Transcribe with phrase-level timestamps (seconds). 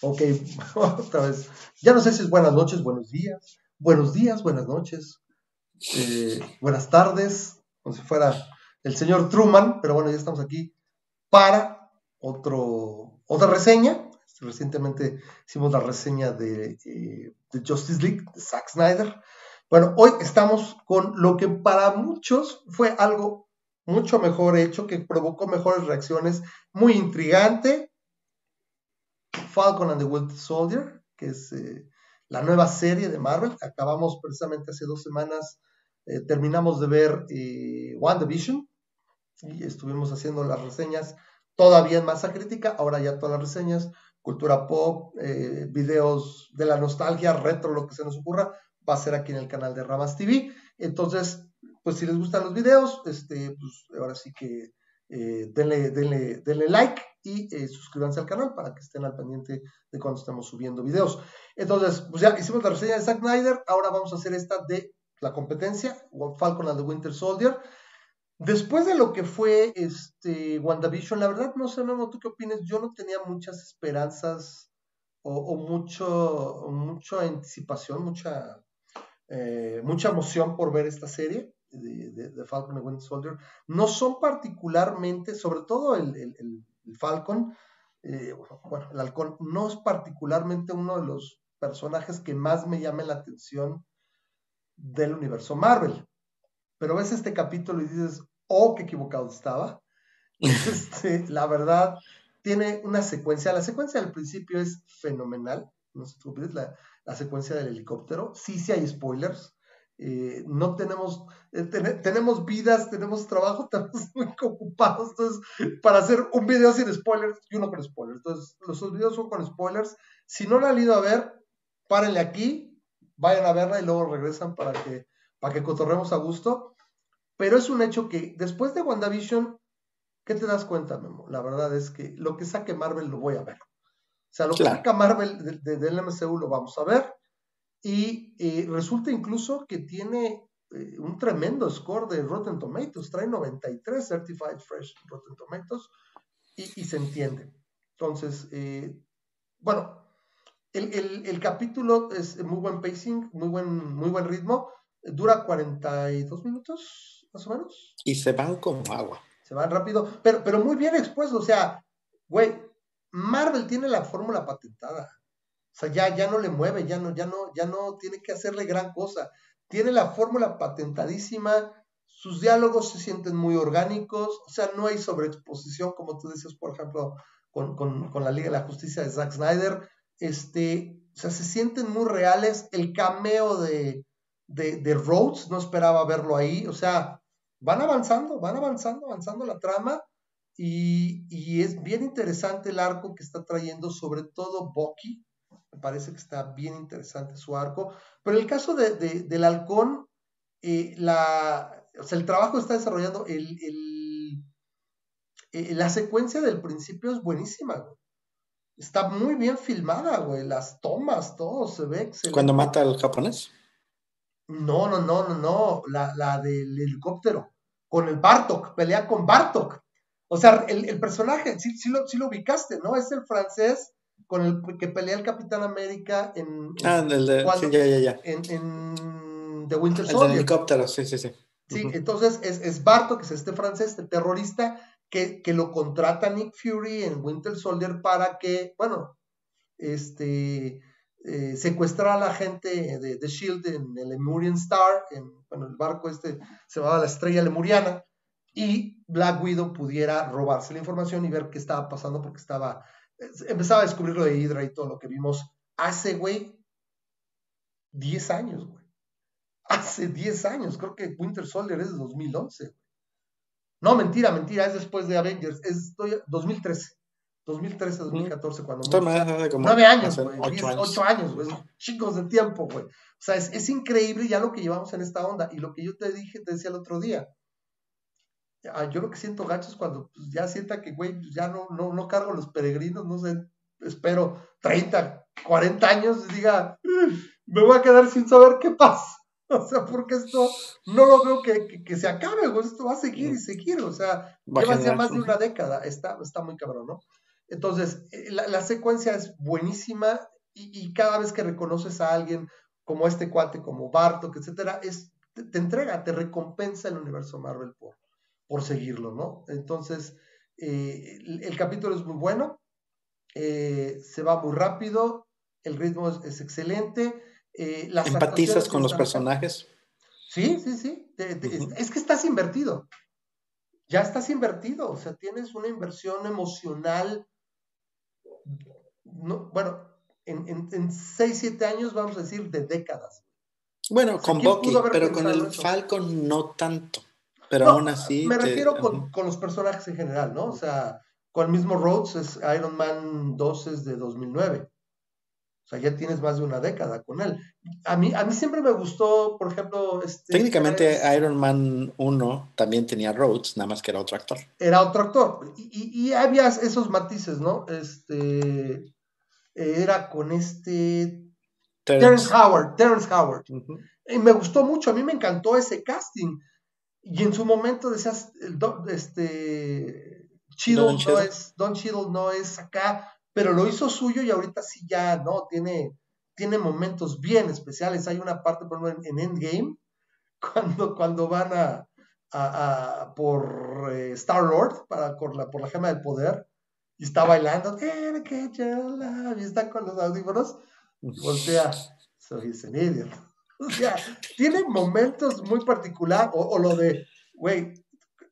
[0.00, 0.20] ok,
[0.74, 1.48] otra vez.
[1.80, 3.58] Ya no sé si es buenas noches, buenos días.
[3.78, 5.20] Buenos días, buenas noches.
[5.96, 8.34] Eh, buenas tardes, como si fuera
[8.84, 10.74] el señor Truman, pero bueno, ya estamos aquí
[11.30, 14.08] para otro, otra reseña.
[14.40, 19.20] Recientemente hicimos la reseña de, eh, de Justice League, de Zack Snyder.
[19.70, 23.48] Bueno, hoy estamos con lo que para muchos fue algo
[23.86, 26.42] mucho mejor hecho, que provocó mejores reacciones,
[26.72, 27.91] muy intrigante.
[29.52, 31.86] Falcon and the Winter Soldier, que es eh,
[32.32, 33.54] la nueva serie de Marvel.
[33.60, 35.60] Acabamos precisamente hace dos semanas,
[36.06, 38.66] eh, terminamos de ver eh, WandaVision
[39.42, 41.14] y estuvimos haciendo las reseñas
[41.56, 43.90] todavía en masa crítica, ahora ya todas las reseñas,
[44.22, 48.50] cultura pop, eh, videos de la nostalgia, retro, lo que se nos ocurra,
[48.88, 50.54] va a ser aquí en el canal de Ramas TV.
[50.78, 51.44] Entonces,
[51.82, 54.72] pues si les gustan los videos, este, pues ahora sí que
[55.08, 59.98] denle, denle, denle, like y eh, suscríbanse al canal para que estén al pendiente de
[59.98, 61.20] cuando estemos subiendo videos.
[61.56, 64.94] Entonces, pues ya hicimos la reseña de Zack Snyder, ahora vamos a hacer esta de
[65.20, 65.96] la competencia,
[66.38, 67.56] Falcon and the Winter Soldier.
[68.38, 72.60] Después de lo que fue este WandaVision, la verdad no sé, Memo, ¿tú qué opinas?
[72.64, 74.72] Yo no tenía muchas esperanzas
[75.22, 78.60] o, o mucho, mucha anticipación, mucha,
[79.28, 83.36] eh, mucha emoción por ver esta serie de, Falcon y Winter Soldier,
[83.66, 86.64] no son particularmente, sobre todo el,
[86.98, 87.56] Falcon,
[88.02, 88.34] eh,
[88.68, 93.14] bueno, el halcón, no es particularmente uno de los personajes que más me llame la
[93.14, 93.84] atención
[94.76, 96.06] del universo Marvel.
[96.78, 99.80] Pero ves este capítulo y dices, oh, qué equivocado estaba.
[100.40, 101.96] Este, la verdad,
[102.42, 103.52] tiene una secuencia.
[103.52, 105.70] La secuencia del principio es fenomenal.
[105.94, 108.32] No sé tú la, la secuencia del helicóptero.
[108.34, 109.54] Sí, sí hay spoilers.
[110.04, 115.40] Eh, no tenemos, eh, tenemos vidas, tenemos trabajo, estamos muy ocupados, entonces,
[115.80, 118.16] para hacer un video sin spoilers y uno con spoilers.
[118.16, 119.96] Entonces, los videos son con spoilers.
[120.26, 121.32] Si no la han ido a ver,
[121.88, 122.82] párenle aquí,
[123.16, 125.06] vayan a verla y luego regresan para que,
[125.38, 126.74] para que cotorremos a gusto.
[127.36, 129.56] Pero es un hecho que después de WandaVision,
[130.24, 131.26] ¿qué te das cuenta, Memo?
[131.28, 133.58] La verdad es que lo que saque Marvel lo voy a ver.
[133.60, 137.21] O sea, lo que saca Marvel del MCU lo vamos a ver
[137.82, 144.06] y eh, resulta incluso que tiene eh, un tremendo score de Rotten Tomatoes, trae 93
[144.06, 145.88] Certified Fresh Rotten Tomatoes
[146.56, 147.52] y, se entiende.
[147.98, 148.96] Entonces, eh,
[149.58, 150.00] bueno,
[150.72, 154.70] el, capítulo es muy buen pacing, muy buen, muy buen ritmo,
[155.02, 157.94] dura 42 minutos, más o menos.
[158.04, 159.20] Y se van como agua.
[159.42, 161.84] Se van rápido, pero, pero muy bien expuesto, o sea,
[162.28, 162.54] güey,
[163.10, 165.21] Marvel tiene la fórmula patentada.
[165.72, 168.32] O sea, ya, ya no le mueve, ya no, ya no, ya no tiene que
[168.32, 169.30] hacerle gran cosa.
[169.68, 171.72] Tiene la fórmula patentadísima,
[172.06, 176.74] sus diálogos se sienten muy orgánicos, o sea, no hay sobreexposición, como tú dices, por
[176.74, 177.14] ejemplo,
[177.52, 179.88] con, la Liga de la Justicia de Zack Snyder.
[180.18, 182.68] Este, o sea, se sienten muy reales.
[182.72, 184.04] El cameo de,
[184.46, 186.66] de, Rhodes, no esperaba verlo ahí.
[186.66, 187.20] O sea,
[187.60, 190.02] van avanzando, van avanzando, avanzando la trama.
[190.56, 195.24] Y, y, es bien interesante el arco que está trayendo, sobre todo Bucky,
[195.72, 197.94] me parece que está bien interesante su arco.
[198.22, 200.06] Pero en el caso de, del halcón,
[200.60, 204.44] eh, la, o sea, el trabajo está desarrollando, el, el,
[205.52, 207.96] eh, la secuencia del principio es buenísima, güey.
[208.76, 210.44] Está muy bien filmada, güey.
[210.44, 212.32] Las tomas, todo se ve excelente.
[212.32, 213.50] ¿Cuando mata al japonés?
[214.48, 215.82] No, no, no, no, no.
[215.88, 217.52] La, la del helicóptero.
[217.86, 218.74] Con el Bartok.
[218.74, 219.82] Pelea con Bartok.
[220.28, 222.96] O sea, el, el personaje, sí, sí, lo, sí lo ubicaste, ¿no?
[222.96, 223.91] Es el francés
[224.26, 226.74] con el que pelea el Capitán América en.
[226.84, 227.46] ah, el de.
[227.58, 228.20] sí, ya, ya, ya.
[228.24, 230.30] En, en The Winter Soldier.
[230.30, 231.32] El helicóptero, sí, sí, sí.
[231.68, 234.78] Sí, entonces es, es Barto, que es este francés, este terrorista,
[235.08, 239.18] que, que, lo contrata Nick Fury en Winter Soldier para que, bueno,
[239.78, 240.80] este.
[241.24, 245.76] Eh, secuestrar a la gente de, The Shield en el Lemurian Star, en, bueno, el
[245.76, 248.04] barco este se llamaba la estrella lemuriana,
[248.54, 252.84] y Black Widow pudiera robarse la información y ver qué estaba pasando porque estaba
[253.48, 255.44] empezaba a descubrir lo de Hydra y todo lo que vimos
[255.76, 256.58] hace, güey,
[257.92, 258.82] 10 años, güey.
[259.64, 262.74] Hace 10 años, creo que Winter Soldier es de 2011.
[263.80, 265.94] No, mentira, mentira, es después de Avengers, es
[266.26, 266.90] 2013.
[267.44, 269.00] 2013, 2014, cuando...
[269.58, 270.38] Nueve años, güey.
[270.78, 271.48] Ocho años, güey.
[271.76, 272.84] Chicos de tiempo, güey.
[272.84, 275.48] O sea, es, es, increíble ya lo que llevamos en esta onda.
[275.52, 277.28] Y lo que yo te dije, te decía el otro día.
[278.72, 281.48] Ah, yo lo que siento gacho es cuando pues, ya sienta que, güey, pues, ya
[281.48, 283.34] no, no, no cargo los peregrinos, no sé,
[283.80, 286.78] espero 30, 40 años y diga,
[287.46, 289.04] me voy a quedar sin saber qué pasa.
[289.48, 290.48] O sea, porque esto
[290.86, 293.92] no lo veo que, que, se acabe, güey, esto va a seguir y seguir, o
[293.92, 297.00] sea, lleva ya más de una década, está, está muy cabrón, ¿no?
[297.48, 302.48] Entonces, eh, la, secuencia es buenísima y, cada vez que reconoces a alguien
[302.84, 307.94] como este cuate, como Bartok, etcétera, es, te, entrega, te recompensa el universo Marvel por,
[308.52, 309.46] por seguirlo, ¿no?
[309.48, 310.14] Entonces,
[310.58, 312.60] eh, el, capítulo es muy bueno,
[313.34, 315.26] eh, se va muy rápido,
[315.64, 317.14] el ritmo es, excelente.
[317.88, 319.68] las ¿Empatizas con los personajes?
[320.28, 321.14] Sí, sí, sí.
[321.78, 322.90] Es que estás invertido.
[323.88, 324.90] Ya estás invertido.
[324.90, 327.26] O sea, tienes una inversión emocional.
[329.02, 329.80] bueno,
[330.26, 333.24] en, en, 6, 7 años, vamos a decir, de décadas.
[333.88, 337.00] Bueno, con Bucky, pero con el Falcon no tanto.
[337.52, 338.26] Pero aún así.
[338.26, 340.46] Me refiero con, con, los personajes en general, ¿no?
[340.46, 341.02] O sea,
[341.32, 344.70] con el mismo Rhodes, es Iron Man 2 es de 2009.
[345.64, 347.38] O sea, ya tienes más de una década con él.
[347.84, 350.02] A mí, a mí siempre me gustó, por ejemplo...
[350.02, 354.38] Este, Técnicamente Iron Man 1 también tenía Rhodes, nada más que era otro actor.
[354.58, 355.52] Era otro actor.
[355.58, 357.66] Y, y, había esos matices, ¿no?
[357.68, 358.94] Este...
[359.54, 361.22] Era con este...
[361.84, 362.76] Terrence, Howard.
[362.76, 363.44] Terrence Howard.
[364.06, 366.38] Y me gustó mucho, a mí me encantó ese casting.
[367.02, 368.32] Y en su momento decías,
[368.88, 370.28] este...
[370.54, 374.86] Cheadle no es, Don Cheadle no es acá, pero lo hizo suyo y ahorita sí
[374.88, 375.46] ya, ¿no?
[375.48, 375.96] Tiene,
[376.36, 378.06] tiene momentos bien especiales.
[378.06, 379.76] Hay una parte, por ejemplo, en, Endgame,
[380.52, 381.88] cuando, cuando van a,
[382.32, 386.46] a, por eh, Star Lord, para, por, la, por la gema del poder,
[386.98, 390.58] y está bailando, y está con los audífonos,
[391.00, 391.72] y voltea,
[392.18, 393.10] so he's an idiot.
[393.58, 393.96] O sea,
[394.36, 397.78] tiene momentos muy particulares, o, lo de, wait,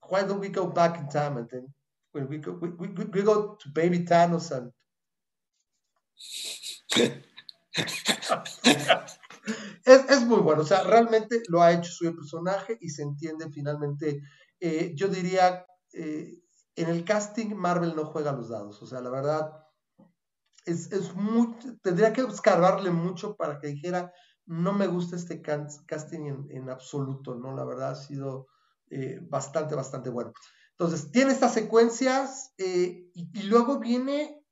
[0.09, 1.67] why don't we go back in time and then
[2.13, 4.73] when we go, we, we, we go to baby Thanos and
[9.85, 14.23] es, muy bueno, o sea, realmente lo ha hecho su personaje y se entiende finalmente.
[14.59, 16.39] Eh, yo diría, eh,
[16.77, 19.51] en el casting Marvel no juega los dados, o sea, la verdad,
[20.67, 24.13] es, es muy, tendría que escarbarle mucho para que dijera,
[24.50, 27.55] no me gusta este casting en, absoluto, ¿no?
[27.55, 28.49] La verdad ha sido
[28.91, 30.32] eh, bastante, bastante bueno.
[30.73, 34.43] Entonces, tiene estas secuencias y, y luego viene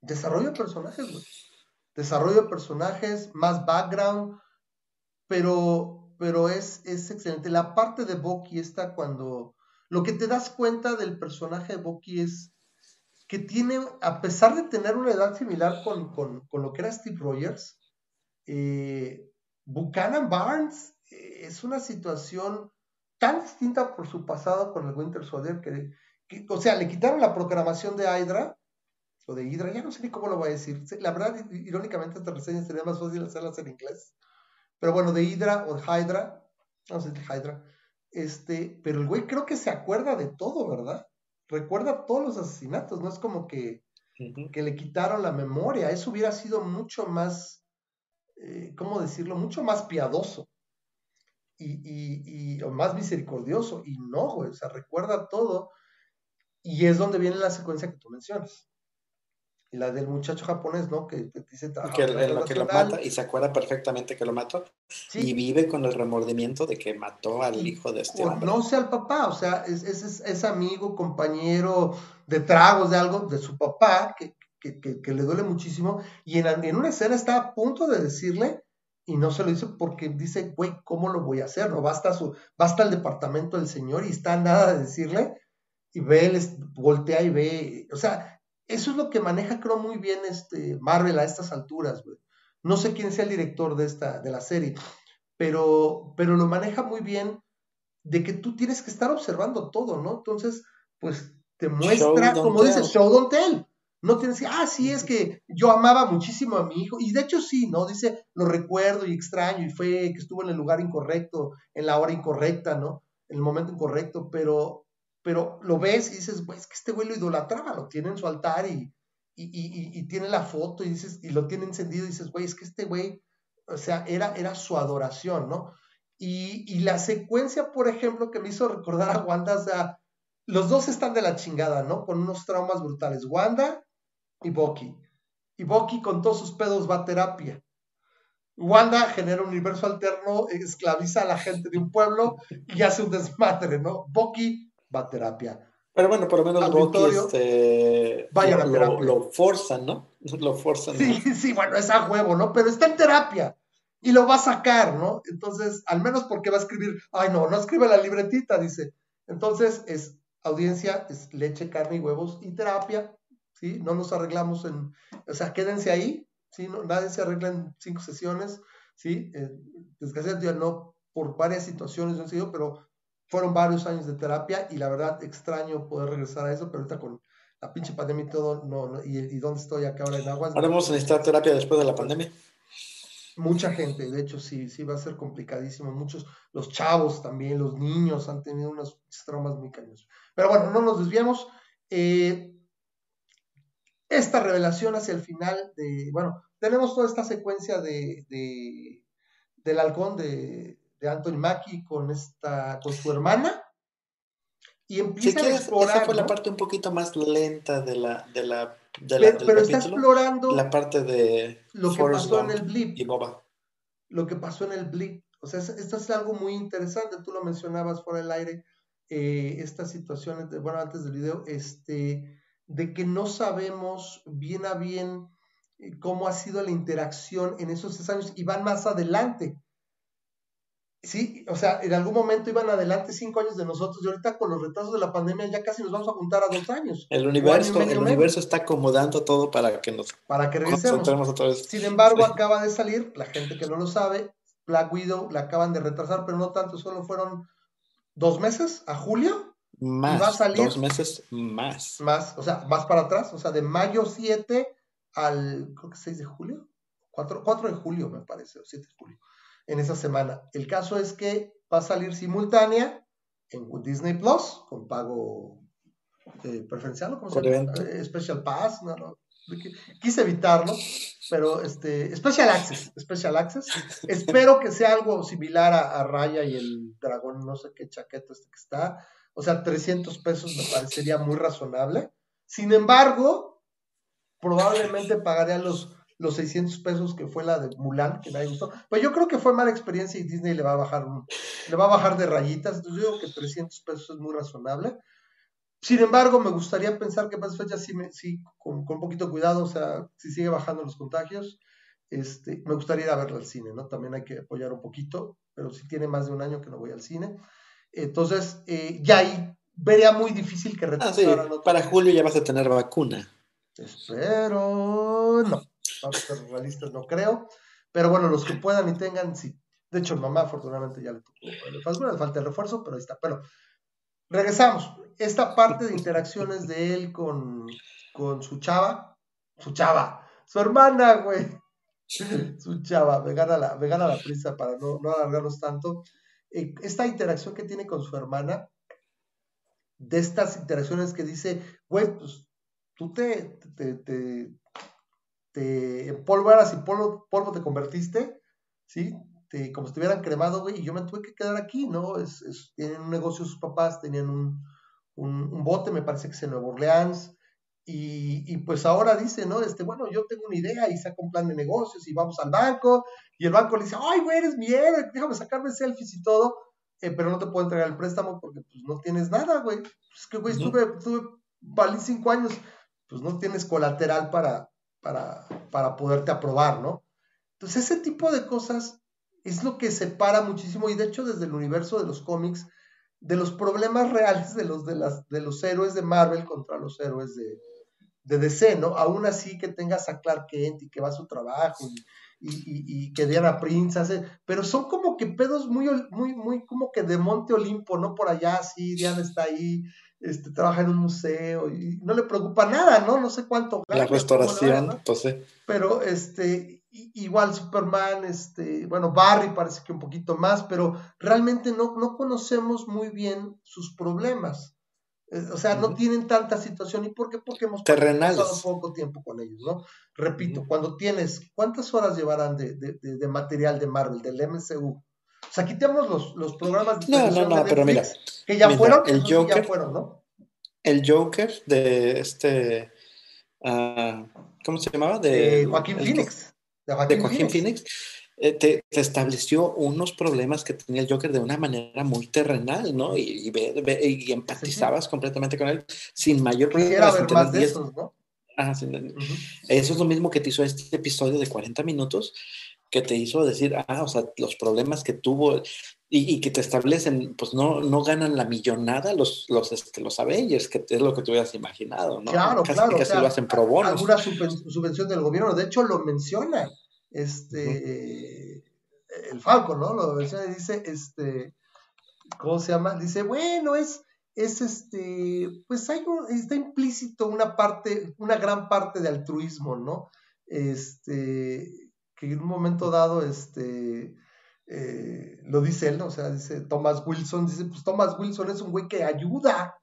[0.00, 1.24] desarrollo de personajes, güey.
[1.94, 4.38] Desarrollo de personajes, más background,
[5.28, 7.50] pero, pero es, es excelente.
[7.50, 9.54] La parte de Bucky está cuando
[9.88, 12.52] lo que te das cuenta del personaje de Bucky es
[13.28, 16.12] que tiene, a pesar de tener una edad similar con,
[16.52, 17.78] lo que era Steve Rogers,
[18.46, 19.32] eh,
[19.64, 22.70] Buchanan Barnes eh, es una situación
[23.18, 25.92] tan distinta por su pasado con el Winter Soldier que,
[26.28, 28.56] que, o sea, le quitaron la programación de Hydra
[29.26, 30.82] o de Hydra, ya no sé ni cómo lo voy a decir.
[31.00, 34.14] La verdad, irónicamente, esta reseña sería más fácil hacerlas en inglés.
[34.78, 36.46] Pero bueno, de Hydra o de Hydra,
[36.90, 37.64] no sé, de Hydra.
[38.10, 41.06] Este, pero el güey creo que se acuerda de todo, ¿verdad?
[41.48, 43.84] Recuerda todos los asesinatos, no es como que,
[44.14, 45.90] que le quitaron la memoria.
[45.90, 47.65] Eso hubiera sido mucho más,
[48.36, 49.36] eh, ¿cómo decirlo?
[49.36, 50.48] Mucho más piadoso.
[51.58, 53.82] Y, y, y o más misericordioso.
[53.84, 55.70] Y no, güey, o sea, recuerda todo.
[56.62, 58.68] Y es donde viene la secuencia que tú mencionas
[59.70, 61.06] y la del muchacho japonés, ¿no?
[61.06, 64.64] Que, dice que, lo, que lo mata y se acuerda perfectamente que lo mató
[65.14, 68.46] y vive con el remordimiento de que mató al hijo de este hombre.
[68.46, 73.20] No sea al papá, o sea, es, es, es, amigo, compañero de tragos de algo
[73.20, 74.36] de su papá que,
[74.80, 78.62] que, que le duele muchísimo y en, en, una escena está a punto de decirle
[79.04, 81.70] y no se lo dice porque dice, güey, ¿cómo lo voy a hacer?
[81.70, 85.34] No basta su, basta el departamento del señor y está nada de decirle
[85.92, 89.98] y ve, les voltea y ve, o sea, eso es lo que maneja, creo, muy
[89.98, 92.18] bien este Marvel a estas alturas, güey.
[92.62, 94.74] No sé quién sea el director de, esta, de la serie,
[95.36, 97.40] pero, pero lo maneja muy bien
[98.02, 100.18] de que tú tienes que estar observando todo, ¿no?
[100.18, 100.64] Entonces,
[100.98, 103.66] pues te muestra, como dices, show don't tell.
[104.06, 107.22] No tienes que, ah, sí, es que yo amaba muchísimo a mi hijo, y de
[107.22, 107.86] hecho sí, ¿no?
[107.86, 111.98] Dice, lo recuerdo y extraño, y fue que estuvo en el lugar incorrecto, en la
[111.98, 113.02] hora incorrecta, ¿no?
[113.28, 114.84] En el momento incorrecto, pero
[115.22, 118.16] pero lo ves y dices, güey, es que este güey lo idolatraba, lo tiene en
[118.16, 118.94] su altar y,
[119.34, 122.64] y, tiene la foto y dices, y lo tiene encendido y dices, güey, es que
[122.64, 123.24] este güey,
[123.66, 125.72] o sea, era, era su adoración, ¿no?
[126.16, 129.98] Y, la secuencia, por ejemplo, que me hizo recordar a Wanda, o sea,
[130.46, 132.06] los dos están de la chingada, ¿no?
[132.06, 133.82] Con unos traumas brutales, Wanda
[134.42, 134.94] y Bucky.
[135.56, 137.62] Y Bucky con todos sus pedos va a terapia.
[138.56, 142.36] Wanda genera un universo alterno, esclaviza a la gente de un pueblo
[142.74, 144.06] y hace un desmadre, ¿no?
[144.08, 145.60] Bucky va terapia.
[145.92, 150.16] Pero bueno, por lo menos Bucky este, vaya lo, lo, forzan, ¿no?
[150.40, 150.96] Lo forzan.
[150.96, 152.52] Sí, sí, bueno, es a huevo, ¿no?
[152.52, 153.56] Pero está en terapia
[154.00, 155.22] y lo va a sacar, ¿no?
[155.24, 158.92] Entonces, al menos porque va a escribir, ay, no, no escribe la libretita, dice.
[159.26, 163.16] Entonces, es audiencia, es leche, carne y huevos y terapia,
[163.58, 163.80] ¿sí?
[163.82, 164.92] No nos arreglamos en,
[165.26, 166.68] o sea, quédense ahí, ¿sí?
[166.68, 168.60] No, nadie se arregla en cinco sesiones,
[168.94, 169.32] ¿sí?
[169.34, 169.50] Eh,
[169.98, 172.86] desgraciadamente no por varias situaciones, no sé pero
[173.28, 177.00] fueron varios años de terapia y la verdad extraño poder regresar a eso, pero ahorita
[177.00, 177.20] con
[177.60, 180.54] la pinche pandemia y todo, no, y, y, dónde estoy acá ahora en Aguas.
[180.54, 182.30] Ahora vamos a necesitar terapia después de la pandemia.
[183.36, 185.90] Mucha gente, de hecho, sí, sí va a ser complicadísimo.
[185.92, 190.08] Muchos, los chavos también, los niños han tenido unos traumas muy cañosos.
[190.34, 191.48] Pero bueno, no nos desviamos.
[191.90, 192.55] Eh,
[194.08, 199.02] esta revelación hacia el final de, bueno, tenemos toda esta secuencia de, de
[199.56, 203.62] del halcón de, de Anthony Mackie con esta, con su hermana.
[204.88, 205.96] Y empieza a explorar.
[205.96, 209.60] Esa fue la parte un poquito más lenta de la, de la, de la pero,
[209.60, 212.96] está explorando la parte de lo que pasó en el blip.
[212.96, 213.42] Y Boba.
[214.08, 215.24] Lo que pasó en el blip.
[215.40, 217.16] O sea, esto es algo muy interesante.
[217.24, 218.64] Tú lo mencionabas fuera del aire.
[219.08, 224.74] Eh, estas situaciones, de, bueno, antes del video, este, de que no sabemos bien a
[224.74, 225.28] bien
[225.78, 229.60] eh, cómo ha sido la interacción en esos tres años y van más adelante.
[231.02, 234.50] Sí, o sea, en algún momento iban adelante cinco años de nosotros y ahorita con
[234.50, 237.06] los retrasos de la pandemia ya casi nos vamos a juntar a dos años.
[237.10, 241.28] El universo, el universo está acomodando todo para que nos para que regresemos.
[241.28, 241.66] Otra vez.
[241.66, 244.34] Sin embargo, acaba de salir, la gente que no lo sabe,
[244.66, 247.48] Black Widow la acaban de retrasar, pero no tanto, solo fueron
[248.14, 249.55] dos meses a julio.
[249.78, 252.00] Más, va a salir dos meses más.
[252.00, 254.66] Más, o sea, más para atrás, o sea, de mayo 7
[255.14, 256.68] al, creo que 6 de julio,
[257.10, 259.18] 4, 4 de julio me parece, o 7 de julio
[259.66, 260.42] en esa semana.
[260.52, 263.06] El caso es que va a salir simultánea
[263.50, 265.60] en Disney Plus con pago
[266.44, 267.72] eh, preferencial, ¿cómo se llama?
[267.78, 269.18] Eh, Special Pass, no, no.
[270.02, 270.72] Quise evitarlo,
[271.30, 273.66] pero este, Special Access, Special Access.
[274.08, 278.50] Espero que sea algo similar a, Raya y el dragón, no sé qué chaqueta este
[278.50, 279.06] que está.
[279.38, 282.10] O sea, 300 pesos me parecería muy razonable.
[282.46, 283.62] Sin embargo,
[284.40, 288.72] probablemente pagaría los los 600 pesos que fue la de Mulan, que nadie gustó.
[288.88, 291.06] Pues yo creo que fue mala experiencia y Disney le va a bajar,
[291.68, 292.76] le va a bajar de rayitas.
[292.76, 294.96] Entonces yo digo que 300 pesos es muy razonable.
[295.82, 298.10] Sin embargo, me gustaría pensar que más fechas sí, me,
[298.56, 301.60] con, con, un poquito cuidado, o sea, si sigue bajando los contagios,
[302.08, 303.86] este, me gustaría ir a verla al cine, ¿no?
[303.86, 306.78] También hay que apoyar un poquito, pero si tiene más de un año que no
[306.78, 307.36] voy al cine.
[307.96, 311.26] Entonces, eh, ya ahí vería muy difícil que ah, sí.
[311.64, 313.26] Para julio ya vas a tener vacuna.
[313.74, 315.62] Espero, no
[316.02, 317.48] vamos a ser realistas, no creo.
[317.92, 319.58] Pero bueno, los que puedan y tengan, sí.
[319.90, 321.38] De hecho, mamá afortunadamente ya le tocó.
[321.40, 321.82] Le
[322.18, 323.18] falta el refuerzo, pero ahí está.
[323.20, 323.40] Pero
[324.28, 324.92] regresamos.
[325.18, 327.66] Esta parte de interacciones de él con,
[328.12, 329.16] con su chava,
[329.56, 331.46] su chava, su hermana, güey.
[332.60, 336.04] Su chava, me gana la, me la prisa para no, no alargarnos tanto.
[336.50, 338.68] Eh, esta interacción que tiene con su hermana,
[339.98, 342.46] de estas interacciones que dice, güey, pues
[342.94, 344.52] tú te, te, te,
[345.54, 348.40] eras y polvo, polvo te convertiste,
[348.86, 349.14] ¿sí?
[349.48, 352.18] Te, como si te hubieran cremado, güey, y yo me tuve que quedar aquí, ¿no?
[352.18, 354.62] Es, tienen un negocio sus papás, tenían un,
[355.14, 357.35] un, bote, me parece que es en Nueva Orleans,
[357.88, 359.60] y, y, pues ahora dice, ¿no?
[359.60, 362.50] Este, bueno, yo tengo una idea y saco un plan de negocios y vamos al
[362.50, 363.04] banco,
[363.38, 366.56] y el banco le dice, ay, güey, eres mi héroe, déjame sacarme selfies y todo,
[367.00, 369.78] eh, pero no te puedo entregar el préstamo porque pues no tienes nada, güey.
[369.78, 371.28] Es que, güey, estuve, estuve,
[371.60, 372.52] valí cinco años,
[373.08, 374.68] pues no tienes colateral para,
[375.00, 377.04] para, para poderte aprobar, ¿no?
[377.52, 379.00] Entonces ese tipo de cosas
[379.44, 382.66] es lo que separa muchísimo y de hecho desde el universo de los cómics
[383.20, 386.98] de los problemas reales de los, de las, de los héroes de Marvel contra los
[387.00, 387.58] héroes de,
[388.26, 388.88] de DC, ¿no?
[388.96, 391.88] Aún así que tengas a Clark Kent y que va a su trabajo
[392.40, 396.66] y, y, y, que Diana Prince hace, pero son como que pedos muy, muy, muy
[396.66, 398.14] como que de Monte Olimpo, ¿no?
[398.14, 399.84] Por allá, sí, Diana está ahí,
[400.20, 403.18] este, trabaja en un museo y no le preocupa nada, ¿no?
[403.20, 405.36] No sé cuánto La restauración, pues sí.
[405.66, 411.94] Pero, este, igual Superman, este, bueno, Barry parece que un poquito más, pero realmente no,
[411.96, 414.75] no conocemos muy bien sus problemas.
[415.28, 417.04] Eh, o sea, no tienen tanta situación.
[417.04, 417.38] ¿Y por qué?
[417.38, 419.84] Porque hemos pasado poco tiempo con ellos, ¿no?
[420.14, 424.88] Repito, cuando tienes, ¿cuántas horas llevarán de, de, de, material de Marvel, del MCU?
[424.88, 428.04] O sea, quitemos los, los programas de No, no, no, pero mira.
[428.46, 430.24] Que ya fueron, el Joker, ya fueron, ¿no?
[430.82, 432.92] El Joker de este.
[433.58, 434.26] Uh,
[434.64, 435.18] ¿Cómo se llamaba?
[435.18, 436.54] De, eh, Joaquín Phoenix.
[436.86, 437.84] De Joaquín, Phoenix.
[438.36, 443.16] Te, te, estableció unos problemas que tenía el Joker de una manera muy terrenal, ¿no?
[443.16, 447.12] Y, y, y empatizabas completamente con él sin mayor problema.
[447.30, 448.12] más de esos, ¿no?
[448.56, 448.88] Ah, sí,
[449.68, 452.32] Eso es lo mismo que te hizo este episodio de 40 minutos
[452.90, 455.60] que te hizo decir, ah, o sea, los problemas que tuvo,
[456.08, 460.68] y, que te establecen, pues no, no ganan la millonada los, los, este, los Avengers,
[460.68, 462.30] que es lo que tú hubieras imaginado, ¿no?
[462.30, 462.96] Claro, claro.
[462.96, 463.88] Casi lo hacen pro bono.
[463.88, 466.70] Alguna subvención del gobierno, de hecho lo menciona
[467.16, 468.64] este,
[469.30, 469.94] el Falco, ¿no?
[469.94, 471.54] Lo menciona y dice, este,
[472.38, 472.94] ¿cómo se llama?
[472.94, 474.04] Dice, bueno, es,
[474.34, 480.10] es este, pues hay está implícito una parte, una gran parte de altruismo, ¿no?
[480.46, 484.14] Este, que en un momento dado, este,
[484.66, 486.06] eh, lo dice él, ¿no?
[486.06, 489.78] o sea, dice Thomas Wilson, dice, pues Thomas Wilson es un güey que ayuda.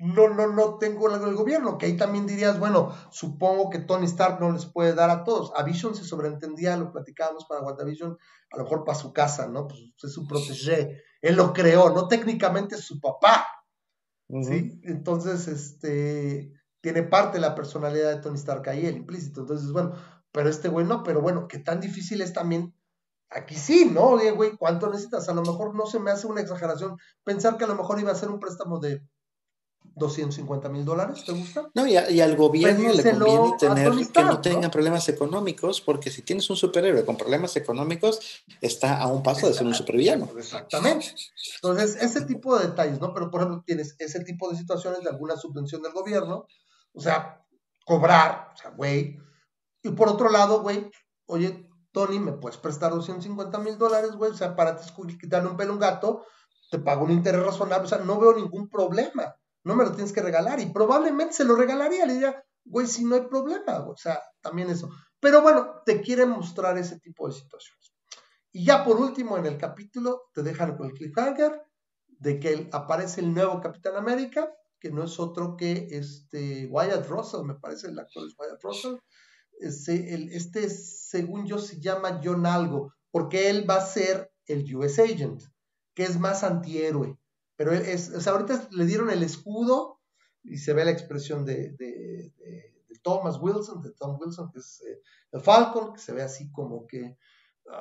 [0.00, 4.40] No, no, no tengo el gobierno, que ahí también dirías, bueno, supongo que Tony Stark
[4.40, 5.52] no les puede dar a todos.
[5.54, 8.16] A Vision se sobreentendía, lo platicábamos para WandaVision,
[8.50, 9.68] a lo mejor para su casa, ¿no?
[9.68, 13.46] Pues es su protégé, él lo creó, no técnicamente es su papá,
[14.28, 14.80] ¿sí?
[14.84, 19.42] Entonces, este, tiene parte de la personalidad de Tony Stark ahí, el implícito.
[19.42, 19.92] Entonces, bueno,
[20.32, 22.74] pero este güey no, pero bueno, qué tan difícil es también
[23.32, 24.06] Aquí sí, ¿no?
[24.06, 25.28] Oye, güey, ¿cuánto necesitas?
[25.28, 28.10] A lo mejor no se me hace una exageración pensar que a lo mejor iba
[28.10, 29.06] a ser un préstamo de
[29.94, 31.70] 250 mil dólares, ¿te gusta?
[31.74, 36.48] No, y, al gobierno le conviene tener que no tengan problemas económicos, porque si tienes
[36.50, 40.28] un superhéroe con problemas económicos, está a un paso de ser un supervillano.
[40.36, 41.14] Exactamente.
[41.56, 43.12] Entonces, ese tipo de detalles, ¿no?
[43.12, 46.46] Pero, por ejemplo, tienes ese tipo de situaciones de alguna subvención del gobierno,
[46.92, 47.44] o sea,
[47.84, 49.18] cobrar, o sea, güey.
[49.82, 50.90] Y por otro lado, güey,
[51.26, 54.30] oye, Tony, ¿me puedes prestar 250 mil dólares, güey?
[54.30, 54.78] O sea, para
[55.20, 56.24] quitarle un pelo a un gato,
[56.70, 60.12] te pago un interés razonable, o sea, no veo ningún problema, no me lo tienes
[60.12, 63.96] que regalar, y probablemente se lo regalaría, le diría, güey, si no hay problema, o
[63.96, 64.88] sea, también eso.
[65.18, 67.92] Pero bueno, te quieren mostrar ese tipo de situaciones.
[68.52, 71.62] Y ya por último, en el capítulo, te dejan con el cliffhanger
[72.06, 77.44] de que aparece el nuevo Capitán América, que no es otro que este Wyatt Russell,
[77.44, 78.96] me parece, el actor es Wyatt Russell,
[79.60, 85.42] este, según yo, se llama John Algo, porque él va a ser el US Agent,
[85.94, 87.18] que es más antihéroe.
[87.60, 90.00] Pero es, o sea, ahorita le dieron el escudo
[90.42, 92.32] y se ve la expresión de, de,
[93.02, 96.86] Thomas Wilson, de Tom Wilson, que es eh, el Falcon, que se ve así como
[96.86, 97.18] que,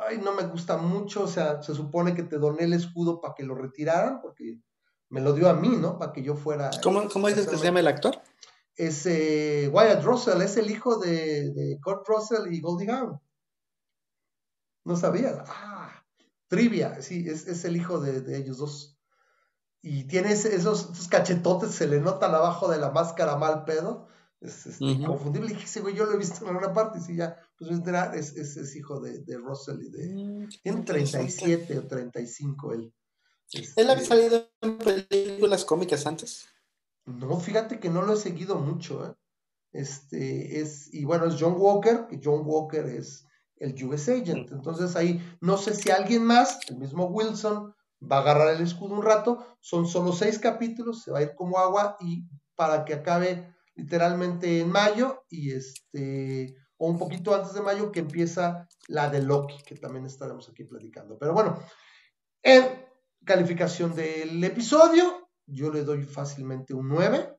[0.05, 3.35] ay, no me gusta mucho, o sea, se supone que te doné el escudo para
[3.35, 4.59] que lo retiraran, porque
[5.07, 5.97] me lo dio a mí, ¿no?
[5.97, 6.71] Para que yo fuera...
[6.83, 8.21] ¿Cómo, cómo dices que se llama el actor?
[8.75, 13.17] es Wyatt Russell, es el hijo de, Kurt Russell y Goldie Hawn.
[14.83, 15.37] No sabías.
[15.47, 16.03] Ah,
[16.49, 18.98] trivia, sí, es, el hijo de, ellos dos.
[19.81, 24.07] Y tiene esos, cachetotes, se le notan abajo de la máscara mal pedo.
[24.41, 25.51] Es, es inconfundible.
[25.51, 26.99] Y dije, güey, yo lo he visto en alguna parte.
[26.99, 27.71] Y sí, ya, pues
[28.15, 30.13] es, es, es hijo de, Russell y de.
[30.13, 32.93] Mm, tiene 37 o 35 él.
[33.51, 36.45] ¿Él había este salido en películas cómicas antes?
[37.05, 39.15] No, fíjate que no lo he seguido mucho, ¿eh?
[39.71, 43.25] Este, es, y bueno, es John Walker, que John Walker es
[43.57, 44.51] el US Agent.
[44.51, 48.95] Entonces ahí, no sé si alguien más, el mismo Wilson, va a agarrar el escudo
[48.95, 49.45] un rato.
[49.59, 52.23] Son solo seis capítulos, se va a ir como agua y
[52.55, 58.01] para que acabe literalmente en mayo y este, o un poquito antes de mayo que
[58.01, 61.17] empieza la de Loki, que también estaremos aquí platicando.
[61.17, 61.59] Pero bueno,
[62.43, 62.85] en
[63.25, 67.37] calificación del episodio, yo le doy fácilmente un 9,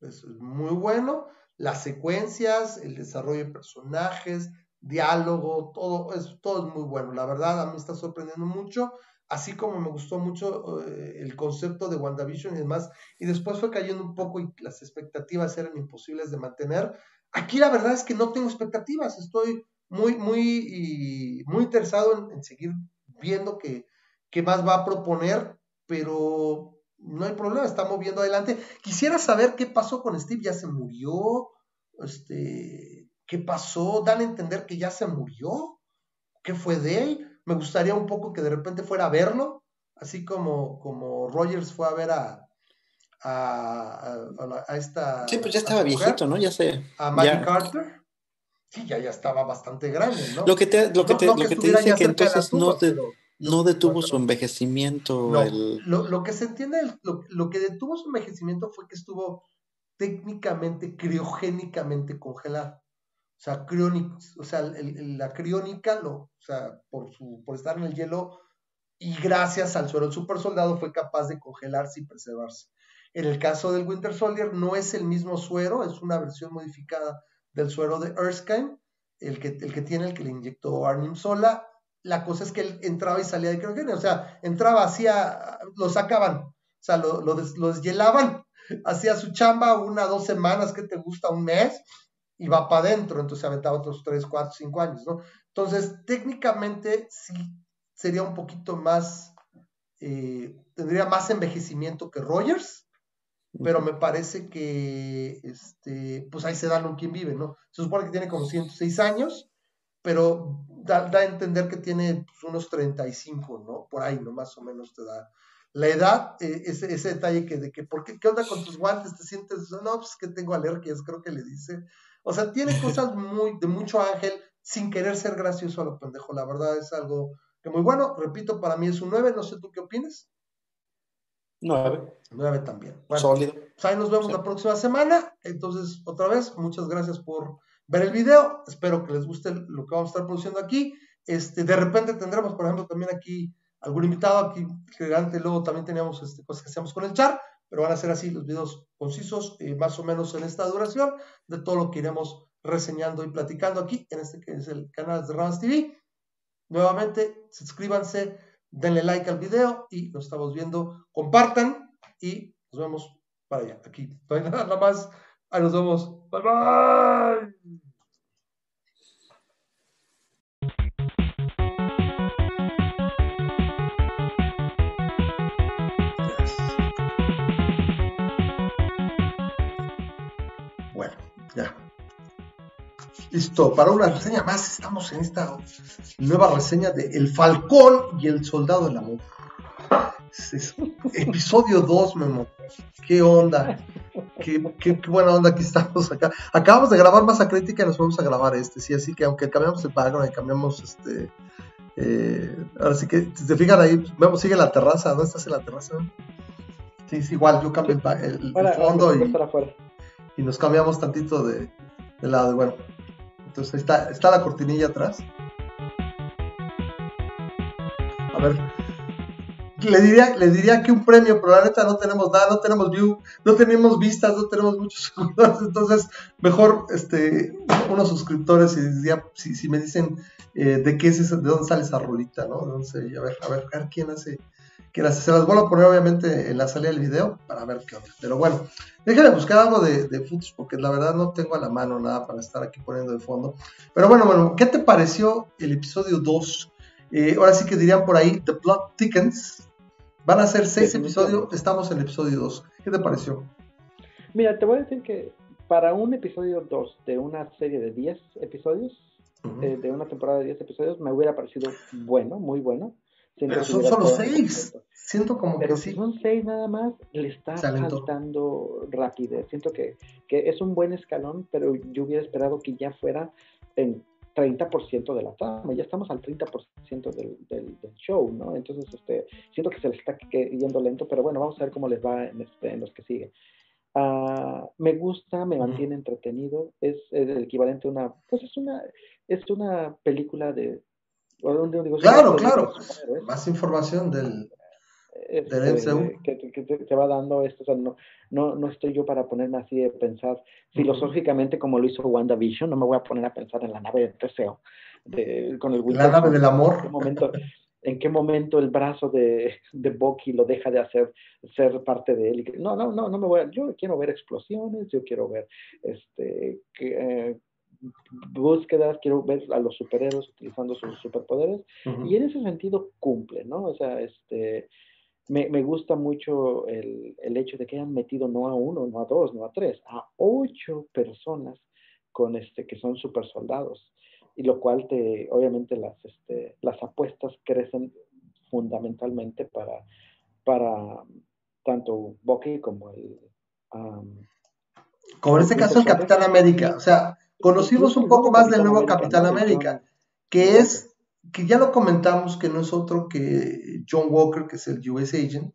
[0.00, 1.26] es muy bueno.
[1.56, 7.12] Las secuencias, el desarrollo de personajes, diálogo, todo es, todo es muy bueno.
[7.12, 8.92] La verdad, a mí está sorprendiendo mucho,
[9.32, 13.70] así como me gustó mucho eh, el concepto de WandaVision y demás, y después fue
[13.70, 16.92] cayendo un poco y las expectativas eran imposibles de mantener.
[17.32, 22.72] Aquí la verdad es que no tengo expectativas, estoy muy, muy, muy interesado en, seguir
[23.22, 23.86] viendo qué,
[24.42, 28.58] más va a proponer, pero no hay problema, está moviendo adelante.
[28.82, 31.48] Quisiera saber qué pasó con Steve, ya se murió,
[32.00, 35.80] este, qué pasó, dan a entender que ya se murió,
[36.42, 37.31] qué fue de él.
[37.44, 39.64] Me gustaría un poco que de repente fuera a verlo,
[39.96, 42.48] así como, como Rogers fue a ver a,
[43.22, 45.26] a, esta...
[45.28, 46.36] Sí, pues ya estaba viejito, ¿no?
[46.36, 46.84] Ya sé.
[46.98, 48.02] A Maggie Carter.
[48.68, 50.46] Sí, ya, ya estaba bastante grande, ¿no?
[50.46, 52.96] Lo que te, lo que te, lo que te dice que entonces no te
[53.42, 55.32] no detuvo su envejecimiento.
[55.84, 59.44] lo, que se entiende, lo, que detuvo su envejecimiento fue que estuvo
[59.98, 62.81] técnicamente, criogénicamente congelado.
[63.42, 63.66] O sea,
[64.38, 68.38] o sea la criónica, lo, o sea, por, su, por estar en el hielo
[68.98, 72.68] y gracias al suero del super soldado fue capaz de congelarse y preservarse.
[73.14, 77.20] En el caso del Winter Soldier no es el mismo suero, es una versión modificada
[77.52, 78.78] del suero de Erskine,
[79.18, 81.66] el que, el que tiene, el que le inyectó Arnim Sola,
[82.04, 85.88] la cosa es que él entraba y salía de criogenia, o sea, entraba, hacía, lo
[85.88, 88.44] sacaban, o sea, lo, lo, deshielaban,
[88.84, 91.82] hacía su chamba una, dos semanas, que te gusta, un mes,
[92.42, 95.20] y va para adentro, entonces aventaba otros tres, cuatro, cinco años, ¿no?
[95.48, 97.34] Entonces, técnicamente sí
[97.94, 99.32] sería un poquito más
[100.00, 102.88] eh, tendría más envejecimiento que Rogers,
[103.62, 107.56] pero me parece que este, pues ahí se da lo quien vive, ¿no?
[107.70, 109.52] Se supone que tiene como 106 años,
[110.02, 113.86] pero da, a entender que tiene pues, unos 35, ¿no?
[113.88, 114.32] Por ahí, ¿no?
[114.32, 115.30] Más o menos te da
[115.74, 118.76] la edad, eh, ese, ese, detalle que de que, ¿por qué, qué onda con tus
[118.76, 119.16] guantes?
[119.16, 119.70] ¿Te sientes?
[119.70, 121.84] No, pues que tengo alergias, creo que le dice.
[122.22, 126.32] O sea, tiene cosas muy, de mucho ángel, sin querer ser gracioso a lo pendejo.
[126.32, 128.16] La verdad es algo que muy bueno.
[128.16, 130.30] Repito, para mí es un 9, no sé tú qué opinas.
[131.60, 132.18] 9.
[132.30, 133.04] 9 también.
[133.16, 133.52] Sólido.
[133.52, 135.32] Pues ahí nos vemos la próxima semana.
[135.42, 138.62] Entonces, otra vez, muchas gracias por ver el video.
[138.66, 140.94] Espero que les guste lo que vamos a estar produciendo aquí.
[141.26, 145.40] Este, de repente tendremos, por ejemplo, también aquí algún invitado aquí gigante.
[145.40, 147.38] Luego también teníamos este, cosas que hacíamos con el chat,
[147.72, 151.14] pero van a ser así los videos concisos, eh, más o menos en esta duración,
[151.46, 155.26] de todo lo que iremos reseñando y platicando aquí en este que es el canal
[155.26, 155.98] de Rams TV.
[156.68, 158.38] Nuevamente, suscríbanse,
[158.70, 161.06] denle like al video y nos estamos viendo.
[161.12, 163.80] Compartan y nos vemos para allá.
[163.86, 165.08] Aquí no hay nada más.
[165.48, 166.28] Ahí nos vemos.
[166.28, 167.82] Bye bye.
[181.54, 181.74] Ya.
[183.30, 185.56] Listo, para una reseña más, estamos en esta
[186.18, 189.18] nueva reseña de El Falcón y el Soldado del Amor.
[191.14, 192.46] episodio 2, Memo.
[193.06, 193.78] ¿Qué onda?
[194.40, 196.30] Qué, qué, buena onda aquí estamos acá.
[196.52, 199.48] Acabamos de grabar Masa Crítica y nos vamos a grabar este, sí, así que aunque
[199.48, 201.30] cambiamos el background y cambiamos este.
[201.96, 205.10] Eh, ahora sí que, si se fijan ahí, vemos, sigue la terraza.
[205.10, 205.96] ¿Dónde estás en la terraza?
[207.08, 209.32] Sí, sí, igual, yo cambio el, fondo y,
[210.36, 211.70] y, nos cambiamos tantito de,
[212.20, 212.54] de lado.
[212.56, 212.74] Bueno,
[213.46, 215.18] entonces está, está la cortinilla atrás.
[218.34, 218.58] A ver.
[219.80, 222.90] Le diría, le diría que un premio, pero la neta no tenemos nada, no tenemos
[222.90, 227.52] view, no tenemos vistas, no tenemos muchos seguidores, entonces mejor este,
[227.90, 228.82] unos suscriptores y
[229.34, 230.18] si, si me dicen
[230.54, 232.60] eh, de qué es de dónde sale esa rolita, ¿no?
[232.60, 234.38] a ver, a ver, a ver quién hace,
[234.92, 235.22] quién hace.
[235.22, 238.08] Se las voy a poner obviamente en la salida del video para ver qué onda.
[238.20, 238.66] Pero bueno,
[239.04, 242.40] Déjame buscar algo de, de porque la verdad no tengo a la mano nada para
[242.40, 243.54] estar aquí poniendo de fondo.
[243.94, 246.72] Pero bueno, bueno, ¿qué te pareció el episodio 2?
[247.10, 249.68] Eh, ahora sí que dirían por ahí, The Plot Thickens.
[250.24, 252.64] Van a ser seis episodios, estamos en el episodio 2.
[252.84, 253.44] ¿Qué te pareció?
[254.34, 255.32] Mira, te voy a decir que
[255.66, 258.92] para un episodio 2 de una serie de 10 episodios,
[259.62, 262.94] eh, de una temporada de 10 episodios, me hubiera parecido bueno, muy bueno.
[263.36, 264.76] Pero son solo seis.
[264.92, 269.46] Siento como que si son seis nada más, le está faltando rapidez.
[269.48, 269.96] Siento que,
[270.28, 273.30] que, es un buen escalón, pero yo hubiera esperado que ya fuera
[273.76, 274.02] en
[274.34, 275.74] 30% de la trama.
[275.74, 278.56] Ya estamos al 30% del, del, del, show, ¿no?
[278.56, 281.88] Entonces, este, siento que se le está yendo lento, pero bueno, vamos a ver cómo
[281.88, 283.32] les va en, este, en los que siguen.
[283.94, 286.72] Uh, me gusta, me mantiene entretenido.
[286.80, 288.82] Es, es, el equivalente a una, pues es una,
[289.28, 290.80] es una película de
[292.00, 292.72] claro, claro.
[293.24, 294.50] Más información del,
[295.28, 297.62] este, del Que, te, va dando esto.
[297.62, 297.96] O sea, no,
[298.30, 302.70] no, no estoy yo para ponerme así a pensar filosóficamente como lo hizo WandaVision.
[302.70, 304.60] No me voy a poner a pensar en la nave de Teseo.
[305.04, 306.74] De, con el la nave del amor.
[306.76, 307.32] ¿En qué momento,
[307.82, 311.12] en qué momento el brazo de, de Bucky lo deja de hacer
[311.56, 312.52] ser parte de él?
[312.58, 315.48] no, no, no, no me voy a, yo quiero ver explosiones, yo quiero ver
[315.82, 317.36] este que, eh,
[318.32, 321.60] búsquedas, quiero ver a los superhéroes utilizando sus superpoderes,
[322.06, 323.64] y en ese sentido cumple, ¿no?
[323.64, 324.68] O sea, este,
[325.28, 329.00] me, me gusta mucho el, el, hecho de que hayan metido no a uno, no
[329.00, 331.58] a dos, no a tres, a ocho personas
[332.12, 333.92] con este, que son super soldados,
[334.36, 337.92] y lo cual te, obviamente las, este, las apuestas crecen
[338.50, 339.84] fundamentalmente para,
[340.44, 341.02] para
[341.64, 343.18] tanto Bucky como el...
[345.20, 348.86] como en este caso el Capitán América, o sea, conocimos un poco más del nuevo
[348.86, 349.82] Capitán América,
[350.30, 350.94] que es,
[351.30, 355.12] que ya lo comentamos, que no es otro que John Walker, que es el US
[355.12, 355.54] Agent,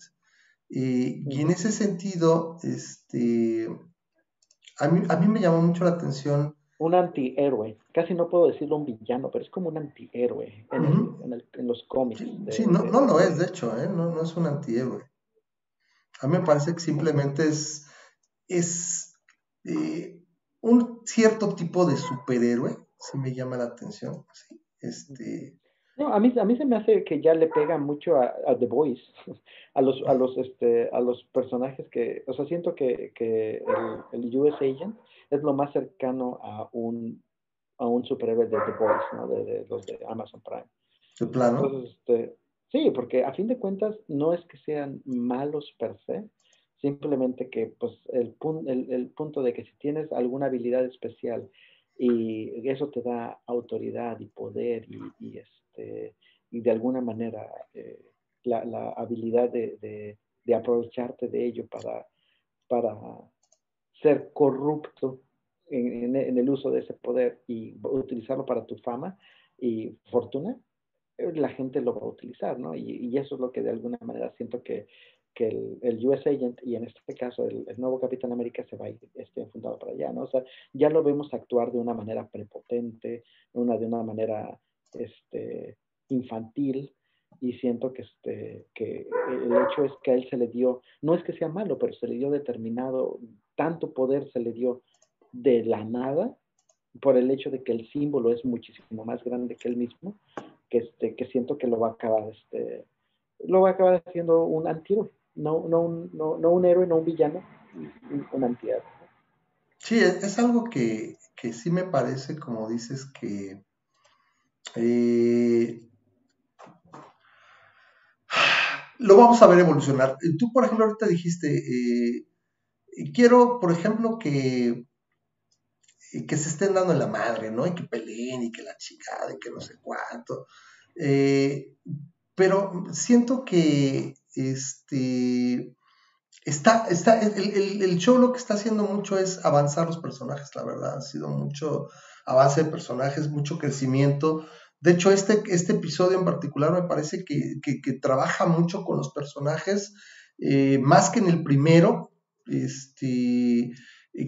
[0.69, 3.67] y en ese sentido, este,
[4.79, 6.55] a mí, a mí me llamó mucho la atención.
[6.79, 11.67] Un antihéroe, casi no puedo decirlo un villano, pero es como un antihéroe en, en,
[11.67, 12.23] los cómics.
[12.51, 13.89] sí, no, no lo es, de hecho, ¿eh?
[13.89, 15.03] no, no es un antihéroe.
[16.21, 17.87] A mí me parece que simplemente es,
[18.47, 19.15] es
[19.63, 20.16] eh,
[20.61, 24.25] un cierto tipo de superhéroe, si me llama la atención.
[24.79, 25.57] Este...
[25.97, 28.67] No, a mí, a mí se me hace que ya le pega mucho a, The
[28.67, 28.99] Boys,
[29.73, 34.23] a los, a los, este, a los personajes que, o sea, siento que, que el,
[34.23, 34.95] el, US Agent
[35.31, 37.23] es lo más cercano a un,
[37.79, 39.27] a un superhéroe de The Boys, ¿no?
[39.27, 40.67] De, los de Amazon Prime.
[41.19, 41.65] De plano.
[41.65, 42.37] Entonces, este,
[42.71, 46.29] Sí, porque a fin de cuentas no es que sean malos per se,
[46.81, 48.35] simplemente que pues el,
[48.67, 51.49] el, el punto de que si tienes alguna habilidad especial
[51.97, 54.85] y eso te da autoridad y poder
[55.19, 56.15] y, este,
[56.51, 57.99] y de alguna manera eh,
[58.43, 62.05] la, la, habilidad de, de, de, aprovecharte de ello para,
[62.67, 62.95] para
[64.01, 65.21] ser corrupto
[65.69, 69.17] en, en, el uso de ese poder y utilizarlo para tu fama
[69.57, 70.55] y fortuna,
[71.17, 72.75] eh, la gente lo va a utilizar, ¿no?
[72.75, 74.87] Y, y eso es lo que de alguna manera siento que,
[75.37, 78.87] que el, el, US Agent y en este caso el, nuevo Capitán América se va
[78.87, 80.23] a ir este, enfundado para allá, ¿no?
[80.23, 83.23] O sea, ya lo vemos actuar de una manera prepotente,
[83.53, 84.59] una, de una manera
[84.93, 85.77] este,
[86.09, 86.91] infantil,
[87.39, 91.13] y siento que, este, que el hecho es que a él se le dio, no
[91.13, 93.19] es que sea malo, pero se le dio determinado,
[93.55, 94.81] tanto poder se le dio
[95.33, 96.35] de la nada,
[96.99, 100.15] por el hecho de que el símbolo es muchísimo más grande que él mismo,
[100.67, 102.85] que, este, que siento que lo va a acabar, este,
[103.45, 106.97] lo va a acabar haciendo un antihéroe, no, no, un, no, no un héroe, no
[106.97, 107.43] un villano,
[107.75, 108.83] un, un antihéroe.
[109.79, 113.63] Sí, es algo que, que, sí me parece, como dices, que
[114.75, 115.87] eh,
[118.99, 120.17] lo vamos a ver evolucionar.
[120.37, 122.27] Tú, por ejemplo, ahorita dijiste, eh,
[123.13, 124.85] quiero, por ejemplo, que,
[126.27, 127.65] que se estén dando en la madre, ¿no?
[127.65, 130.47] Y que peleen y que la chica, y que no sé cuánto.
[130.95, 131.75] Eh,
[132.35, 135.75] pero siento que este
[136.45, 140.97] está, está el, show lo que está haciendo mucho es avanzar los personajes, la verdad,
[140.97, 141.87] ha sido mucho
[142.25, 144.45] avance de personajes, mucho crecimiento.
[144.79, 149.11] De hecho, este, este episodio en particular me parece que, que, trabaja mucho con los
[149.11, 149.93] personajes,
[150.37, 152.11] eh, más que en el primero.
[152.45, 153.71] Este,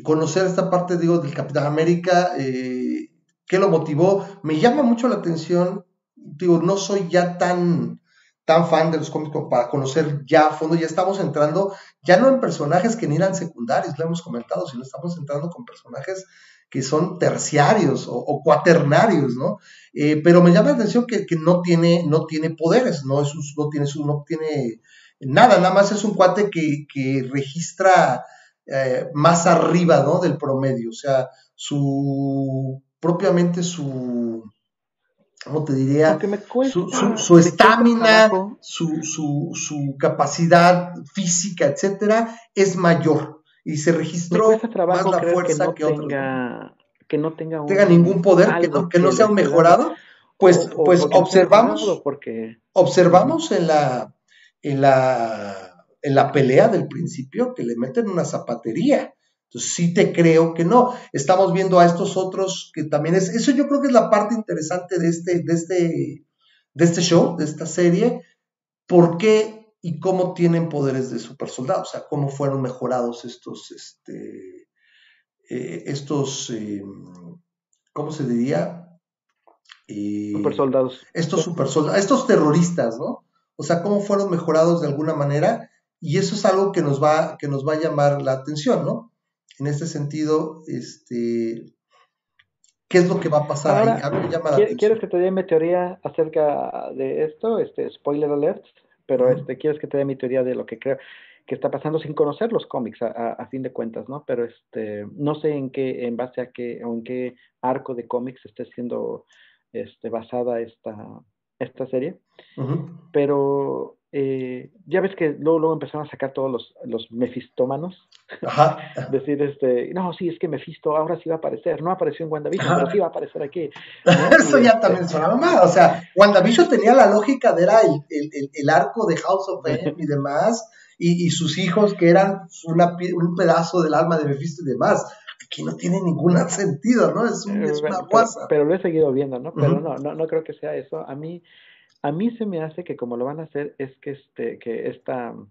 [0.03, 3.11] conocer esta parte, digo, del Capitán América, eh,
[3.47, 4.25] ¿qué lo motivó?
[4.43, 8.01] Me llama mucho la atención, digo, no soy ya tan,
[8.49, 12.27] tan fan de los cómics para conocer ya a fondo, ya estamos entrando, ya no
[12.29, 16.25] en personajes que ni eran secundarios, lo hemos comentado, sino estamos entrando con personajes
[16.67, 19.59] que son terciarios o, cuaternarios, ¿no?
[19.93, 23.35] Eh, pero me llama la atención que, que, no, tiene, no tiene poderes, no, es
[23.35, 24.81] un, no, tiene no tiene
[25.19, 28.25] nada, nada más es un cuate que, que registra
[28.65, 30.17] eh, más arriba, ¿no?
[30.21, 34.43] Del promedio, o sea, su, propiamente su,
[35.43, 36.17] ¿cómo te diría?
[37.15, 45.19] Su estamina, su, su, su, capacidad física, etcétera, es mayor y se registró más la
[45.19, 46.75] fuerza que, no que tenga,
[47.07, 49.93] Que no tenga, un, tenga ningún poder, que no, que no sea un mejorado.
[50.37, 52.61] Pues, o, pues observamos, porque...
[52.71, 54.15] observamos en la,
[54.61, 59.13] en la, en la pelea del principio que le meten una zapatería.
[59.49, 60.93] Entonces sí te creo que no.
[61.11, 64.35] Estamos viendo a estos otros que también es, eso yo creo que es la parte
[64.35, 66.25] interesante de este, de este,
[66.73, 68.21] de este show, de esta serie.
[68.85, 73.71] ¿Por qué y cómo tienen poderes de super soldados, o sea, cómo fueron mejorados estos,
[73.71, 74.67] este,
[75.49, 76.83] eh, estos, eh,
[77.93, 78.99] ¿cómo se diría?
[79.87, 81.05] Eh, super soldados.
[81.13, 83.25] Estos super soldados, estos terroristas, ¿no?
[83.55, 87.37] O sea, cómo fueron mejorados de alguna manera, y eso es algo que nos va,
[87.37, 89.13] que nos va a llamar la atención, ¿no?
[89.59, 91.73] En este sentido, este,
[92.87, 94.01] ¿qué es lo que va a pasar Ahora, ahí?
[94.03, 94.99] A mí me llama la ¿Quieres atención.
[94.99, 97.59] que te dé mi teoría acerca de esto?
[97.59, 98.63] Este, spoiler alert
[99.09, 100.97] pero este, quieres que te dé mi teoría de lo que creo
[101.47, 104.23] que está pasando sin conocer los cómics a, a, a, fin de cuentas, ¿no?
[104.27, 108.07] Pero este, no sé en qué, en base a qué, o en qué arco de
[108.07, 109.25] cómics esté siendo
[109.73, 110.95] este, basada esta,
[111.57, 112.19] esta serie,
[112.55, 113.09] uh -huh.
[113.11, 118.07] pero eh, ya ves que luego, luego, empezaron a sacar todos los, los mefistómanos.
[118.45, 118.79] Ajá.
[119.11, 121.81] Decir, este, no, sí, es que Mefisto ahora sí va a aparecer.
[121.83, 122.77] No apareció en WandaVision, Ajá.
[122.79, 123.69] pero sí va a aparecer aquí.
[124.05, 124.11] ¿no?
[124.37, 125.59] Eso y ya también sonaba mal.
[125.63, 129.67] O sea, WandaVision tenía la lógica de era el, el, el arco de House of
[129.67, 134.25] M y demás, y, y, sus hijos que eran una, un pedazo del alma de
[134.25, 135.05] Mephisto y demás.
[135.45, 137.25] Aquí no tiene ningún sentido, ¿no?
[137.25, 138.47] Es, un, es una guasa.
[138.49, 139.53] Pero, pero, lo he seguido viendo, ¿no?
[139.53, 139.81] Pero uh -huh.
[139.81, 141.07] no, no, no creo que sea eso.
[141.07, 141.43] A mí
[142.01, 144.87] a mí se me hace que como lo van a hacer es que este que
[144.87, 145.47] esta uh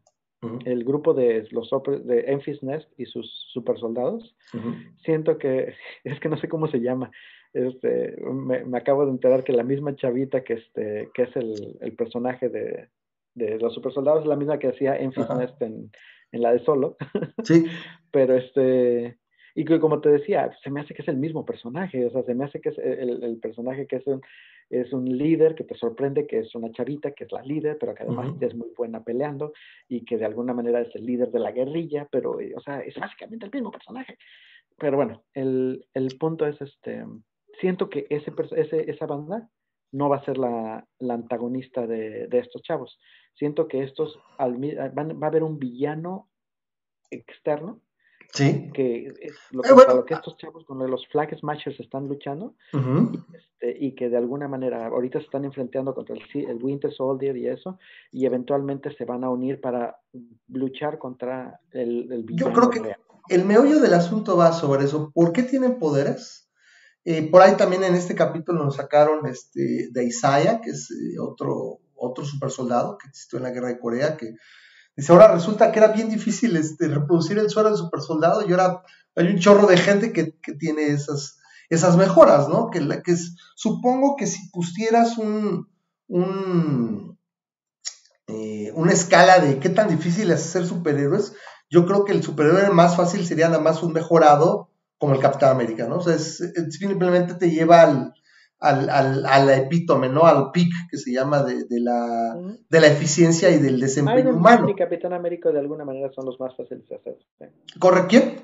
[0.46, 0.62] -huh.
[0.66, 1.70] el grupo de los
[2.04, 4.96] de Enfys Nest y sus super soldados uh -huh.
[5.04, 7.10] siento que es que no sé cómo se llama
[7.52, 11.78] este me, me, acabo de enterar que la misma chavita que este que es el,
[11.80, 12.88] el personaje de,
[13.34, 15.38] de los super soldados es la misma que hacía uh -huh.
[15.38, 15.90] Nest en,
[16.32, 16.96] en la de Solo
[17.42, 17.64] sí
[18.10, 19.18] pero este
[19.58, 22.22] y que como te decía, se me hace que es el mismo personaje, o sea,
[22.22, 24.22] se me hace que es el, el personaje que es un,
[24.70, 27.92] es un líder que te sorprende, que es una chavita, que es la líder, pero
[27.92, 28.46] que además uh -huh.
[28.46, 29.52] es muy buena peleando
[29.88, 32.82] y que de alguna manera es el líder de la guerrilla, pero, eh, o sea,
[32.82, 34.16] es básicamente el mismo personaje.
[34.78, 37.04] Pero bueno, el, el punto es este,
[37.60, 39.50] siento que ese, ese, esa banda
[39.90, 42.96] no va a ser la, antagonista de, estos chavos.
[43.34, 46.28] Siento que estos, va a haber un villano
[47.10, 47.80] externo
[48.32, 48.70] Sí.
[48.74, 49.14] Que
[49.52, 54.18] lo eh, que, estos chavos con los Flag Smashers están luchando este, y, que de
[54.18, 57.78] alguna manera ahorita se están enfrentando contra el, Winter Soldier y eso,
[58.12, 59.96] y eventualmente se van a unir para
[60.48, 62.82] luchar contra el, el Yo creo que
[63.28, 65.10] el meollo del asunto va sobre eso.
[65.14, 66.48] ¿Por qué tienen poderes?
[67.04, 71.18] Eh, por ahí también en este capítulo nos sacaron este, de Isaiah, que es eh,
[71.18, 74.34] otro, otro super soldado que existió en la guerra de Corea, que
[74.98, 78.50] Dice, ahora resulta que era bien difícil este, reproducir el suero del super soldado y
[78.50, 78.82] ahora
[79.14, 81.38] hay un chorro de gente que, tiene esas,
[81.70, 82.68] esas mejoras, ¿no?
[82.68, 83.16] Que, que
[83.54, 85.68] supongo que si pusieras un,
[88.26, 91.32] eh, una escala de qué tan difícil es ser superhéroes,
[91.70, 95.50] yo creo que el superhéroe más fácil sería nada más un mejorado como el Capitán
[95.50, 95.98] América, ¿no?
[95.98, 98.14] O sea, simplemente te lleva al,
[98.60, 100.22] al, al, al, epítome, ¿no?
[100.22, 102.36] Al pic que se llama de, de, la,
[102.68, 104.60] de la eficiencia y del desempeño Iron humano.
[104.62, 107.18] Man y Capitán América de alguna manera son los más fáciles de hacer.
[107.78, 108.40] ¿Corre quién?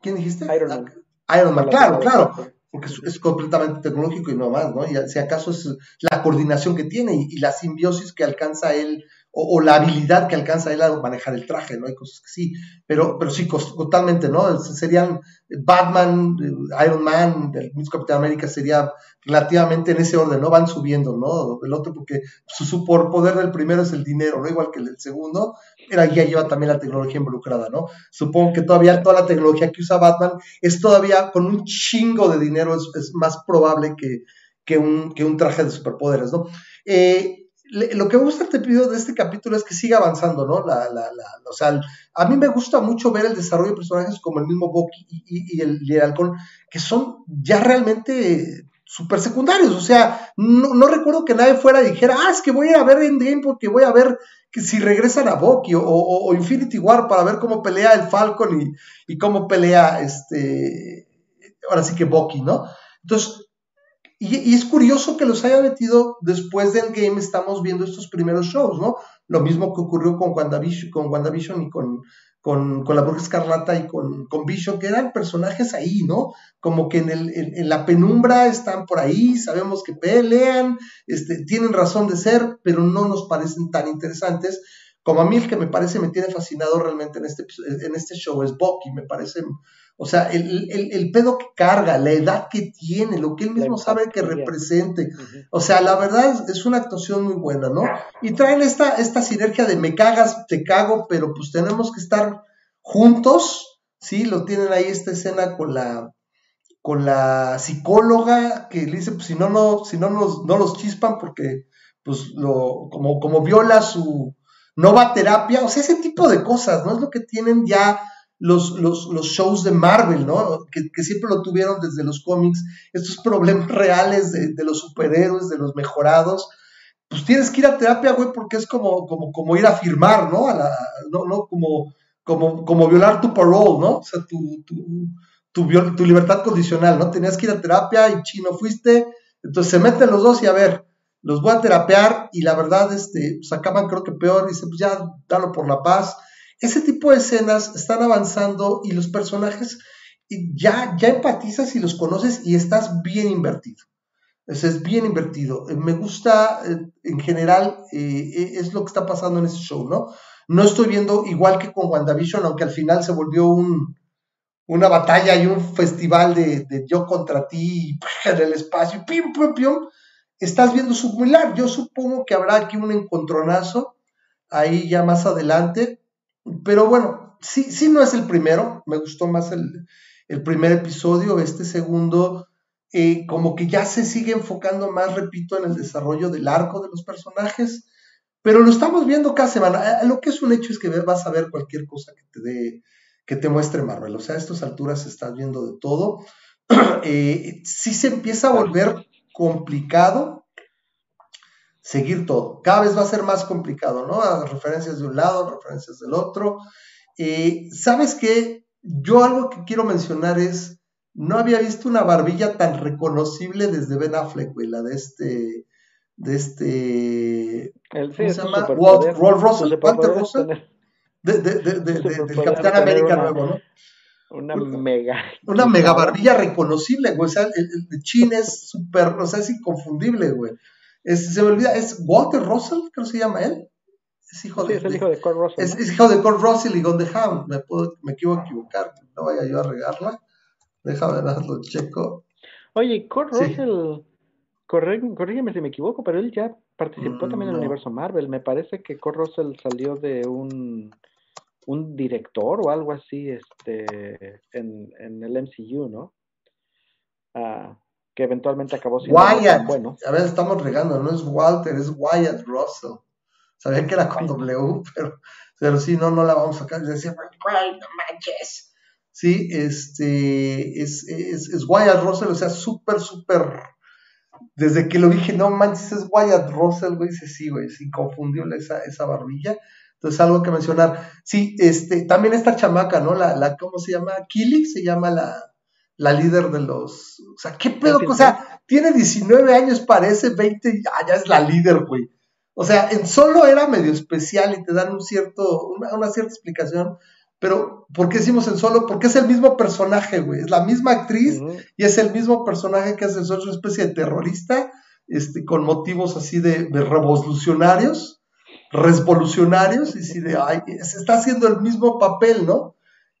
[0.00, 0.44] ¿Quién dijiste?
[0.54, 0.92] Iron Man.
[1.26, 2.34] Ah, Iron Man, claro, claro.
[2.70, 4.86] Porque es, completamente tecnológico y no más, ¿no?
[4.86, 5.76] Y si acaso es
[6.10, 10.34] la coordinación que tiene y, y la simbiosis que alcanza él o, la habilidad que
[10.34, 11.86] alcanza él a manejar el traje, ¿no?
[11.86, 12.52] Hay cosas que sí,
[12.86, 14.58] pero, pero sí, totalmente, ¿no?
[14.60, 15.20] Serían
[15.64, 16.36] Batman,
[16.84, 18.92] Iron Man, el mismo Capitán América sería
[19.24, 20.50] relativamente en ese orden, ¿no?
[20.50, 21.58] Van subiendo, ¿no?
[21.64, 24.48] El otro, porque su superpoder del primero es el dinero, ¿no?
[24.48, 25.54] Igual que el del segundo,
[25.88, 27.86] pero ya lleva también la tecnología involucrada, ¿no?
[28.10, 32.38] Supongo que todavía toda la tecnología que usa Batman es todavía con un chingo de
[32.38, 34.24] dinero, es, más probable que,
[34.66, 36.46] que, un, que un traje de superpoderes, ¿no?
[36.84, 37.41] Eh,
[37.72, 40.64] lo que me gusta te pido de este capítulo es que siga avanzando, ¿no?
[40.66, 41.80] La, la, la, o sea,
[42.14, 45.60] a mí me gusta mucho ver el desarrollo de personajes como el mismo Bucky y,
[45.60, 46.34] el, y Halcón,
[46.70, 49.74] que son ya realmente súper secundarios.
[49.74, 52.98] O sea, no, recuerdo que nadie fuera y dijera, ah, es que voy a ver
[52.98, 54.18] Endgame porque voy a ver
[54.50, 58.74] que si regresan a Bucky o, Infinity War para ver cómo pelea el Falcon y,
[59.06, 61.08] y cómo pelea este,
[61.70, 62.66] ahora sí que Bucky, ¿no?
[63.02, 63.41] Entonces,
[64.24, 68.80] y, es curioso que los haya metido después del game, estamos viendo estos primeros shows,
[68.80, 68.96] ¿no?
[69.26, 72.02] Lo mismo que ocurrió con WandaVision, con y con,
[72.40, 76.34] con, con la Bruja Escarlata y con, con, Vision, que eran personajes ahí, ¿no?
[76.60, 81.72] Como que en, el, en, la penumbra están por ahí, sabemos que pelean, este, tienen
[81.72, 84.62] razón de ser, pero no nos parecen tan interesantes.
[85.02, 87.44] Como a mí el que me parece me tiene fascinado realmente en este,
[87.84, 89.40] en este show es Bucky, me parece
[89.96, 94.08] o sea, el, pedo que carga, la edad que tiene, lo que él mismo sabe
[94.12, 95.10] que represente.
[95.50, 97.84] O sea, la verdad es, una actuación muy buena, ¿no?
[98.20, 102.42] Y traen esta, esta sinergia de me cagas, te cago, pero pues tenemos que estar
[102.80, 104.24] juntos, ¿sí?
[104.24, 106.12] Lo tienen ahí esta escena con la
[106.80, 110.76] con la psicóloga que le dice, pues si no, no, si no nos, no los
[110.78, 111.66] chispan porque
[112.02, 114.34] pues lo, como, como viola su,
[114.74, 116.94] no va a terapia, o sea, ese tipo de cosas, ¿no?
[116.94, 118.00] Es lo que tienen ya
[118.42, 120.66] los, los, los shows de Marvel, ¿no?
[120.72, 125.76] Que, siempre lo tuvieron desde los cómics, estos problemas reales de, los superhéroes, de los
[125.76, 126.48] mejorados,
[127.08, 130.32] pues tienes que ir a terapia, güey, porque es como, como, como ir a firmar,
[130.32, 130.48] ¿no?
[130.48, 130.70] A la,
[131.12, 133.98] no, no como, como, como violar tu parole, ¿no?
[133.98, 135.06] O sea, tu, tu,
[135.52, 137.12] tu, tu libertad condicional, ¿no?
[137.12, 139.06] Tenías que ir a terapia y chino fuiste,
[139.44, 140.84] entonces se meten los dos y a ver,
[141.22, 144.80] los voy a terapear y la verdad, este, pues acaban creo que peor, dice, pues
[144.80, 146.16] ya, dalo por la paz,
[146.62, 149.78] ese tipo de escenas están avanzando y los personajes
[150.54, 153.84] ya, ya empatizas y los conoces y estás bien invertido.
[154.46, 155.68] Eso es bien invertido.
[155.68, 159.88] Eh, me gusta, eh, en general, eh, es lo que está pasando en ese show,
[159.88, 160.14] ¿no?
[160.46, 163.96] No estoy viendo igual que con WandaVision, aunque al final se volvió un,
[164.68, 169.88] una batalla y un festival de, yo contra ti en el espacio, pim, pim, pim.
[170.38, 171.54] Estás viendo similar.
[171.54, 173.96] Yo supongo que habrá aquí un encontronazo
[174.48, 176.01] ahí ya más adelante
[176.64, 179.86] pero bueno, sí, sí no es el primero, me gustó más el,
[180.44, 182.48] primer episodio, este segundo,
[182.92, 186.88] eh, como que ya se sigue enfocando más, repito, en el desarrollo del arco de
[186.88, 187.86] los personajes,
[188.40, 190.00] pero lo estamos viendo cada semana.
[190.00, 192.40] Eh, lo que es un hecho es que vas a ver cualquier cosa que te
[192.40, 192.82] dé,
[193.26, 196.24] que te muestre Marvel, o sea, a estas alturas estás viendo de todo.
[197.04, 200.41] eh, sí se empieza a volver complicado
[201.82, 202.62] seguir todo.
[202.62, 204.22] Cada vez va a ser más complicado, ¿no?
[204.46, 206.58] referencias de un lado, referencias del otro.
[207.18, 208.64] Eh, ¿Sabes qué?
[208.82, 210.80] Yo algo que quiero mencionar es,
[211.12, 215.66] no había visto una barbilla tan reconocible desde Ben Affleck, güey, la de este,
[216.16, 218.66] de este, ¿cómo se llama?
[218.76, 220.46] Walt, Russell, Walter Russell,
[221.22, 223.58] de, de, de, del Capitán América nuevo, ¿no?
[224.30, 225.16] Una mega.
[225.46, 227.28] Una mega barbilla reconocible, güey.
[227.28, 230.52] O sea, el, el chin es súper, o sea, es inconfundible, güey.
[231.04, 233.68] Se me olvida, es Walter Russell, creo que se llama él.
[234.30, 235.64] Es hijo de, es el hijo de Kurt Russell.
[235.64, 237.48] Es, hijo de Kurt Russell y Hound.
[237.48, 240.20] Me, puedo, me quiero equivocar, no vaya yo a regarla.
[240.82, 242.24] Déjame darlo checo.
[242.74, 244.02] Oye, Kurt Russell,
[244.66, 248.28] corrígeme si me equivoco, pero él ya participó también en el universo Marvel.
[248.28, 250.90] Me parece que Kurt Russell salió de un
[251.66, 256.12] un director o algo así este, en, en el MCU, ¿no?
[257.34, 257.78] Ah,
[258.14, 259.66] que eventualmente acabó siendo Wyatt.
[259.66, 259.96] bueno.
[260.06, 262.98] A ver, estamos regando, no es Walter, es Wyatt Russell.
[263.56, 265.20] Sabía que era con W, pero,
[265.58, 266.82] pero sí, no, no la vamos a sacar.
[266.82, 268.74] Decía, no manches.
[269.12, 273.62] Sí, este, es, es, es Wyatt Russell, o sea, súper, súper.
[274.56, 278.56] Desde que lo dije, no manches, es Wyatt Russell, güey, dice, sí, güey, es inconfundible
[278.56, 279.56] esa, esa barbilla.
[279.94, 281.10] Entonces, algo que mencionar.
[281.24, 283.14] Sí, este, también esta chamaca, ¿no?
[283.14, 284.12] La, la ¿cómo se llama?
[284.28, 285.51] Kili se llama la,
[285.96, 287.20] la líder de los.
[287.34, 288.00] O sea, ¿qué pedo?
[288.06, 292.10] O sea, tiene 19 años, parece 20, ah, ya es la líder, güey.
[292.54, 296.98] O sea, en solo era medio especial y te dan un cierto, una, cierta explicación,
[297.38, 298.86] pero ¿por qué decimos en solo?
[298.86, 300.40] Porque es el mismo personaje, güey.
[300.40, 301.40] Es la misma actriz
[301.76, 304.70] y es el mismo personaje que hace solo una especie de terrorista,
[305.08, 308.22] este, con motivos así de, de revolucionarios
[308.72, 312.74] revolucionarios y si de, ay, se está haciendo el mismo papel, ¿no?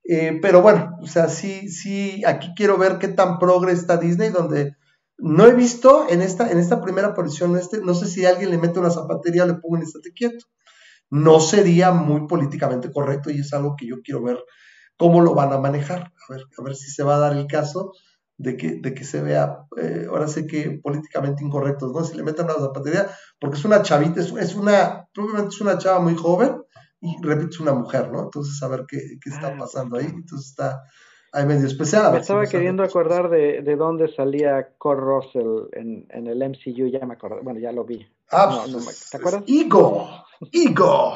[0.04, 4.30] Eh, pero bueno, o sea, sí, sí, aquí quiero ver qué tan progre está Disney,
[4.30, 4.76] donde
[5.18, 8.58] no he visto en esta, en esta primera aparición, este, no sé si alguien le
[8.58, 10.46] mete una zapatería, le pongo en estate quieto.
[11.10, 14.38] No sería muy políticamente correcto y es algo que yo quiero ver
[14.96, 16.12] cómo lo van a manejar.
[16.28, 17.92] A ver, a ver si se va a dar el caso
[18.38, 22.02] de que, de que se vea, eh, ahora sé que políticamente incorrectos, ¿no?
[22.02, 26.00] Si le meten una zapatería, porque es una chavita, es, una, probablemente es una chava
[26.00, 26.56] muy joven
[27.02, 28.22] y repito, es una mujer, ¿no?
[28.22, 30.06] Entonces, a ver qué, qué está ah, pasando ahí.
[30.06, 30.84] Entonces, está
[31.32, 32.12] ahí medio especial.
[32.12, 37.04] Me estaba queriendo acordar de, de, dónde salía Cor Russell en, en, el MCU, ya
[37.04, 38.06] me acordé, bueno, ya lo vi.
[38.30, 39.42] Ah, pues, ¿Te acuerdas?
[39.46, 40.08] Igo,
[40.52, 41.14] Igo.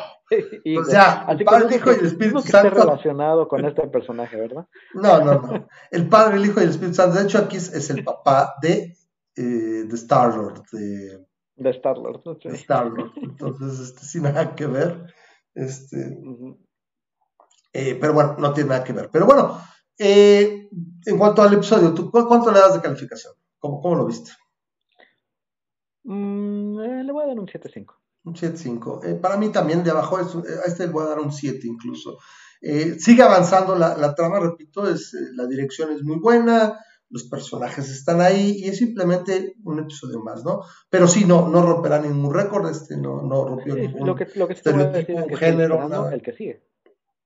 [0.81, 2.71] o sea, el Padre, el Hijo y el Espíritu Santo.
[2.71, 4.67] relacionado con este personaje, ¿verdad?
[4.95, 5.69] No, no, no.
[5.93, 7.17] El Padre, el Hijo y el Espíritu Santo.
[7.17, 8.97] De hecho, aquí es, el papá de,
[9.37, 10.63] eh, de Star-Lord.
[10.73, 11.27] De,
[11.57, 12.23] de Star-Lord.
[12.43, 12.49] Sí.
[12.49, 13.13] Star-Lord.
[13.23, 15.15] Entonces, este, sin nada que ver.
[15.57, 16.19] Este,
[17.73, 19.09] eh, pero bueno, no tiene nada que ver.
[19.11, 19.59] Pero bueno,
[19.99, 20.69] eh,
[21.07, 23.33] en cuanto al episodio, ¿tú cuánto le das de calificación?
[23.59, 24.33] ¿Cómo, cómo lo viste?
[26.05, 27.95] Mm, le voy a dar un 7.5.
[28.25, 29.05] Un 7.5.
[29.05, 31.33] Eh, para mí también de abajo, es, eh, a este le voy a dar un
[31.33, 32.19] 7 incluso.
[32.61, 36.79] Eh, sigue avanzando la, trama, repito, es, la dirección es muy buena,
[37.11, 40.63] los personajes están ahí y es simplemente un episodio más, ¿no?
[40.91, 44.49] Pero sí, no, no romperá ningún récord, este no, no rompió ningún lo que, lo
[44.49, 46.11] que género.
[46.11, 46.63] El que sigue.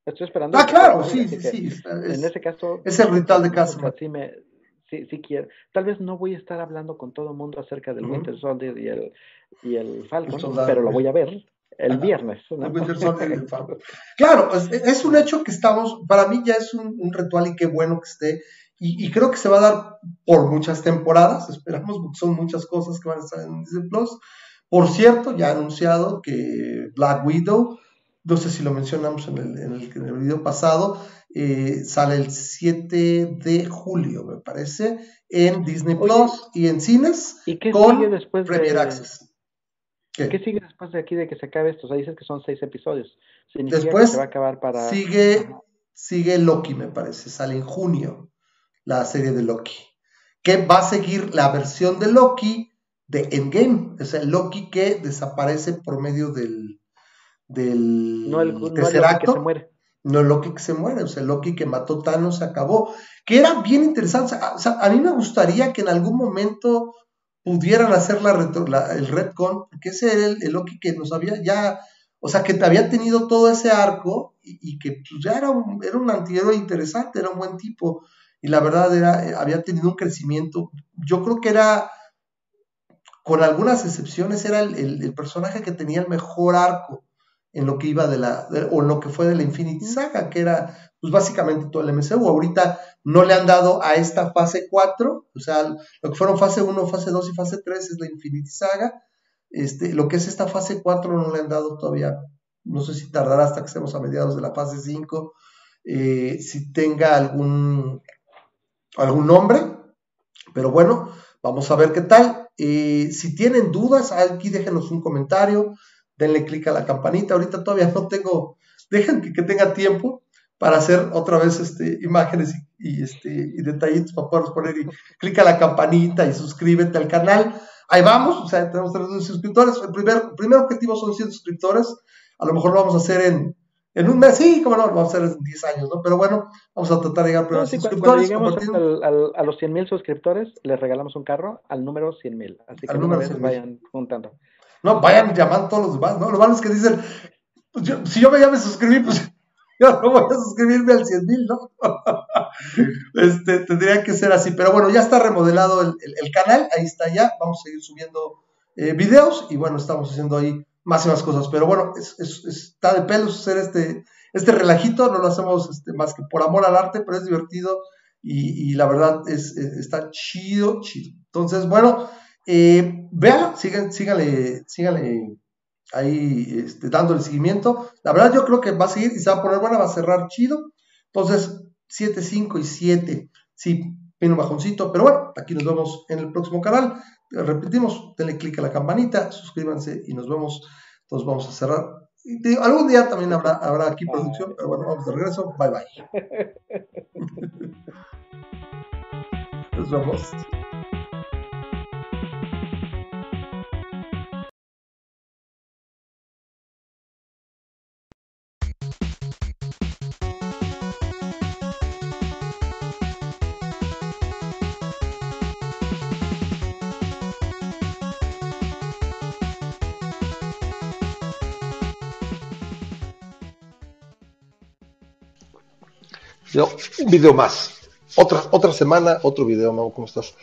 [0.04, 0.58] Estoy esperando.
[0.58, 1.82] Ah, claro, sí, sí, sí.
[1.84, 2.80] en ese caso.
[2.84, 3.94] Es el ritual de casa.
[3.98, 4.32] Sí, me,
[4.88, 5.48] sí, sí quiero.
[5.72, 8.76] Tal vez no voy a estar hablando con todo el mundo acerca del Winter Soldier
[8.78, 9.12] y el,
[9.62, 11.44] y el Falcon, pero lo voy a ver
[11.78, 12.42] el viernes.
[14.16, 18.00] claro, es, un hecho que estamos, para mí ya es un, ritual y qué bueno
[18.00, 18.42] que esté.
[18.82, 22.98] Y, creo que se va a dar por muchas temporadas, esperamos, porque son muchas cosas
[22.98, 24.18] que van a estar en Disney Plus.
[24.70, 27.78] Por cierto, ya ha anunciado que Black Widow,
[28.24, 30.98] no sé si lo mencionamos en el, en el, en el video pasado,
[31.34, 37.58] eh, sale el 7 de julio, me parece, en Disney Plus y en cines ¿y
[37.58, 38.80] qué con sigue después Premier de...
[38.80, 39.30] Access.
[40.10, 40.26] ¿Qué?
[40.42, 41.86] sigue después de aquí de que se acabe esto?
[41.86, 43.18] O sea, dices que son seis episodios.
[43.52, 44.88] Después se va a acabar para...
[44.88, 45.50] sigue,
[45.92, 48.29] sigue Loki, me parece, sale en junio
[48.90, 49.78] la serie de Loki,
[50.42, 52.72] que va a seguir la versión de Loki
[53.06, 56.80] de Endgame, o sea, el Loki que desaparece por medio del,
[57.46, 59.32] del no el, no tercer acto.
[59.32, 59.70] Que se muere
[60.02, 62.94] no Loki que se muere, o sea, Loki que mató Thanos se acabó,
[63.26, 66.94] que era bien interesante, o sea, a mí me gustaría que en algún momento
[67.44, 68.32] pudieran hacer la,
[68.92, 71.80] el retcon, porque ese era el, Loki que nos había ya,
[72.18, 75.98] o sea, que había tenido todo ese arco y, que pues, ya era un, era
[75.98, 78.02] un antihéroe interesante, era un buen tipo,
[78.40, 81.90] y la verdad era, había tenido un crecimiento, yo creo que era,
[83.24, 87.04] con algunas excepciones, era el personaje que tenía el mejor arco,
[87.52, 90.30] en lo que iba de la, o en lo que fue de la Infinity Saga,
[90.30, 92.28] que era pues básicamente todo el MCU.
[92.28, 96.62] Ahorita no le han dado a esta fase 4, o sea, lo que fueron fase
[96.62, 99.02] 1, fase 2 y fase 3 es la Infinity Saga.
[99.50, 102.16] Este, lo que es esta fase 4 no le han dado todavía,
[102.64, 105.32] no sé si tardará hasta que estemos a mediados de la fase 5,
[105.84, 108.00] eh, si tenga algún,
[108.96, 109.60] algún nombre,
[110.54, 111.10] pero bueno,
[111.42, 112.48] vamos a ver qué tal.
[112.56, 115.74] Eh, si tienen dudas, aquí déjenos un comentario
[116.20, 117.34] denle clic a la campanita.
[117.34, 118.58] Ahorita todavía no tengo,
[118.90, 120.22] dejen que, tenga tiempo
[120.58, 124.86] para hacer otra vez este, imágenes y, este, y detallitos para poderlos poner y
[125.18, 127.60] clica la campanita y suscríbete al canal.
[127.88, 129.74] Ahí vamos, o sea, tenemos 300 suscriptores.
[129.82, 131.92] El primer, primer objetivo son 100 suscriptores.
[132.38, 133.56] A lo mejor lo vamos a hacer en,
[133.92, 136.00] en un mes, sí, como no, vamos a hacer en 10 años, ¿no?
[136.00, 138.30] Pero bueno, vamos a tratar de llegar primero a los suscriptores.
[138.30, 142.38] Cuando lleguemos al, a los 100 mil suscriptores, les regalamos un carro al número 100
[142.38, 142.58] mil.
[142.68, 144.32] Así que número vayan juntando.
[144.84, 146.30] No, vayan llamando todos los demás, ¿no?
[146.30, 147.00] Lo malo es que dicen,
[147.72, 149.28] pues si yo me ya me suscribí, pues
[149.80, 151.72] yo no voy a suscribirme al 100 mil, ¿no?
[153.14, 154.52] este, tendría que ser así.
[154.52, 157.32] Pero bueno, ya está remodelado el, canal, ahí está ya.
[157.40, 158.44] Vamos a seguir subiendo
[158.76, 161.48] eh, videos y bueno, estamos haciendo ahí más y más cosas.
[161.48, 166.22] Pero bueno, está de pelos hacer este, este relajito, no lo hacemos este, más que
[166.30, 167.80] por amor al arte, pero es divertido
[168.22, 171.16] y, la verdad es, está chido, chido.
[171.26, 172.08] Entonces, bueno,
[172.46, 175.38] eh, vean, síganle, síganle
[175.92, 177.90] ahí este, dándole seguimiento.
[178.02, 179.86] La verdad yo creo que va a seguir y se va a poner buena, va
[179.86, 180.72] a cerrar chido.
[181.12, 186.20] Entonces, 7, 5 y 7, sí, viene un bajoncito, pero bueno, aquí nos vemos en
[186.20, 187.02] el próximo canal.
[187.30, 190.68] Repetimos, denle click a la campanita, suscríbanse y nos vemos.
[191.02, 192.08] Entonces vamos a cerrar.
[192.60, 195.54] algún día también habrá, habrá aquí producción, pero bueno, vamos de regreso.
[195.58, 195.86] Bye bye.
[199.76, 200.32] nos vemos.
[226.66, 227.72] Un video más.
[228.16, 230.34] Otra, otra semana, otro video, Mau, ¿cómo estás?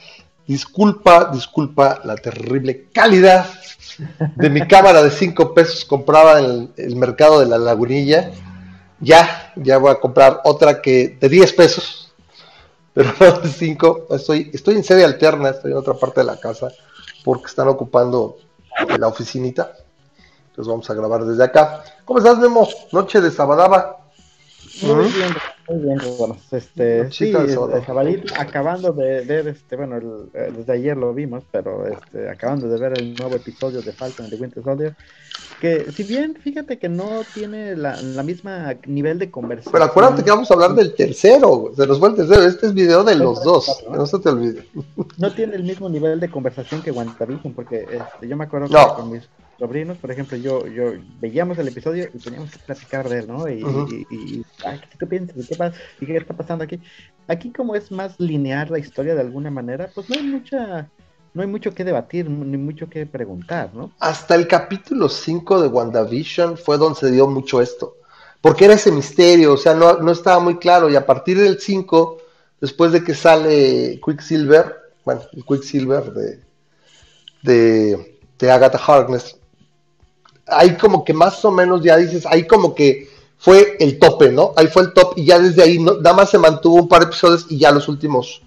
[0.48, 3.46] Disculpa, disculpa la terrible calidad
[4.36, 8.32] de mi cámara de 5 pesos comprada en el, mercado de la lagunilla.
[9.00, 12.14] Ya, ya voy a comprar otra que de 10 pesos,
[12.94, 14.08] pero no de 5.
[14.12, 16.70] Estoy, estoy en sede alterna, estoy en otra parte de la casa
[17.26, 18.38] porque están ocupando
[18.98, 19.74] la oficinita.
[20.50, 21.84] Entonces vamos a grabar desde acá.
[22.06, 22.68] ¿Cómo estás, Memo?
[22.94, 23.98] Noche de Sabadaba.
[24.82, 25.36] Muy bien,
[25.70, 27.34] muy bien, bueno, este, sí,
[27.86, 29.98] Jabalí, acabando de ver, este, bueno,
[30.34, 34.30] eh, desde ayer lo vimos, pero este, acabando de ver el nuevo episodio de Falcon
[34.30, 34.96] de Winter Soldier,
[35.60, 39.74] que si bien, fíjate que no tiene la, la misma nivel de conversación.
[39.74, 42.74] Pero acuérdate que vamos a hablar del tercero, se nos fue el tercero, este es
[42.74, 44.66] video de los dos, no se te olvide.
[45.18, 48.96] No tiene el mismo nivel de conversación que WandaVision, porque este, yo me acuerdo que
[48.96, 49.28] con mis
[49.58, 53.48] sobrinos, por ejemplo, yo, yo veíamos el episodio y teníamos que platicar de él, ¿no?
[53.50, 53.64] Y,
[54.10, 54.46] y,
[55.00, 55.48] ¿qué piensas?
[55.48, 55.78] ¿Qué pasa?
[56.00, 56.80] ¿Y qué está pasando aquí?
[57.28, 60.90] Aquí como es más lineal la historia de alguna manera, pues no hay mucha,
[61.34, 63.92] no hay mucho que debatir, ni mucho que preguntar, ¿no?
[64.00, 67.96] Hasta el capítulo 5 de WandaVision fue donde se dio mucho esto,
[68.42, 71.60] porque era ese misterio, o sea, no, no estaba muy claro, y a partir del
[71.60, 72.18] 5,
[72.62, 76.40] después de que sale Quicksilver, bueno, el Quicksilver de,
[77.42, 79.37] de, de Agatha Harkness,
[80.48, 84.54] ahí como que más o menos ya dices, ahí como que fue el tope, ¿no?
[84.56, 87.08] Ahí fue el top y ya desde ahí nada más se mantuvo un par de
[87.08, 88.42] episodios y ya los últimos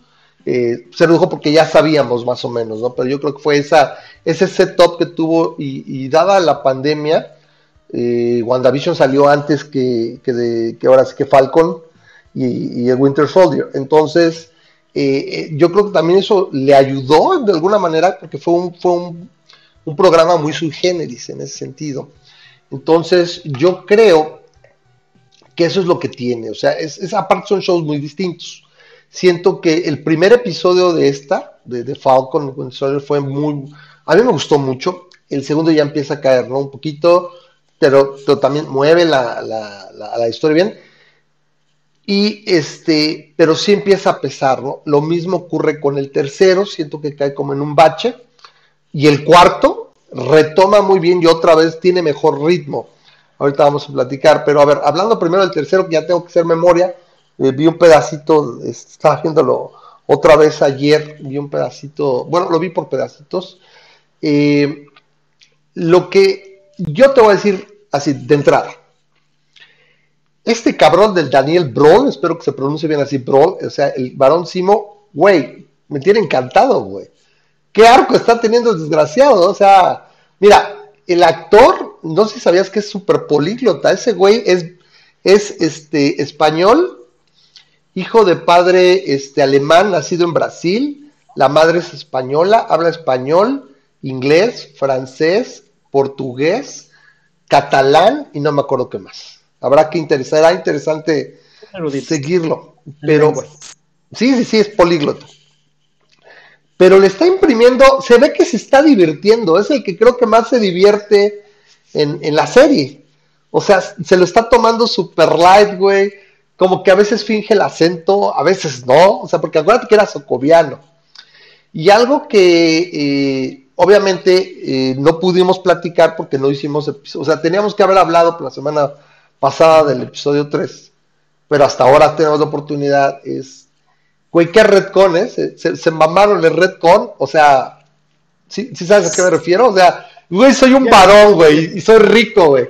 [0.46, 2.94] eh, se redujo porque ya sabíamos más o menos, ¿no?
[2.94, 7.34] Pero yo creo que fue esa, ese setup que tuvo y, dada la pandemia,
[7.92, 11.82] eh, WandaVision salió antes que, que, de, que ahora sí que Falcon
[12.34, 13.68] y, el Winter Soldier.
[13.74, 14.50] Entonces,
[14.94, 18.92] eh, yo creo que también eso le ayudó de alguna manera porque fue un, fue
[18.92, 19.30] un
[19.84, 22.10] un programa muy sui generis en ese sentido.
[22.70, 24.42] Entonces, yo creo
[25.54, 26.50] que eso es lo que tiene.
[26.50, 28.64] O sea, es, aparte son shows muy distintos.
[29.08, 32.54] Siento que el primer episodio de esta, de, de Falcon,
[33.04, 33.72] fue muy.
[34.06, 35.08] A mí me gustó mucho.
[35.28, 36.58] El segundo ya empieza a caer, ¿no?
[36.58, 37.30] Un poquito,
[37.78, 40.80] pero, también mueve la, la, historia bien.
[42.06, 44.82] Y este, pero sí empieza a pesar, ¿no?
[44.84, 48.16] Lo mismo ocurre con el tercero, siento que cae como en un bache.
[48.92, 52.88] Y el cuarto retoma muy bien y otra vez tiene mejor ritmo.
[53.38, 56.28] Ahorita vamos a platicar, pero a ver, hablando primero del tercero, que ya tengo que
[56.28, 56.94] hacer memoria,
[57.38, 59.72] eh, vi un pedacito, estaba haciéndolo
[60.06, 63.60] otra vez ayer, vi un pedacito, bueno, lo vi por pedacitos.
[64.20, 64.86] Eh,
[65.74, 68.70] lo que yo te voy a decir así, de entrada,
[70.44, 74.12] este cabrón del Daniel Broll, espero que se pronuncie bien así, Broll, o sea, el
[74.16, 77.08] varón Simo, güey, me tiene encantado, güey
[77.72, 79.50] qué arco está teniendo el desgraciado.
[79.50, 80.08] O sea,
[80.38, 83.92] mira, el actor, no sé si sabías que es súper políglota.
[83.92, 84.66] Ese güey es,
[85.24, 87.06] es este, español,
[87.94, 91.12] hijo de padre este, alemán, nacido en Brasil.
[91.36, 96.90] La madre es española, habla español, inglés, francés, portugués,
[97.48, 99.40] catalán y no me acuerdo qué más.
[99.60, 101.40] Habrá que interesar, era interesante
[102.06, 102.76] seguirlo.
[103.00, 103.32] Pero
[104.12, 105.26] sí, sí, sí, es políglota.
[106.80, 110.24] Pero le está imprimiendo, se ve que se está divirtiendo, es el que creo que
[110.24, 111.44] más se divierte
[111.92, 113.04] en, en la serie.
[113.50, 116.10] O sea, se lo está tomando super light, güey.
[116.56, 119.18] Como que a veces finge el acento, a veces no.
[119.20, 120.80] O sea, porque acuérdate que era socoviano.
[121.70, 127.20] Y algo que eh, obviamente eh, no pudimos platicar porque no hicimos episodio.
[127.20, 128.90] O sea, teníamos que haber hablado la semana
[129.38, 130.92] pasada del episodio 3.
[131.46, 133.20] Pero hasta ahora tenemos la oportunidad.
[133.22, 133.66] Es,
[134.30, 135.34] güey, ¿qué redcon es?
[135.34, 137.12] Se, se, mamaron el redcon.
[137.18, 137.80] O sea,
[138.48, 139.68] ¿sí, ¿sí sabes a qué me refiero?
[139.68, 142.68] O sea, güey, soy un varón, güey, y soy rico, güey.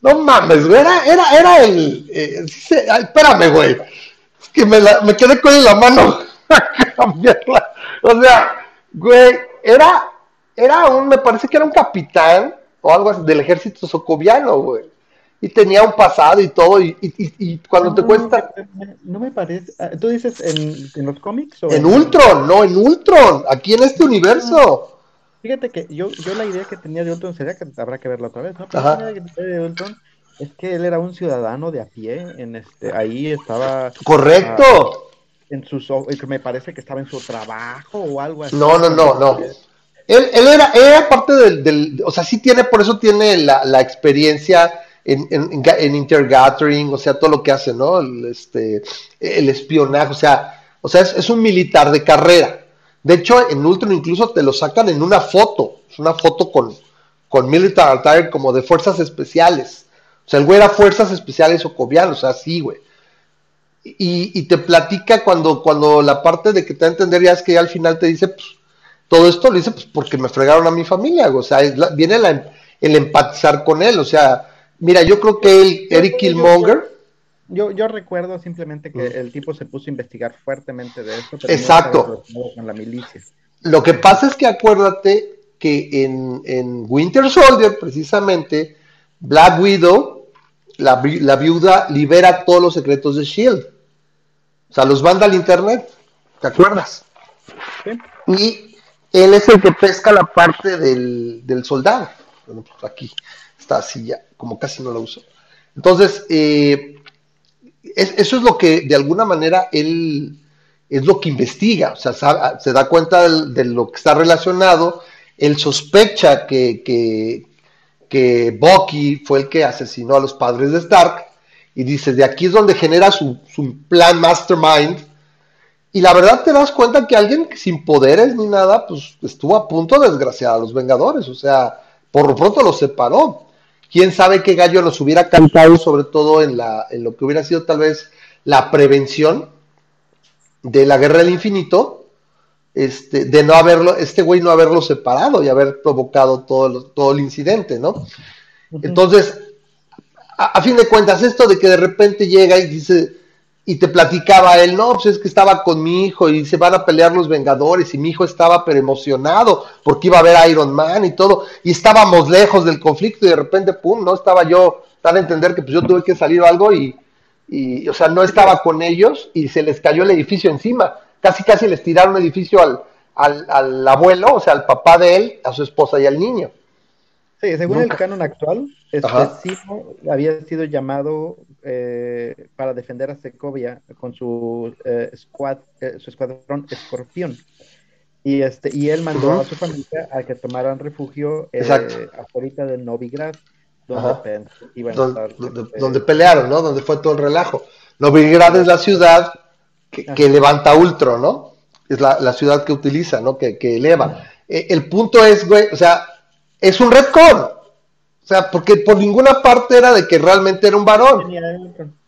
[0.00, 2.10] No mames, güey, era, era, era el.
[2.12, 3.72] Eh, espérame, güey.
[4.40, 6.18] Es que me, la, me quedé con la mano
[6.96, 7.72] cambiarla.
[8.02, 10.10] O sea, güey, era,
[10.54, 14.84] era un, me parece que era un capitán o algo así del ejército socoviano, güey.
[15.44, 18.50] Y tenía un pasado y todo, y, y, y cuando no, te cuesta.
[19.02, 19.74] No me parece.
[19.78, 21.62] Ah, ¿Tú dices en, en los cómics?
[21.62, 25.00] O en Ultron, no, en Ultron, aquí en este universo.
[25.42, 28.28] Fíjate que yo, yo la idea que tenía de Ultron sería que habrá que verlo
[28.28, 28.66] otra vez, ¿no?
[28.70, 29.98] Pero la idea que tenía de Ultron
[30.40, 33.92] es que él era un ciudadano de a pie, en este, ahí estaba.
[34.02, 34.62] Correcto.
[34.62, 38.56] Uh, en su, que me parece que estaba en su trabajo o algo así.
[38.56, 39.38] No, no, no, no.
[39.38, 43.62] Él, él era, era parte del, del, o sea, sí tiene, por eso tiene la,
[43.66, 44.72] la experiencia
[45.04, 48.00] en, en, en, intergathering, o sea, todo lo que hace, ¿no?
[48.00, 48.82] El, este,
[49.20, 52.66] el espionaje, o sea, o sea, es, un militar de carrera.
[53.02, 55.80] De hecho, en Ultron incluso te lo sacan en una foto.
[55.90, 56.74] Es una foto con,
[57.28, 59.86] con Militar Attire como de fuerzas especiales.
[60.26, 62.78] O sea, el güey era fuerzas especiales socovianos, o sea, sí, güey.
[63.82, 67.32] Y, y, te platica cuando, cuando la parte de que te va a entender ya
[67.32, 68.46] es que ya al final te dice, pues,
[69.08, 71.60] todo esto lo dice pues porque me fregaron a mi familia, o sea,
[71.94, 74.48] viene la, el empatizar con él, o sea,
[74.84, 76.92] mira, yo creo que él, Eric Killmonger...
[77.48, 81.36] Yo, yo recuerdo simplemente que el tipo se puso a investigar fuertemente de esto.
[81.40, 82.22] Pero Exacto.
[82.32, 83.22] No con la milicia.
[83.62, 88.76] Lo que pasa es que acuérdate que en, en Winter Soldier, precisamente,
[89.20, 90.28] Black Widow,
[90.78, 93.66] la, la, viuda, libera todos los secretos de Shield.
[94.70, 95.88] O sea, los manda al internet.
[96.40, 97.04] ¿Te acuerdas?
[97.84, 97.98] Sí.
[98.26, 98.76] Y
[99.12, 102.08] él es el que pesca la parte del, del soldado.
[102.46, 103.10] Bueno, pues aquí
[103.58, 105.22] está así ya, como casi no lo uso.
[105.76, 106.96] Entonces, eh,
[107.82, 110.38] es, eso es lo que de alguna manera él
[110.88, 112.12] es lo que investiga, o sea,
[112.60, 115.02] se da cuenta de, de, lo que está relacionado,
[115.36, 117.46] él sospecha que, que,
[118.08, 121.24] que, Bucky fue el que asesinó a los padres de Stark,
[121.74, 124.98] y dice, de aquí es donde genera su, su plan mastermind,
[125.90, 129.66] y la verdad te das cuenta que alguien sin poderes ni nada, pues estuvo a
[129.66, 131.80] punto de desgraciar a los Vengadores, o sea,
[132.14, 133.42] por lo pronto los separó.
[133.90, 137.42] Quién sabe qué gallo nos hubiera cantado, sobre todo en, la, en lo que hubiera
[137.42, 138.08] sido tal vez
[138.44, 139.48] la prevención
[140.62, 142.06] de la guerra del infinito,
[142.72, 147.10] este, de no haberlo, este güey no haberlo separado y haber provocado todo, lo, todo
[147.10, 148.06] el incidente, ¿no?
[148.70, 149.36] Entonces,
[150.38, 153.12] a, a, fin de cuentas, esto de que de repente llega y dice,
[153.66, 156.74] y te platicaba él, no, pues es que estaba con mi hijo y se van
[156.74, 160.46] a pelear los Vengadores y mi hijo estaba pero emocionado porque iba a ver a
[160.48, 164.42] Iron Man y todo, y estábamos lejos del conflicto y de repente, pum, no estaba
[164.44, 166.94] yo, dar a entender que pues yo tuve que salir o algo y,
[167.48, 171.42] y, o sea, no estaba con ellos y se les cayó el edificio encima, casi
[171.42, 172.82] casi les tiraron el edificio al,
[173.14, 176.50] al, al abuelo, o sea, al papá de él, a su esposa y al niño.
[177.40, 177.94] Sí, según Nunca.
[177.94, 179.08] el canon actual, este
[179.42, 186.10] Simo había sido llamado eh, para defender a Secovia con su eh, squad, eh, su
[186.10, 187.36] escuadrón Escorpión.
[188.22, 189.40] Y este, y él mandó uh -huh.
[189.40, 191.60] a su familia a que tomaran refugio eh,
[192.18, 193.34] afuera de Novigrad,
[193.86, 196.62] donde, iban a estar, donde, este, donde, pelearon, ¿no?
[196.62, 197.64] Donde fue todo el relajo.
[197.98, 199.32] Novigrad es la ciudad
[199.90, 201.54] que, que levanta Ultron, ¿no?
[201.88, 203.36] Es la, la, ciudad que utiliza, ¿no?
[203.36, 204.24] Que, que eleva.
[204.48, 206.06] el punto es, güey, o sea,
[206.60, 207.53] es un redcon.
[208.24, 211.30] O sea, porque por ninguna parte era de que realmente era un varón.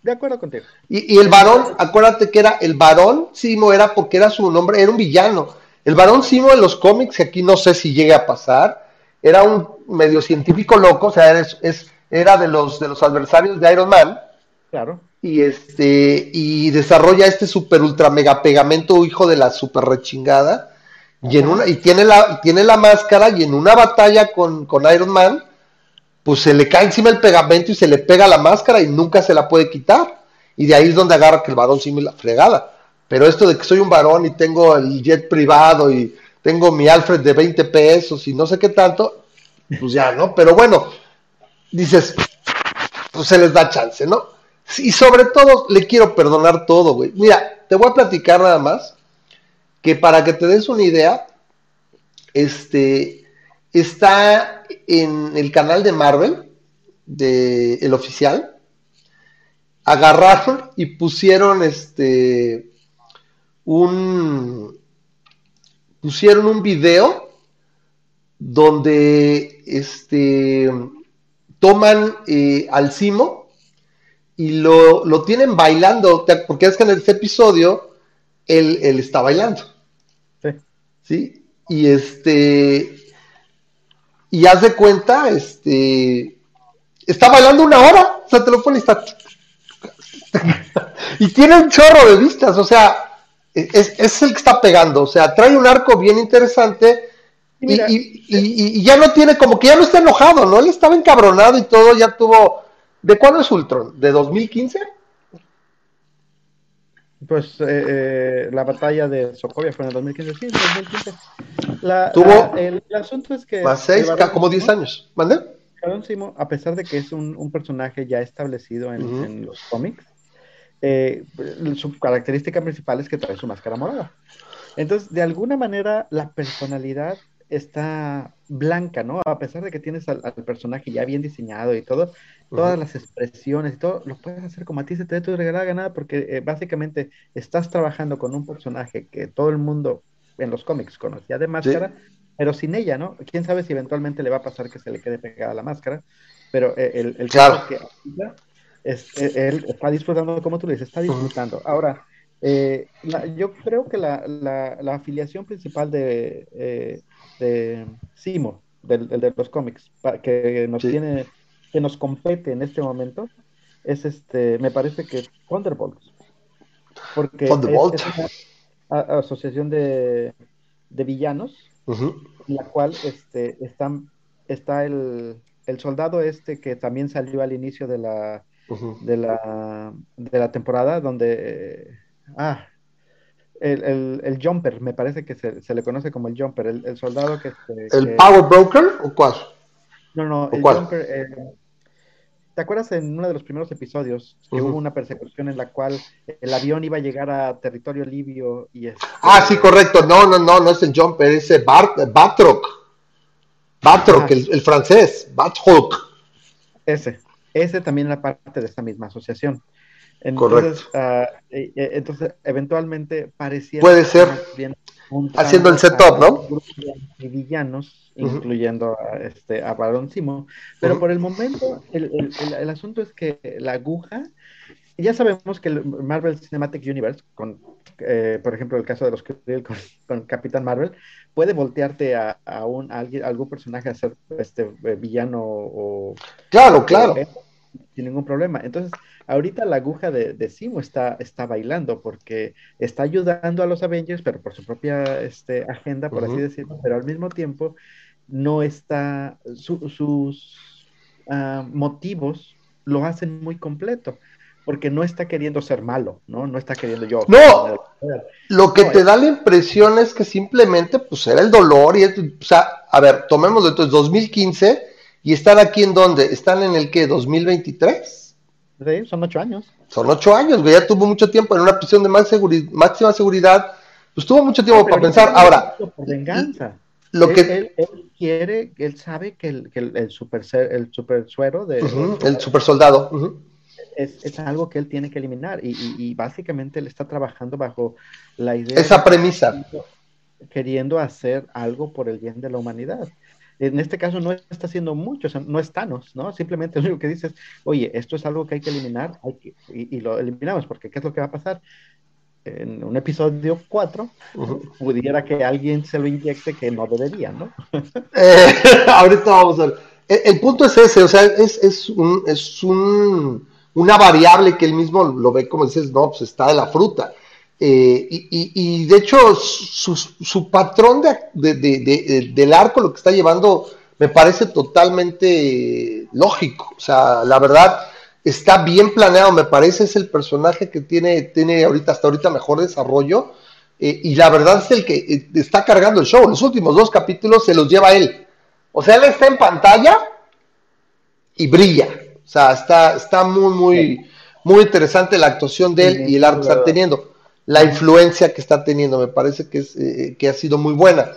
[0.03, 0.65] De acuerdo contigo.
[0.89, 4.81] Y, y el varón, acuérdate que era el varón Simo, era porque era su nombre,
[4.81, 5.49] era un villano.
[5.85, 8.89] El varón Simo en los cómics, que aquí no sé si llegue a pasar,
[9.23, 13.61] era un medio científico loco, o sea, es, es, era de los, de los adversarios
[13.61, 14.19] de Iron Man.
[14.71, 15.01] Claro.
[15.21, 20.73] Y este, y desarrolla este super ultra mega pegamento, hijo de la super rechingada.
[21.23, 24.91] Y, en una, y tiene, la, tiene la máscara y en una batalla con, con
[24.93, 25.43] Iron Man,
[26.27, 29.23] pues se le cae encima el pegamento y se le pega la máscara y nunca
[29.23, 30.25] se la puede quitar.
[30.57, 32.77] Y de ahí es donde agarra que el varón sí me la fregada.
[33.07, 36.89] Pero esto de que soy un varón y tengo el jet privado y tengo mi
[36.89, 39.23] Alfred de 20 pesos y no sé qué tanto,
[39.79, 40.35] pues ya, ¿no?
[40.35, 40.91] Pero bueno,
[41.71, 42.17] dices,
[43.13, 44.31] pues se les da chance, ¿no?
[44.79, 47.13] Y sobre todo, le quiero perdonar todo, güey.
[47.15, 48.97] Mira, te voy a platicar nada más
[49.81, 51.29] que para que te des una idea,
[52.35, 53.26] este
[53.81, 56.53] está en el canal de Marvel,
[57.05, 58.57] de el oficial,
[59.85, 62.73] agarraron y pusieron este
[63.65, 64.77] un
[66.01, 67.31] pusieron un video
[68.39, 70.71] donde este
[71.59, 73.49] toman eh, al Simo
[74.37, 77.95] y lo, lo, tienen bailando, porque es que en este episodio
[78.47, 79.63] él, él está bailando.
[80.43, 80.49] Sí.
[81.03, 81.47] ¿sí?
[81.71, 82.96] Y este,
[84.37, 86.37] y haz de cuenta, este,
[87.07, 89.03] está bailando una hora, o sea, te lo pone y está,
[91.19, 93.15] y tiene un chorro de vistas, o sea,
[93.55, 97.09] es, es, el que está pegando, o sea, trae un arco bien interesante
[97.61, 100.59] y, y, y, ya no tiene, como que ya no está enojado, ¿no?
[100.59, 102.63] Él estaba encabronado y todo, ya tuvo,
[103.01, 103.99] ¿de cuándo es Ultron?
[103.99, 104.79] ¿De 2015?
[107.27, 111.13] Pues eh, eh, la batalla de Sokovia fue en el 2015, sí, 2015.
[111.81, 113.63] La, Tuvo el, asunto es que...
[113.63, 115.41] Más seis, como 10 años, ¿mande?
[116.03, 119.25] Simo, a pesar de que es un, un personaje ya establecido en, uh -huh.
[119.25, 120.05] en los cómics,
[120.83, 121.25] eh,
[121.77, 124.13] su característica principal es que trae su máscara morada.
[124.77, 129.23] Entonces, de alguna manera, la personalidad está blanca, ¿no?
[129.25, 132.13] A pesar de que tienes al, al personaje ya bien diseñado y todo,
[132.51, 132.81] todas uh -huh.
[132.81, 135.65] las expresiones y todo, lo puedes hacer como a ti se te dé tu regalada
[135.65, 140.03] ganada, porque eh, básicamente estás trabajando con un personaje que todo el mundo
[140.39, 142.17] en los cómics conocía de máscara, sí.
[142.37, 143.17] pero sin ella, ¿no?
[143.31, 146.03] Quién sabe si eventualmente le va a pasar que se le quede pegada la máscara,
[146.53, 147.67] pero eh, el, el claro.
[147.69, 147.79] que
[148.85, 151.57] es, eh, él está disfrutando, como tú le dices, está disfrutando.
[151.57, 151.71] Uh -huh.
[151.71, 152.05] Ahora,
[152.41, 157.01] eh, la, yo creo que la, la, la afiliación principal de, eh,
[157.41, 159.91] de Simo, del, del, de los cómics,
[160.23, 160.91] que nos sí.
[160.91, 161.25] tiene,
[161.77, 163.29] que nos compete en este momento,
[163.85, 166.11] es este, me parece que Thunderbolts.
[167.15, 167.97] Porque Thunderbolt.
[167.97, 168.47] es, es
[168.89, 170.33] una asociación de,
[170.89, 171.55] de villanos,
[171.85, 172.15] uh -huh.
[172.49, 174.11] en la cual este, están,
[174.49, 179.01] está el, el soldado este que también salió al inicio de la, uh -huh.
[179.03, 181.91] de la, de la temporada, donde
[182.39, 182.69] Ah,
[183.61, 186.87] el, el, el, Jumper, me parece que se, se, le conoce como el Jumper, el,
[186.87, 187.53] el soldado que,
[187.93, 188.13] ¿El que...
[188.15, 189.35] Power Broker o cuál?
[190.15, 190.77] No, no, el cuál?
[190.79, 191.01] Jumper.
[191.03, 191.27] Eh,
[192.57, 194.71] ¿Te acuerdas en uno de los primeros episodios que uh -huh.
[194.71, 196.01] hubo una persecución en la cual
[196.41, 199.07] el avión iba a llegar a territorio libio y este...
[199.21, 200.07] Ah, sí, correcto.
[200.07, 202.67] No, no, no, no es el Jumper, es Bart, Batroc.
[203.83, 205.97] Batroc, el, el, francés, Batroc.
[206.87, 207.21] Ese,
[207.53, 209.63] ese también era parte de esta misma asociación.
[210.23, 214.29] Entonces, uh, entonces eventualmente parecía puede ser
[215.37, 216.45] haciendo el setup, ¿no?
[217.19, 218.37] De villanos, uh -huh.
[218.37, 220.47] incluyendo a, este, a Baron Simo,
[220.81, 221.01] pero uh -huh.
[221.01, 224.25] por el momento el, el, el, el, asunto es que la aguja,
[224.99, 227.61] ya sabemos que el Marvel Cinematic Universe, con,
[227.99, 229.77] eh, por ejemplo, el caso de los con,
[230.07, 230.93] con Capitán Marvel,
[231.35, 234.65] puede voltearte a, a, un, a, alguien, algún personaje a ser este,
[234.97, 236.15] villano o...
[236.51, 237.17] Claro, claro.
[237.17, 237.29] Eh,
[237.95, 238.61] sin ningún problema.
[238.63, 238.91] Entonces,
[239.27, 244.23] ahorita la aguja de, de Simo está, está bailando porque está ayudando a los Avengers,
[244.23, 246.33] pero por su propia este, agenda, por uh -huh.
[246.33, 247.75] así decirlo, pero al mismo tiempo
[248.29, 250.87] no está, su, sus
[251.27, 254.19] uh, motivos lo hacen muy completo,
[254.65, 256.47] porque no está queriendo ser malo, ¿no?
[256.47, 257.21] No está queriendo yo.
[257.29, 257.79] No,
[258.49, 259.05] lo que no, te es...
[259.05, 262.11] da la impresión es que simplemente, pues era el dolor y, o
[262.41, 264.83] sea, a ver, tomemos entonces 2015
[265.23, 268.26] y están aquí en dónde, están en el que, 2023.
[268.85, 269.65] Sí, son ocho años.
[269.89, 273.13] Son ocho años, güey, ya tuvo mucho tiempo en una prisión de más seguri máxima
[273.13, 273.73] seguridad,
[274.15, 275.33] pues tuvo mucho tiempo no, para pensar.
[275.35, 276.77] Ahora, por venganza.
[277.13, 277.41] Lo él, que...
[277.41, 281.83] Él, él, quiere, él sabe que el, que el, el super, el super suero de...
[281.83, 283.09] Uh -huh, el super soldado.
[283.13, 283.37] Uh -huh.
[283.97, 287.57] es, es, algo que él tiene que eliminar y, y, y, básicamente él está trabajando
[287.57, 287.95] bajo
[288.37, 288.79] la idea...
[288.79, 289.67] Esa premisa.
[290.51, 293.09] Queriendo hacer algo por el bien de la humanidad
[293.59, 296.33] en este caso no está haciendo mucho, o sea, no es Thanos, ¿no?
[296.33, 297.35] Simplemente lo único que dices,
[297.65, 300.91] oye, esto es algo que hay que eliminar hay que, y, y, lo eliminamos, porque
[300.91, 301.61] ¿qué es lo que va a pasar?
[302.45, 304.79] En un episodio 4, uh -huh.
[304.79, 307.53] pudiera que alguien se lo inyecte que no debería, ¿no?
[308.15, 308.55] eh,
[308.87, 309.79] ahorita vamos a ver.
[310.07, 314.65] El, el, punto es ese, o sea, es, es, un, es un, una variable que
[314.65, 317.13] él mismo lo ve como dices, no, pues está de la fruta.
[317.59, 322.93] Eh, y, y, y, de hecho, su, su patrón de, de, de, del arco, lo
[322.93, 326.75] que está llevando, me parece totalmente lógico.
[326.77, 327.81] O sea, la verdad,
[328.25, 332.61] está bien planeado, me parece, es el personaje que tiene, tiene ahorita, hasta ahorita mejor
[332.61, 333.33] desarrollo.
[333.79, 336.29] Eh, y la verdad es el que eh, está cargando el show.
[336.29, 338.27] Los últimos dos capítulos se los lleva él.
[338.73, 339.99] O sea, él está en pantalla
[341.37, 341.89] y brilla.
[342.25, 344.11] O sea, está, está muy, muy,
[344.45, 347.13] muy interesante la actuación de él y el arco que está teniendo,
[347.47, 351.13] la influencia que está teniendo, me parece que, es, eh, que ha sido muy buena.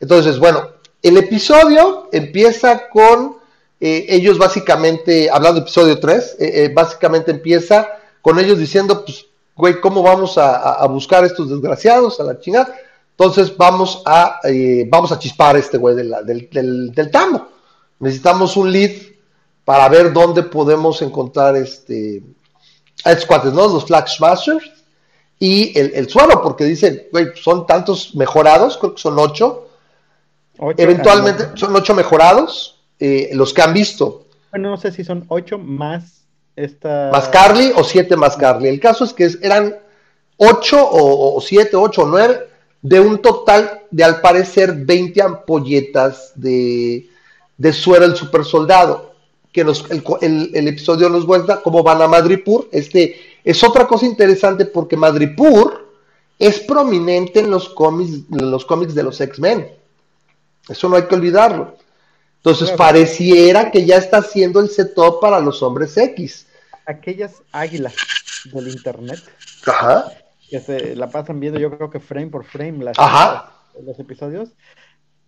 [0.00, 0.68] Entonces, bueno,
[1.02, 3.36] el episodio empieza con
[3.80, 7.86] eh, ellos básicamente, hablando de episodio 3, eh, básicamente empieza
[8.22, 12.74] con ellos diciendo, pues, güey, ¿cómo vamos a, buscar a estos desgraciados, a la chingada?
[13.10, 14.40] Entonces vamos a,
[14.88, 17.46] vamos a chispar a este güey del, del, del, tamo.
[18.00, 18.90] Necesitamos un lead
[19.64, 22.22] para ver dónde podemos encontrar este,
[23.04, 23.68] a estos cuates, ¿no?
[23.68, 24.83] Los Flag Smashers
[25.44, 29.68] y el, suelo, porque dice, güey, son tantos mejorados, creo que son ocho.
[30.78, 34.24] Eventualmente son ocho mejorados, eh, los que han visto.
[34.52, 36.24] Bueno, no sé si son ocho más
[36.56, 37.10] esta...
[37.12, 38.68] Más Carly o siete más Carly.
[38.68, 39.76] El caso es que eran
[40.38, 42.48] ocho o, siete, ocho o nueve,
[42.80, 47.06] de un total de al parecer 20 ampolletas de,
[47.58, 49.12] de suero el super soldado
[49.52, 52.68] que el, episodio nos muestra cómo van a Madripur.
[52.72, 55.92] Este es otra cosa interesante porque Madripur
[56.38, 59.70] es prominente en los cómics, en los cómics de los X-Men.
[60.68, 61.76] Eso no hay que olvidarlo.
[62.36, 66.46] Entonces pareciera que ya está haciendo el setup para los hombres X.
[66.86, 67.94] Aquellas águilas
[68.52, 69.20] del internet.
[69.66, 70.10] Ajá.
[70.48, 72.96] Que se la pasan viendo, yo creo que frame por frame las,
[73.82, 74.50] los episodios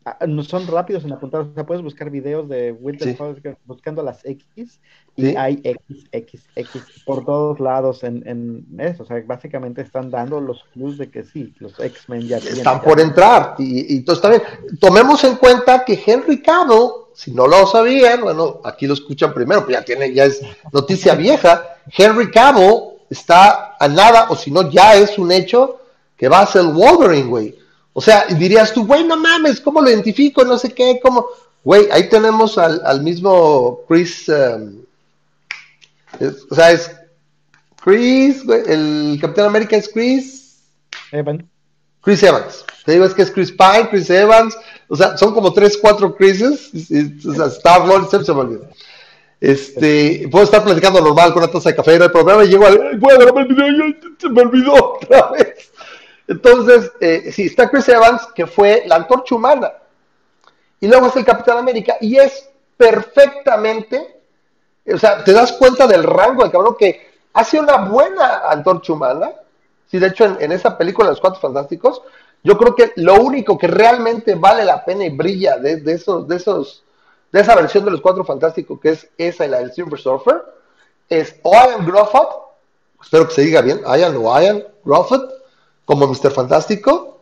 [0.06, 3.16] Ah, no son rápidos en apuntar, o sea, puedes buscar videos de Winter
[3.64, 4.80] buscando las X
[5.16, 10.10] y hay X, X, X por todos lados en, en, eso, o sea, básicamente están
[10.10, 14.22] dando los clues de que sí, los X-Men ya están por entrar y, y entonces
[14.22, 14.42] también
[14.78, 19.64] tomemos en cuenta que Henry Cavill, si no lo sabían, bueno, aquí lo escuchan primero,
[19.64, 20.42] pues ya tiene, ya es
[20.72, 25.80] noticia vieja, Henry Cavill está a nada, o si no, ya es un hecho
[26.16, 27.58] que va a ser Wolverine, güey.
[27.92, 30.44] O sea, dirías tú, güey, no mames, ¿cómo lo identifico?
[30.44, 31.26] No sé qué, ¿cómo?
[31.64, 34.82] Güey, ahí tenemos al, mismo Chris, um,
[36.50, 36.90] o sea, es
[37.82, 40.60] Chris, güey, el Capitán América es Chris.
[41.12, 41.44] Evans.
[42.02, 42.64] Chris Evans.
[42.84, 44.56] Te digo, es que es Chris Pine, Chris Evans,
[44.88, 46.70] o sea, son como tres, cuatro Chrises,
[47.26, 48.68] o sea, Star Lord, se me olvidó.
[49.40, 52.48] Este, puedo estar platicando normal con una taza de café y no hay problema, y
[52.48, 55.70] llego al, el video y se me olvidó otra vez.
[56.28, 59.72] Entonces, eh, sí, está Chris Evans, que fue la antorcha humana.
[60.80, 61.96] Y luego es el Capitán América.
[62.00, 64.15] Y es perfectamente,
[64.92, 69.32] o sea, te das cuenta del rango del cabrón que hace una buena antorcha humana.
[69.90, 72.02] Sí, de hecho, en, esa película, Los Cuatro Fantásticos,
[72.42, 76.36] yo creo que lo único que realmente vale la pena y brilla de, esos, de
[76.36, 76.82] esos,
[77.32, 80.42] de esa versión de Los Cuatro Fantásticos, que es esa y la del Silver Surfer,
[81.08, 82.28] es Ian Grufford,
[83.02, 85.30] espero que se diga bien, Ian o Ian Grufford,
[85.84, 86.32] como Mr.
[86.32, 87.20] Fantástico,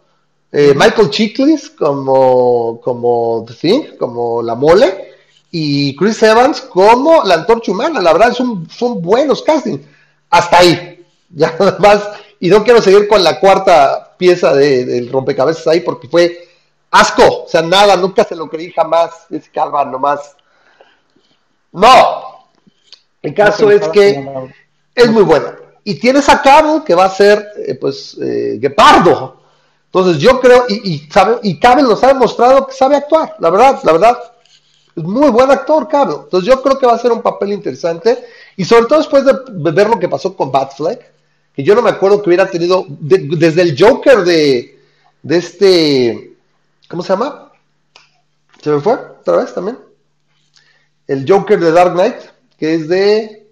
[0.52, 5.13] eh, Michael Chiklis como, como The como La Mole,
[5.56, 8.00] y Chris Evans como La Antorcha Humana.
[8.00, 9.86] La verdad, son, son buenos castings.
[10.30, 10.90] Hasta ahí.
[11.36, 12.10] Ya más.
[12.38, 16.48] Y no quiero seguir con la cuarta pieza del rompecabezas ahí porque fue
[16.92, 17.44] asco.
[17.44, 19.26] O sea, nada, nunca se lo creí jamás.
[19.30, 20.36] Es calma nomás.
[21.72, 22.46] No.
[23.20, 24.24] El caso es que
[24.94, 29.40] es muy bueno y tienes a Cabo que va a ser, eh, pues, eh, Guepardo.
[29.86, 33.80] Entonces yo creo, y, y, sabe, y nos ha demostrado que sabe actuar, la verdad,
[33.84, 34.18] la verdad.
[34.96, 36.22] Es muy buen actor, Cabo.
[36.24, 38.24] Entonces yo creo que va a ser un papel interesante.
[38.56, 39.32] Y sobre todo después de
[39.72, 41.12] ver lo que pasó con Batfleck,
[41.54, 44.78] que yo no me acuerdo que hubiera tenido, desde el Joker de,
[45.22, 46.36] de este,
[46.88, 47.52] ¿cómo se llama?
[48.62, 49.78] ¿Se me fue otra vez también?
[51.06, 52.16] El Joker de Dark Knight,
[52.58, 53.44] que es de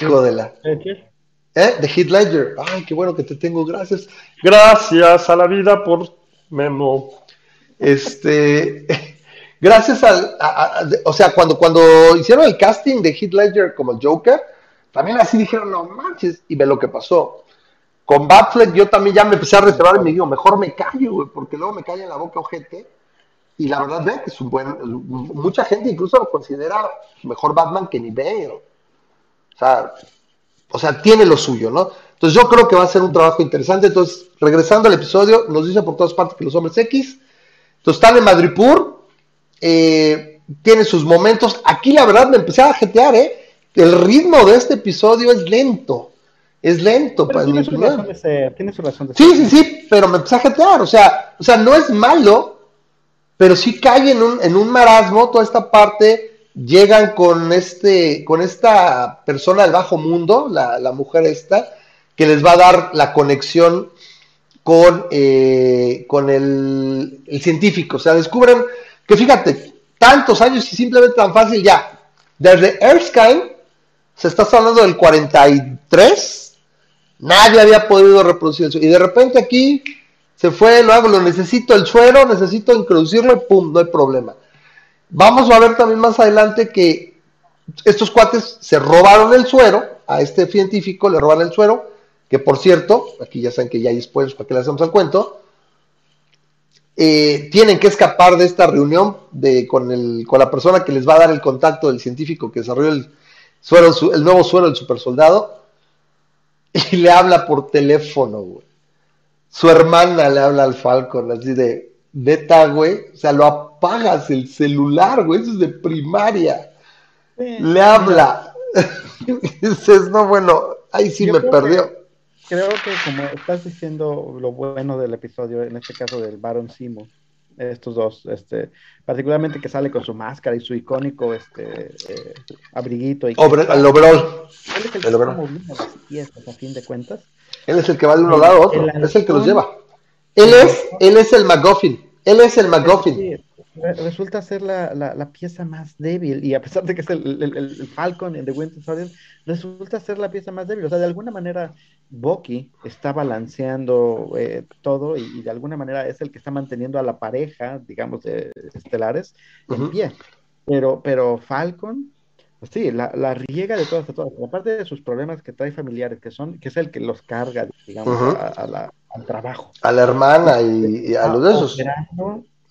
[0.00, 0.54] Hijo de la.
[0.64, 1.74] ¿Eh?
[1.80, 2.54] De Heath Ledger.
[2.58, 3.64] Ay, qué bueno que te tengo.
[3.64, 4.08] Gracias.
[4.42, 6.16] Gracias a la vida por
[6.50, 7.10] Memo.
[7.78, 8.86] Este.
[9.62, 10.36] Gracias al.
[11.04, 14.42] o sea, cuando, cuando hicieron el casting de Heath Ledger como Joker,
[14.90, 16.42] también así dijeron, no manches.
[16.48, 17.44] Y ve lo que pasó.
[18.04, 21.12] Con Batfleck yo también ya me empecé a reservar y me digo, mejor me callo,
[21.12, 22.88] güey, porque luego me cae en la boca ojete.
[23.56, 24.66] Y la verdad, ve que es un buen.
[24.82, 26.84] Mucha gente incluso lo considera
[27.22, 28.48] mejor Batman que ni Bale.
[28.48, 29.94] O sea,
[30.70, 31.88] o sea, tiene lo suyo, ¿no?
[32.14, 33.86] Entonces yo creo que va a ser un trabajo interesante.
[33.86, 37.20] Entonces, regresando al episodio, nos dice por todas partes que los hombres X.
[37.76, 39.01] Entonces están en Madripur,
[39.62, 41.60] eh, tiene sus momentos.
[41.64, 43.32] Aquí la verdad me empecé a jetear, ¿eh?
[43.74, 46.10] El ritmo de este episodio es lento.
[46.60, 49.86] Es lento para tiene, su razón de ser, tiene su razón de Sí, sí, sí,
[49.88, 50.82] pero me empecé a jetear.
[50.82, 52.68] O sea, o sea, no es malo,
[53.36, 58.40] pero sí cae en un, en un marasmo toda esta parte llegan con este, con
[58.42, 61.74] esta persona del bajo mundo, la, mujer esta,
[62.14, 63.90] que les va a dar la conexión
[64.62, 67.96] con, eh, con el, científico.
[67.96, 68.62] O sea, descubren
[69.12, 72.00] que fíjate, tantos años y simplemente tan fácil ya.
[72.38, 73.56] Desde Erskine
[74.14, 76.54] Se está hablando del 43.
[77.18, 78.78] Nadie había podido reproducir eso.
[78.78, 79.82] Y de repente aquí
[80.36, 84.34] se fue, lo hago, lo necesito el suero, necesito introducirlo pum, no hay problema.
[85.10, 87.20] Vamos a ver también más adelante que
[87.84, 91.92] estos cuates se robaron el suero, a este científico le robaron el suero,
[92.28, 94.90] que por cierto, aquí ya saben que ya hay spoilers para que le hacemos al
[94.90, 95.41] cuento,
[97.04, 101.08] eh, tienen que escapar de esta reunión de, con, el, con la persona que les
[101.08, 103.10] va a dar el contacto del científico que desarrolló el,
[103.60, 105.64] suero, el nuevo suero del supersoldado
[106.92, 108.64] y le habla por teléfono, güey.
[109.50, 114.46] Su hermana le habla al Falcon, así de, neta, güey, o sea, lo apagas el
[114.46, 116.70] celular, güey, eso es de primaria.
[117.36, 118.54] le habla.
[119.60, 122.01] Dices, no, bueno, ahí sí me perdió
[122.52, 127.08] creo que como estás diciendo lo bueno del episodio, en este caso del Baron Simo,
[127.56, 128.70] estos dos, este,
[129.06, 132.34] particularmente que sale con su máscara y su icónico este, eh,
[132.74, 133.30] abriguito.
[133.30, 134.18] Y Obre, el overall.
[134.76, 137.20] Él es el que el está moviendo las piezas, a fin de cuentas.
[137.66, 139.70] Él es el que va de uno lado a otro, es el que los lleva.
[140.34, 143.41] Él es, él es el McGuffin, él es el McGuffin
[143.74, 147.56] resulta ser la, la, pieza más débil, y a pesar de que es el, el,
[147.56, 149.10] el Falcon en The Winter Soldier,
[149.46, 150.84] resulta ser la pieza más débil.
[150.84, 151.74] O sea, de alguna manera,
[152.10, 157.02] Bucky está balanceando eh, todo y, de alguna manera es el que está manteniendo a
[157.02, 159.34] la pareja, digamos, de estelares
[159.68, 160.12] en pie.
[160.66, 162.12] Pero, pero Falcon,
[162.60, 164.32] pues sí, la, la, riega de todas a todas.
[164.46, 167.66] Aparte de sus problemas que trae familiares, que son, que es el que los carga,
[167.86, 169.72] digamos, a, la, al trabajo.
[169.80, 171.78] A la hermana y, a los de esos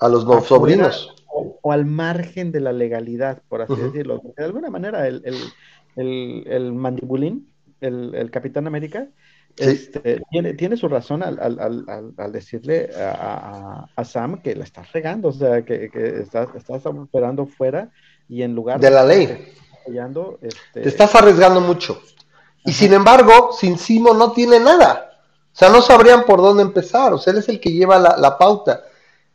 [0.01, 1.15] a los sobrinos.
[1.27, 4.21] O, al margen de la legalidad, por así decirlo.
[4.35, 5.23] de alguna manera el,
[5.95, 7.47] el, el, mandibulín,
[7.79, 9.07] el, Capitán América,
[9.57, 14.91] este, tiene, tiene su razón al, al, al, decirle a, a, Sam que la estás
[14.91, 17.91] regando, o sea, que, que estás, estás, operando fuera
[18.27, 19.53] y en lugar de la ley.
[20.41, 20.81] este...
[20.81, 22.01] Te estás arriesgando mucho.
[22.65, 25.11] Y sin embargo, sin Simo no tiene nada.
[25.53, 27.13] O sea, no sabrían por dónde empezar.
[27.13, 28.83] O sea, él es el que lleva la, la pauta.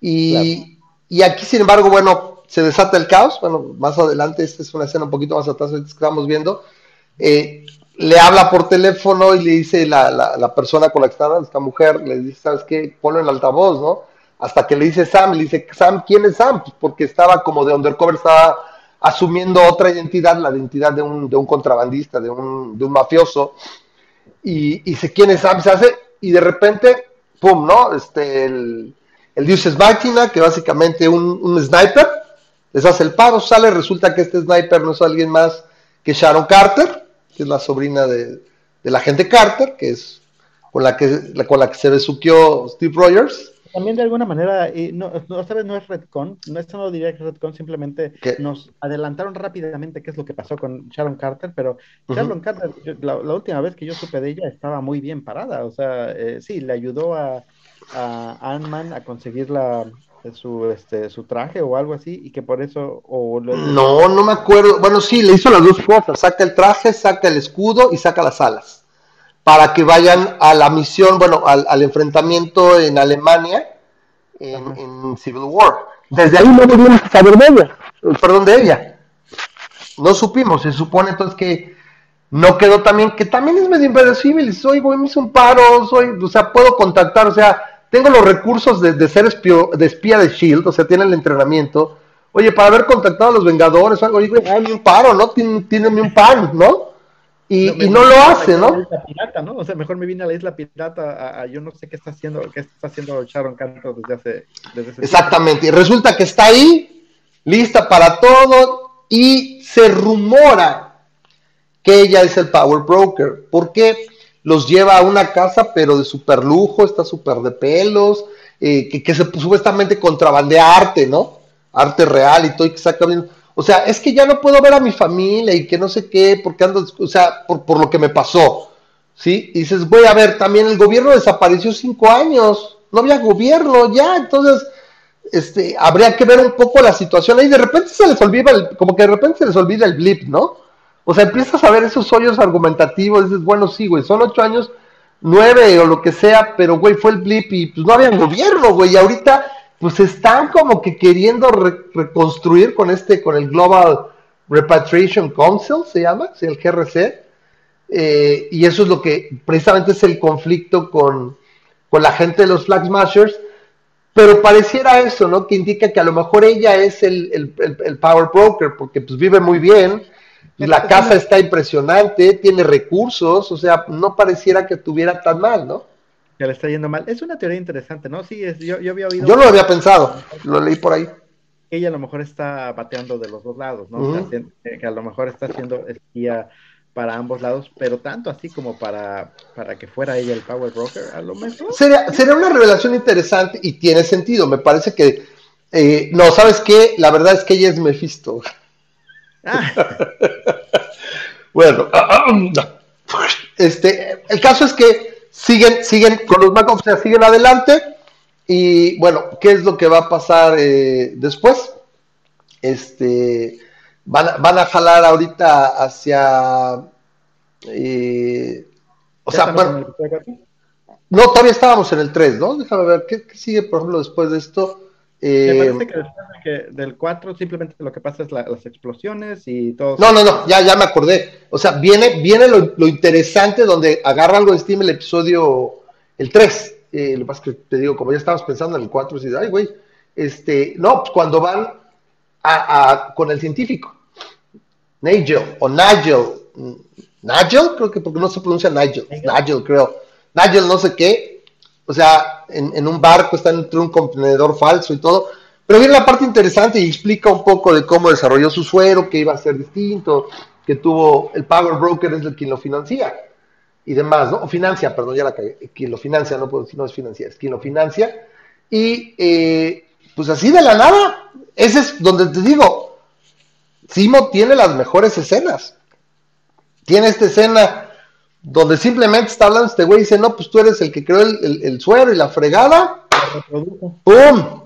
[0.01, 0.79] Y,
[1.09, 3.39] y, aquí, sin embargo, bueno, se desata el caos.
[3.41, 6.63] Bueno, más adelante, esta es una escena un poquito más atrás que estamos viendo.
[7.19, 7.65] Eh,
[7.99, 11.61] le habla por teléfono y le dice la, la, persona con la que está, esta
[11.61, 12.95] mujer, le dice, ¿sabes qué?
[13.01, 14.03] Ponlo en altavoz, ¿no?
[14.39, 16.63] Hasta que le dice Sam, le dice, Sam, ¿quién es Sam?
[16.63, 18.59] Pues porque estaba como de undercover, estaba
[19.01, 23.55] asumiendo otra identidad, la identidad de un, de un contrabandista, de un, de un mafioso.
[24.43, 25.63] Y, y dice, ¿quién es Sam?
[25.63, 27.05] Se hace, y de repente,
[27.41, 27.67] ¡pum!
[27.67, 27.95] ¿no?
[27.95, 28.95] Este, el,
[29.37, 32.09] el Dios es máquina, que básicamente un, un sniper
[32.73, 35.65] les hace el paro, sale, resulta que este sniper no es alguien más
[36.03, 38.43] que Sharon Carter, que es la sobrina de,
[38.83, 40.21] de la gente Carter, que es
[40.71, 43.53] con la que, con la que se besuqueó Steve Rogers.
[43.73, 46.91] También de alguna manera, y no, no, esta vez no es Redcon, no, esto no
[46.91, 51.17] diría que es Redcon, simplemente nos adelantaron rápidamente qué es lo que pasó con Sharon
[51.17, 51.79] Carter, pero
[52.09, 55.71] Sharon Carter, la, última vez que yo supe de ella estaba muy bien parada, o
[55.71, 57.45] sea, eh, sí, le ayudó a,
[57.95, 59.87] a Ant-Man a conseguir la,
[60.35, 63.03] su, este, su traje o algo así y que por eso...
[63.09, 64.79] O No, no me acuerdo.
[64.81, 66.21] Bueno, sí, le hizo las dos cosas.
[66.21, 68.85] Saca el traje, saca el escudo y saca las alas.
[69.45, 73.69] Para que vayan a la misión, bueno, al, enfrentamiento en Alemania
[74.41, 75.75] en, Civil War.
[76.11, 77.77] Desde ahí no pudimos saber de ella.
[78.21, 78.99] Perdón, de ella.
[79.99, 80.63] No supimos.
[80.63, 81.77] Se supone entonces que
[82.31, 84.53] no quedó también, que también es medio inverosímil.
[84.53, 88.25] Soy, voy, me hizo un paro, soy, o sea, puedo contactar, o sea, tengo los
[88.25, 91.99] recursos de, ser de espía de Shield, o sea, tiene el entrenamiento.
[92.33, 95.31] Oye, para haber contactado a los Vengadores, algo, digo, dame un paro, ¿no?
[95.31, 96.91] Tiene, un pan, ¿no?
[97.49, 98.87] Y no, y no lo hace, ¿no?
[99.07, 99.55] Pirata, ¿no?
[99.57, 102.11] O sea, mejor me vine a la isla pirata, a, yo no sé qué está
[102.11, 107.09] haciendo, qué está haciendo Sharon Carter desde hace, desde Exactamente, y resulta que está ahí,
[107.45, 110.87] lista para todo, y se rumora
[111.83, 113.47] que ella es el Power Broker.
[113.49, 114.07] ¿Por qué?
[114.47, 118.25] Los lleva a una casa, pero de super lujo, está súper de pelos,
[118.61, 121.41] eh, que, se supuestamente contrabandea arte, ¿no?
[121.73, 123.29] Arte real y todo, y que saca bien.
[123.57, 126.09] O sea, es que ya no puedo ver a mi familia y que no sé
[126.09, 128.71] qué, porque ando, o sea, por, por lo que me pasó,
[129.17, 129.51] ¿sí?
[129.53, 134.15] Y dices, voy a ver, también el gobierno desapareció cinco años, no había gobierno ya,
[134.15, 134.65] entonces,
[135.33, 138.77] este, habría que ver un poco la situación ahí, de repente se les olvida, el,
[138.77, 140.66] como que de repente se les olvida el blip, ¿no?
[141.09, 144.73] O sea, empiezas a ver esos hoyos argumentativos, dices, bueno, sí, güey, son ocho años,
[145.21, 148.75] nueve o lo que sea, pero, güey, fue el blip y pues no había gobierno,
[148.75, 149.47] güey, y ahorita,
[149.79, 151.49] pues están como que queriendo
[151.95, 154.07] reconstruir con este, con el Global
[154.49, 157.23] Repatriation Council, se llama, sí, el GRC,
[157.89, 161.37] eh, y eso es lo que precisamente es el conflicto con,
[161.89, 163.39] con la gente de los Flag Smashers,
[164.13, 165.47] pero pareciera eso, ¿no?
[165.47, 169.03] Que indica que a lo mejor ella es el, el, el, el power broker, porque
[169.03, 170.03] pues vive muy bien,
[170.59, 175.85] la casa está impresionante, tiene recursos, o sea, no pareciera que tuviera tan mal, ¿no?
[176.39, 177.05] Que le está yendo mal.
[177.07, 178.23] Es una teoría interesante, ¿no?
[178.25, 179.27] Sí, es, yo, yo había oído.
[179.27, 181.09] Yo lo había pensado, lo leí por ahí.
[181.71, 183.99] Ella a lo mejor está bateando de los dos lados, ¿no?
[183.99, 184.41] o sea,
[184.79, 186.49] que a lo mejor está haciendo espía
[186.97, 191.03] para ambos lados, pero tanto así como para, para que fuera ella el Power Broker,
[191.15, 191.75] a lo mejor.
[191.75, 194.47] Sería, sería una revelación interesante y tiene sentido.
[194.47, 195.25] Me parece que.
[195.73, 196.95] Eh, no, ¿sabes qué?
[196.97, 198.41] La verdad es que ella es Mephisto.
[199.47, 199.73] Ah.
[201.53, 201.89] bueno,
[203.57, 207.83] este, el caso es que siguen, siguen con los Mac, o sea, siguen adelante.
[208.47, 211.73] Y bueno, ¿qué es lo que va a pasar eh, después?
[212.61, 213.59] Este
[214.07, 216.83] van, van a jalar ahorita hacia...
[217.67, 218.67] Eh,
[219.25, 219.95] o sea, bueno...
[221.09, 222.57] No, todavía estábamos en el 3, ¿no?
[222.57, 224.86] Déjame ver, ¿qué, sigue, por ejemplo, después de esto?
[225.27, 228.67] Me eh, parece que después de que del 4 simplemente lo que pasa es las
[228.67, 229.97] explosiones y todo.
[229.99, 231.47] No, no, no, ya, ya me acordé.
[231.51, 235.81] O sea, viene, viene lo, interesante donde agarra algo de Steam el episodio,
[236.19, 236.75] el 3.
[236.93, 239.19] Eh, lo que pasa es que te digo, como ya estábamos pensando en el 4,
[239.19, 239.69] y ay, güey,
[240.15, 241.73] este, no, pues cuando van
[242.43, 243.95] a, con el científico.
[245.01, 246.25] Nigel o Nigel.
[247.23, 249.07] Nigel, creo que porque no se pronuncia Nigel.
[249.11, 249.97] Nigel, creo.
[250.35, 251.36] Nigel, no sé qué.
[251.87, 255.29] O sea, en, un barco está entre un contenedor falso y todo.
[255.65, 259.19] Pero viene la parte interesante y explica un poco de cómo desarrolló su suero, que
[259.19, 260.29] iba a ser distinto,
[260.65, 263.15] que tuvo el Power Broker es el quien lo financia
[263.85, 264.39] y demás, ¿no?
[264.39, 265.71] O financia, perdón, ya la cagué.
[265.75, 268.27] Quien lo financia, no puedo decir, no es financiar, es quien lo financia.
[268.69, 272.99] Y eh, pues así de la nada, ese es donde te digo,
[273.89, 275.77] Simo tiene las mejores escenas.
[276.85, 277.86] Tiene esta escena
[278.49, 281.21] donde simplemente está hablando este güey y dice, no, pues tú eres el que creó
[281.21, 283.03] el, suero y la fregada.
[284.05, 284.63] ¡Pum!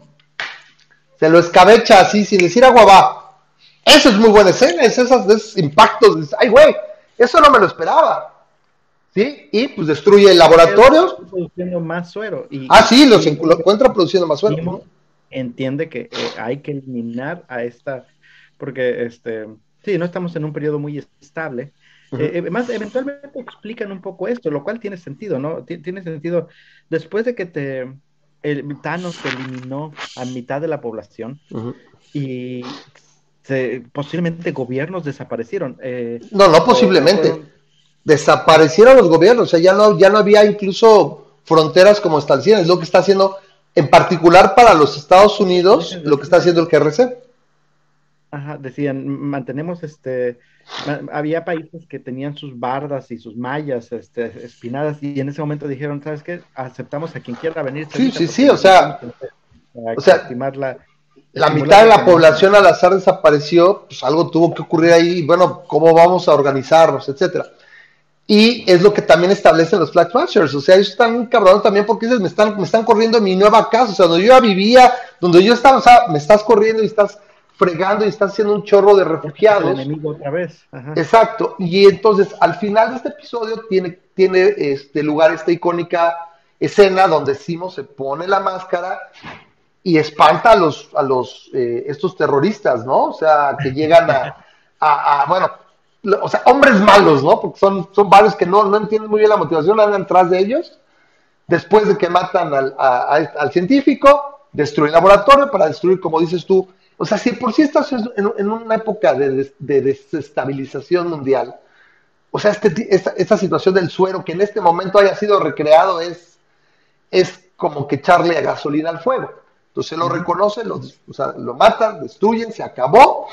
[1.18, 3.40] Se lo escabecha así sin decir agua va.
[3.82, 6.34] Eso es muy buena escena, es esos, impactos.
[6.38, 6.76] Ay, güey,
[7.16, 8.44] eso no me lo esperaba.
[9.14, 9.48] ¿Sí?
[9.50, 11.16] Y pues destruye el laboratorio.
[11.30, 12.48] Produciendo más suero.
[12.68, 14.84] ah, sí, los encuentra produciendo más suero.
[15.30, 18.04] Entiende que eh, hay que eliminar a esta
[18.58, 19.48] porque este,
[19.82, 21.72] sí, no estamos en un periodo muy estable.
[22.18, 25.64] Eh, eh, más, eventualmente explican un poco esto, lo cual tiene sentido, ¿no?
[25.64, 26.48] tiene sentido.
[26.88, 27.92] Después de que te,
[28.42, 31.40] el Thanos eliminó a mitad de la población
[32.12, 32.62] y
[33.92, 35.76] posiblemente gobiernos desaparecieron.
[35.82, 37.42] Eh, no, no posiblemente.
[38.04, 42.66] Desaparecieron los gobiernos, o sea, ya no, ya no había incluso fronteras como establecían, es
[42.66, 43.36] lo que está haciendo,
[43.74, 47.29] en particular para los Estados Unidos, lo que está haciendo el GRC.
[48.32, 50.38] Ajá, decían, mantenemos este,
[51.12, 55.66] había países que tenían sus bardas y sus mallas este, espinadas y en ese momento
[55.66, 56.42] dijeron, ¿sabes qué?
[56.54, 57.88] Aceptamos a quien quiera venir.
[57.92, 59.00] Sí, sí, sí, o sea,
[59.74, 60.78] o sea la,
[61.32, 65.64] la mitad de la población al azar desapareció, pues algo tuvo que ocurrir ahí, bueno,
[65.66, 67.46] ¿cómo vamos a organizarnos, etcétera?
[68.28, 71.84] Y es lo que también establecen los Flag Smashers, o sea, ellos están cabrones también
[71.84, 74.34] porque dices, me están, me están corriendo en mi nueva casa, o sea, donde yo
[74.34, 77.18] ya vivía, donde yo estaba, o sea, me estás corriendo y estás
[77.60, 79.72] fregando y está haciendo un chorro de refugiados.
[79.72, 80.64] enemigo otra vez.
[80.96, 81.56] Exacto.
[81.58, 86.16] Y entonces, al final de este episodio, tiene, tiene este lugar esta icónica
[86.58, 88.98] escena donde Simo se pone la máscara
[89.82, 93.08] y espanta a los, a los eh, estos terroristas, ¿no?
[93.08, 94.08] O sea, que llegan
[94.80, 95.50] a, bueno,
[96.22, 97.42] o sea, hombres malos, ¿no?
[97.42, 100.38] Porque son, son varios que no, no entienden muy bien la motivación, andan atrás de
[100.38, 100.78] ellos.
[101.46, 106.66] Después de que matan al, al científico, destruyen el laboratorio para destruir, como dices tú,
[107.02, 111.58] o sea, si por sí estás en, una época de, desestabilización mundial,
[112.30, 116.36] o sea, este, esta, situación del suero que en este momento haya sido recreado es,
[117.10, 119.32] es como que echarle gasolina al fuego.
[119.68, 120.78] Entonces lo reconoce, lo,
[121.08, 123.28] o sea, lo matan, destruyen, se acabó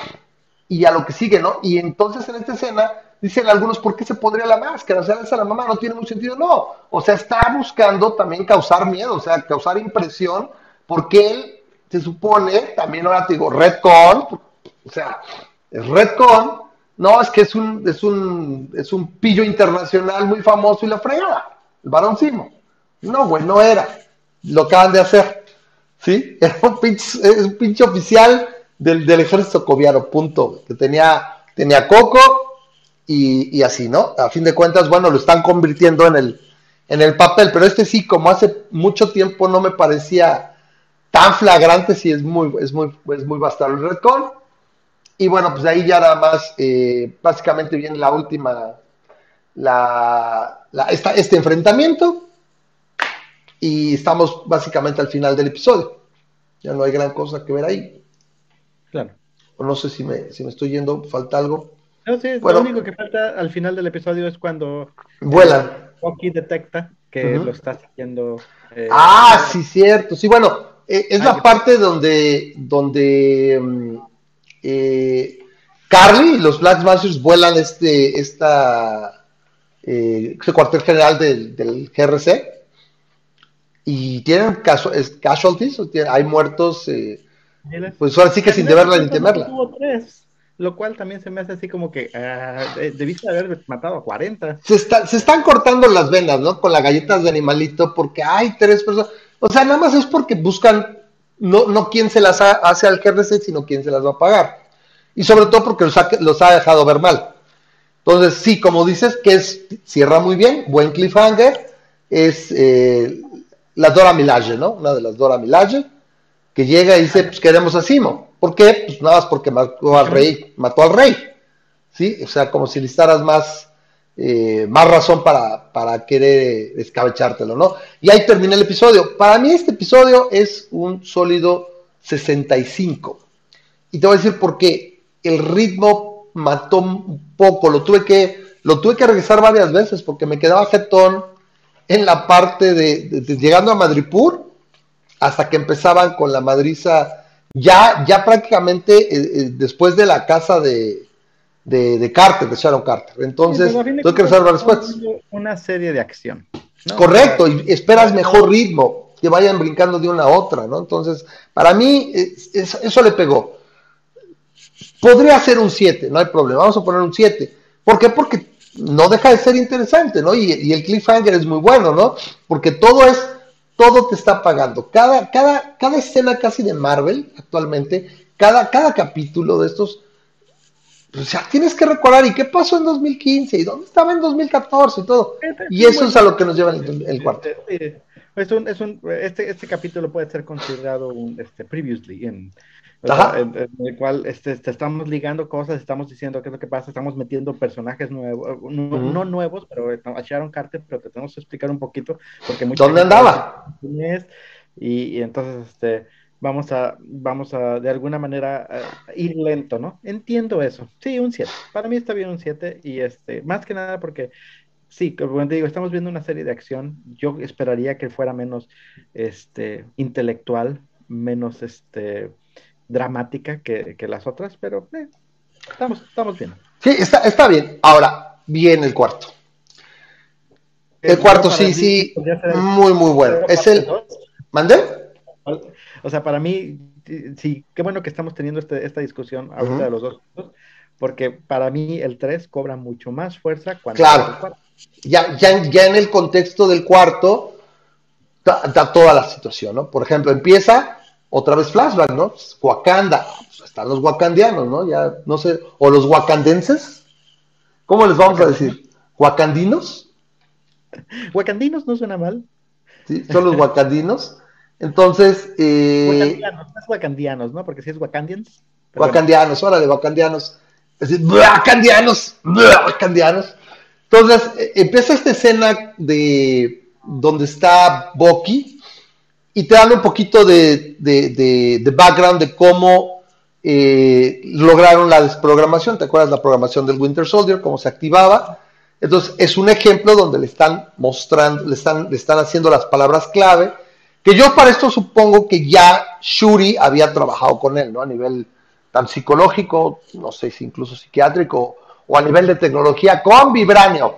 [0.69, 1.59] y a lo que sigue, ¿no?
[1.61, 2.89] Y entonces en esta escena
[3.19, 5.01] dicen algunos, ¿por qué se pondría la máscara?
[5.01, 6.37] O sea, esa la mamá no tiene mucho sentido.
[6.37, 10.49] No, o sea, está buscando también causar miedo, o sea, causar impresión,
[10.85, 11.56] porque él
[11.89, 14.27] se supone, también ahora te digo, Redcon,
[14.85, 15.21] o sea,
[15.71, 16.61] es Redcon,
[16.97, 20.99] no, es que es un, es un, es un pillo internacional muy famoso y la
[20.99, 22.51] fregada, el varón Simo.
[23.01, 23.87] No, güey, no era.
[24.43, 25.45] Lo acaban de hacer.
[25.99, 26.37] ¿Sí?
[26.41, 28.47] Era un pinche, un pinche oficial
[28.77, 30.63] del, ejército coviano, punto.
[30.67, 32.19] Que tenía, tenía coco
[33.05, 34.15] y, y, así, ¿no?
[34.17, 36.41] A fin de cuentas, bueno, lo están convirtiendo en el,
[36.87, 40.46] en el papel, pero este sí, como hace mucho tiempo no me parecía
[41.17, 44.31] tan flagrante, sí es muy, es muy, es muy bastardo el Redcon.
[45.17, 48.73] Y bueno, pues ahí ya nada más, eh, básicamente viene la última,
[49.55, 50.59] la,
[51.15, 52.23] este enfrentamiento.
[53.59, 56.01] Y estamos básicamente al final del episodio.
[56.61, 58.03] Ya no hay gran cosa que ver ahí.
[58.91, 59.09] Claro.
[59.57, 61.71] No sé si me, si me estoy yendo, falta algo.
[62.05, 62.59] No, sí, Bueno.
[62.59, 64.91] lo único que falta al final del episodio es cuando
[65.21, 65.89] Vuelan.
[65.99, 67.45] Bucky detecta que Ujú.
[67.45, 68.35] lo está siguiendo.
[68.75, 70.15] eh, Ah, sí, cierto.
[70.15, 73.97] Sí, bueno, eh, es la parte donde, donde mm,
[74.63, 75.39] eh,
[75.89, 79.25] Carly y los Black Masters vuelan este, esta,
[79.83, 82.43] eh, este cuartel general del, del GRC
[83.85, 84.57] y tienen
[84.93, 87.21] es- casualties, o tienen- hay muertos, eh,
[87.97, 89.45] pues ahora sí que sin deberla ni temerla.
[89.47, 90.25] Tuvo tres,
[90.57, 94.03] lo cual también se me hace así como que ah, de- debiste haber matado a
[94.03, 94.59] 40.
[94.63, 96.59] Se, está- se están cortando las venas, ¿no?
[96.59, 99.09] Con las galletas de animalito, porque hay tres personas.
[99.39, 100.97] O sea, nada más es porque buscan,
[101.39, 104.17] no, no quién se las ha- hace al GRC, sino quién se las va a
[104.17, 104.57] pagar.
[105.15, 107.29] Y sobre todo porque los ha, los ha dejado ver mal.
[108.05, 111.75] Entonces, sí, como dices, que es, cierra muy bien, buen cliffhanger,
[112.09, 113.21] es eh,
[113.75, 114.71] la Dora Milaje, ¿no?
[114.71, 115.85] Una de las Dora Milaje,
[116.53, 118.29] que llega y dice, pues queremos a Simo.
[118.39, 118.83] ¿Por qué?
[118.87, 121.15] Pues nada más porque mató al rey, mató al rey.
[121.93, 122.19] ¿Sí?
[122.23, 123.69] O sea, como si necesitaras más,
[124.17, 127.75] eh, más razón para, para querer eh, escabechártelo, ¿no?
[128.01, 129.15] Y ahí termina el episodio.
[129.17, 131.67] Para mí este episodio es un sólido
[132.01, 133.19] 65.
[133.91, 135.03] Y te voy a decir por qué.
[135.23, 140.25] El ritmo mató un poco, lo tuve que, lo tuve que regresar varias veces porque
[140.25, 141.23] me quedaba jetón
[141.87, 144.51] en la parte de, de- llegando a Madripur
[145.19, 147.23] hasta que empezaban con la madriza
[147.53, 151.06] ya, ya prácticamente eh, después de la casa de,
[151.67, 153.23] de, de Carter, de Sharon Carter.
[153.25, 154.97] Entonces, Sí, tuve que veces.
[155.01, 156.47] viendo Una serie de acción.
[156.85, 156.95] ¿no?
[156.95, 160.79] Correcto, y esperas mejor ritmo, que vayan brincando de una a otra, ¿no?
[160.79, 163.57] Entonces, para mí, es- es- eso le pegó.
[165.01, 167.53] Podría ser un 7, no hay problema, vamos a poner un 7.
[167.83, 168.09] ¿Por qué?
[168.09, 170.33] Porque no deja de ser interesante, ¿no?
[170.33, 172.15] Y, y el cliffhanger es muy bueno, ¿no?
[172.47, 173.19] Porque todo es,
[173.75, 174.89] todo te está pagando.
[174.89, 179.99] Cada, cada, cada escena casi de Marvel actualmente, cada, cada capítulo de estos,
[181.17, 183.57] pues ya tienes que recordar, ¿y qué pasó en 2015?
[183.57, 185.01] ¿Y dónde estaba en 2014?
[185.01, 185.37] Y todo.
[185.69, 187.49] Y eso es a lo que nos lleva el, el cuarto.
[187.67, 187.77] Sí,
[188.35, 192.51] Es un, es un, este, este capítulo puede ser considerado un este, previously, en,
[193.01, 196.53] o sea, en- en el cual este, te estamos ligando cosas, estamos diciendo qué es
[196.53, 198.97] lo que pasa, estamos metiendo personajes nuevos, no, Ujú.
[199.11, 202.65] no nuevos, pero eh, a Sharon Carter, pero te tenemos que explicar un poquito, porque
[202.65, 203.75] mucha ¿Dónde andaba?
[203.99, 204.27] es,
[204.75, 206.07] y, y entonces este,
[206.39, 208.67] vamos a, vamos a de alguna manera
[209.15, 209.99] ir lento, ¿no?
[210.03, 210.89] Entiendo eso.
[210.99, 211.51] Sí, un 7.
[211.73, 214.31] Para mí está bien un 7, y este, más que nada porque
[214.89, 216.97] Sí, como te digo, estamos viendo una serie de acción.
[217.17, 218.69] Yo esperaría que fuera menos
[219.13, 222.31] este, intelectual, menos este,
[222.87, 225.07] dramática que, que las otras, pero eh,
[225.69, 226.53] estamos, estamos bien.
[226.79, 227.79] Sí, está, está bien.
[227.81, 229.27] Ahora, bien el cuarto.
[231.01, 232.13] El cuarto, sí, mí sí,
[232.55, 233.45] muy, muy bueno.
[233.47, 233.87] Es el.
[234.51, 234.75] ¿Mandé?
[236.03, 236.77] O sea, para mí,
[237.37, 240.21] sí, qué bueno que estamos teniendo este- esta discusión ahorita de los dos,
[240.99, 244.55] porque para mí el 3 cobra mucho más fuerza cuando Claro.
[245.01, 247.55] Ya, ya, ya en el contexto del cuarto,
[248.45, 249.89] da, da toda la situación, ¿no?
[249.89, 250.97] Por ejemplo, empieza
[251.29, 252.33] otra vez flashback, ¿no?
[252.61, 254.87] Wakanda, pues están los wakandianos, ¿no?
[254.87, 257.05] Ya, no sé, o los wakandenses,
[257.85, 258.89] ¿cómo les vamos a decir?
[259.17, 260.09] ¿Wakandinos?
[261.33, 262.43] Wakandinos no suena mal.
[263.07, 263.25] ¿Sí?
[263.31, 264.37] Son los wakandinos.
[264.79, 267.65] Entonces, eh, Wakandianos, no es wakandianos, ¿no?
[267.65, 268.61] Porque si es wakandians.
[268.93, 269.07] bueno.
[269.11, 270.57] Wakandianos, órale, wakandianos.
[270.99, 273.55] Es decir, wakandianos, wakandianos.
[274.09, 278.79] Entonces, eh, empieza esta escena de donde está Bucky
[279.53, 283.21] y te dan un poquito de, de, de- de background de cómo
[283.63, 285.97] eh, lograron la desprogramación.
[285.97, 287.61] ¿Te acuerdas la programación del Winter Soldier?
[287.61, 288.59] Cómo se activaba.
[289.01, 293.27] Entonces, es un ejemplo donde le están mostrando, le están, le están haciendo las palabras
[293.27, 293.73] clave.
[294.27, 298.01] Que yo para esto supongo que ya Shuri había trabajado con él, ¿no?
[298.01, 298.45] A nivel
[298.91, 304.17] tan psicológico, no sé si incluso psiquiátrico, o a nivel de tecnología con vibranio.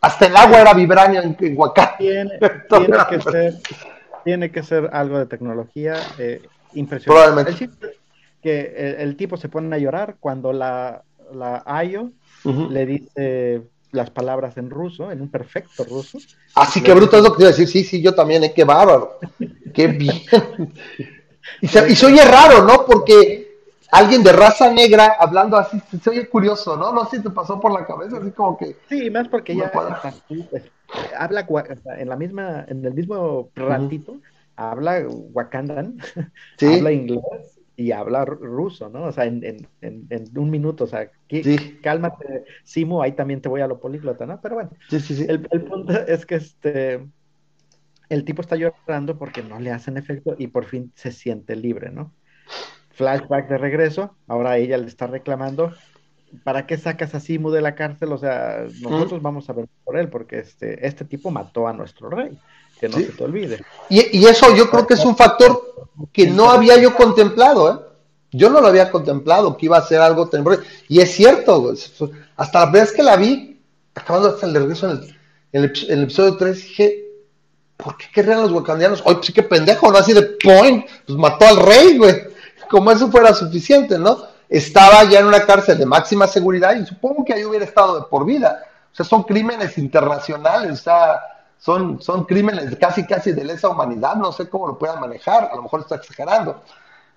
[0.00, 1.98] Hasta el agua era vibranio en, en Wakanda.
[1.98, 2.38] Tiene,
[2.70, 3.54] tiene que ser,
[4.24, 6.40] tiene que ser algo de tecnología eh,
[6.72, 7.34] impresionante.
[7.34, 7.90] Probablemente.
[8.42, 11.02] Que el, el tipo se pone a llorar cuando la,
[11.34, 12.12] la Ayo
[12.44, 13.60] le dice
[13.92, 16.18] las palabras en ruso, en un perfecto ruso.
[16.54, 17.68] Así que bruto es lo que te iba a decir.
[17.72, 18.52] Sí, sí, yo también, ¿eh?
[18.52, 19.18] qué bárbaro.
[19.72, 20.22] Qué bien.
[21.60, 22.84] Y se, y se oye raro, ¿no?
[22.86, 23.58] Porque
[23.90, 26.92] alguien de raza negra hablando así, se, oye curioso, ¿no?
[26.92, 28.76] No sé si te pasó por la cabeza, así como que.
[28.88, 30.14] Sí, más porque está-
[30.50, 30.64] pues,
[31.16, 31.46] habla
[31.98, 34.16] en la misma, en el mismo ratito,
[34.56, 35.98] habla Wakandan,
[36.58, 37.20] Sí, habla inglés
[37.82, 39.04] y habla ru- ruso, ¿no?
[39.04, 41.80] O sea, en, en, en, un minuto, o sea, ¿qué- Sí.
[41.82, 44.40] cálmate, Simo, ahí también te voy a lo políglota, ¿no?
[44.40, 45.16] Pero bueno, sí, sí.
[45.16, 45.26] sí.
[45.28, 47.06] el, el punto es que este,
[48.08, 51.90] el tipo está llorando porque no le hacen efecto y por fin se siente libre,
[51.90, 52.14] ¿no?
[52.90, 55.78] Flashback de regreso, ahora ella le está reclamando
[56.44, 58.12] ¿para qué sacas a Simu de la cárcel?
[58.12, 62.10] O sea, nosotros vamos a ver por él, porque este, este tipo mató a nuestro
[62.10, 62.38] rey,
[62.82, 63.64] que no se te olvide.
[63.88, 67.78] Y, eso yo creo que es un factor que no había yo contemplado, ¿eh?
[68.32, 70.62] Yo no lo había contemplado, que iba a ser algo tenebroso.
[70.88, 71.72] Y es cierto,
[72.36, 73.60] hasta la vez que la vi,
[73.94, 74.98] acabando hasta el regreso en
[75.52, 77.04] el, en el, episodio 3, dije,
[77.76, 79.00] ¿por qué querrían los wakandianos?
[79.04, 79.98] Oye, pues sí que pendejo, ¿no?
[79.98, 82.16] Así de point, pues mató al rey, güey.
[82.68, 84.32] Como eso fuera suficiente, ¿no?
[84.48, 88.06] estaba ya en una cárcel de máxima seguridad y supongo que ahí hubiera estado de
[88.10, 88.62] por vida.
[88.92, 91.22] O sea, son crímenes internacionales, o sea,
[91.62, 95.54] son, son crímenes casi, casi de lesa humanidad, no sé cómo lo puedan manejar, a
[95.54, 96.60] lo mejor está exagerando,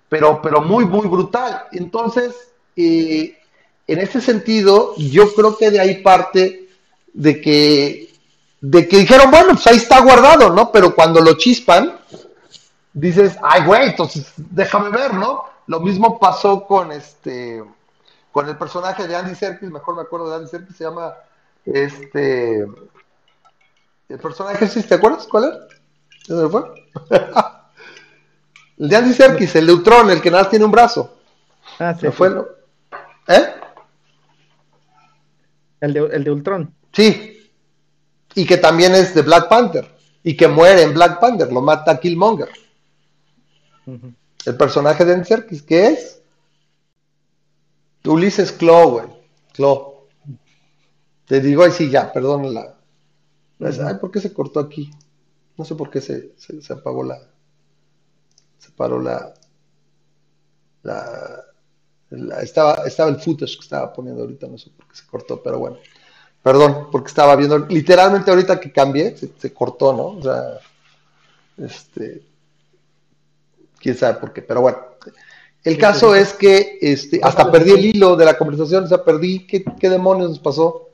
[0.08, 1.64] pero, pero muy, muy brutal.
[1.72, 2.32] Entonces,
[2.76, 3.36] eh,
[3.88, 6.68] en ese sentido, yo creo que de ahí parte
[7.12, 8.14] de que,
[8.60, 10.70] de que dijeron, bueno, pues ahí está guardado, ¿no?
[10.70, 11.98] Pero cuando lo chispan,
[12.92, 15.42] dices, ay, güey, entonces déjame ver, ¿no?
[15.66, 17.64] Lo mismo pasó con este
[18.30, 21.14] con el personaje de Andy Serkis, mejor me acuerdo de Andy Serkis, se llama
[21.64, 22.66] este
[24.08, 24.82] el personaje, ¿sí?
[24.82, 25.58] ¿te acuerdas cuál era?
[26.28, 26.62] ¿Dónde fue?
[28.78, 31.16] el de Andy Serkis, el de Ultron, el que nada tiene un brazo.
[31.78, 32.08] Ah, sí.
[32.08, 32.48] fue lo...
[33.26, 33.54] ¿Eh?
[35.80, 36.74] El de, el de Ultron.
[36.92, 37.50] Sí.
[38.34, 39.94] Y que también es de Black Panther.
[40.22, 42.48] Y que muere en Black Panther, lo mata Killmonger.
[44.44, 46.22] El personaje de Encerquis, ¿qué es?
[48.04, 49.06] Ulises Clo, güey.
[49.52, 50.06] Clo.
[51.26, 52.75] Te digo, ahí sí, ya, perdón la.
[53.60, 54.90] Ay, ¿por qué se cortó aquí?
[55.56, 57.18] No sé por qué se, se, apagó la.
[58.58, 59.32] Se paró la,
[60.82, 61.44] la,
[62.42, 65.58] estaba, estaba el footage que estaba poniendo ahorita, no sé por qué se cortó, pero
[65.58, 65.78] bueno.
[66.42, 67.58] Perdón, porque estaba viendo.
[67.58, 70.06] Literalmente ahorita que cambié, se, cortó, ¿no?
[70.18, 70.60] O sea,
[71.58, 72.22] este
[73.80, 74.78] quién sabe por qué, pero bueno.
[75.64, 79.46] El caso es que este, hasta perdí el hilo de la conversación, o sea, perdí.
[79.46, 80.90] ¿Qué, demonios nos pasó?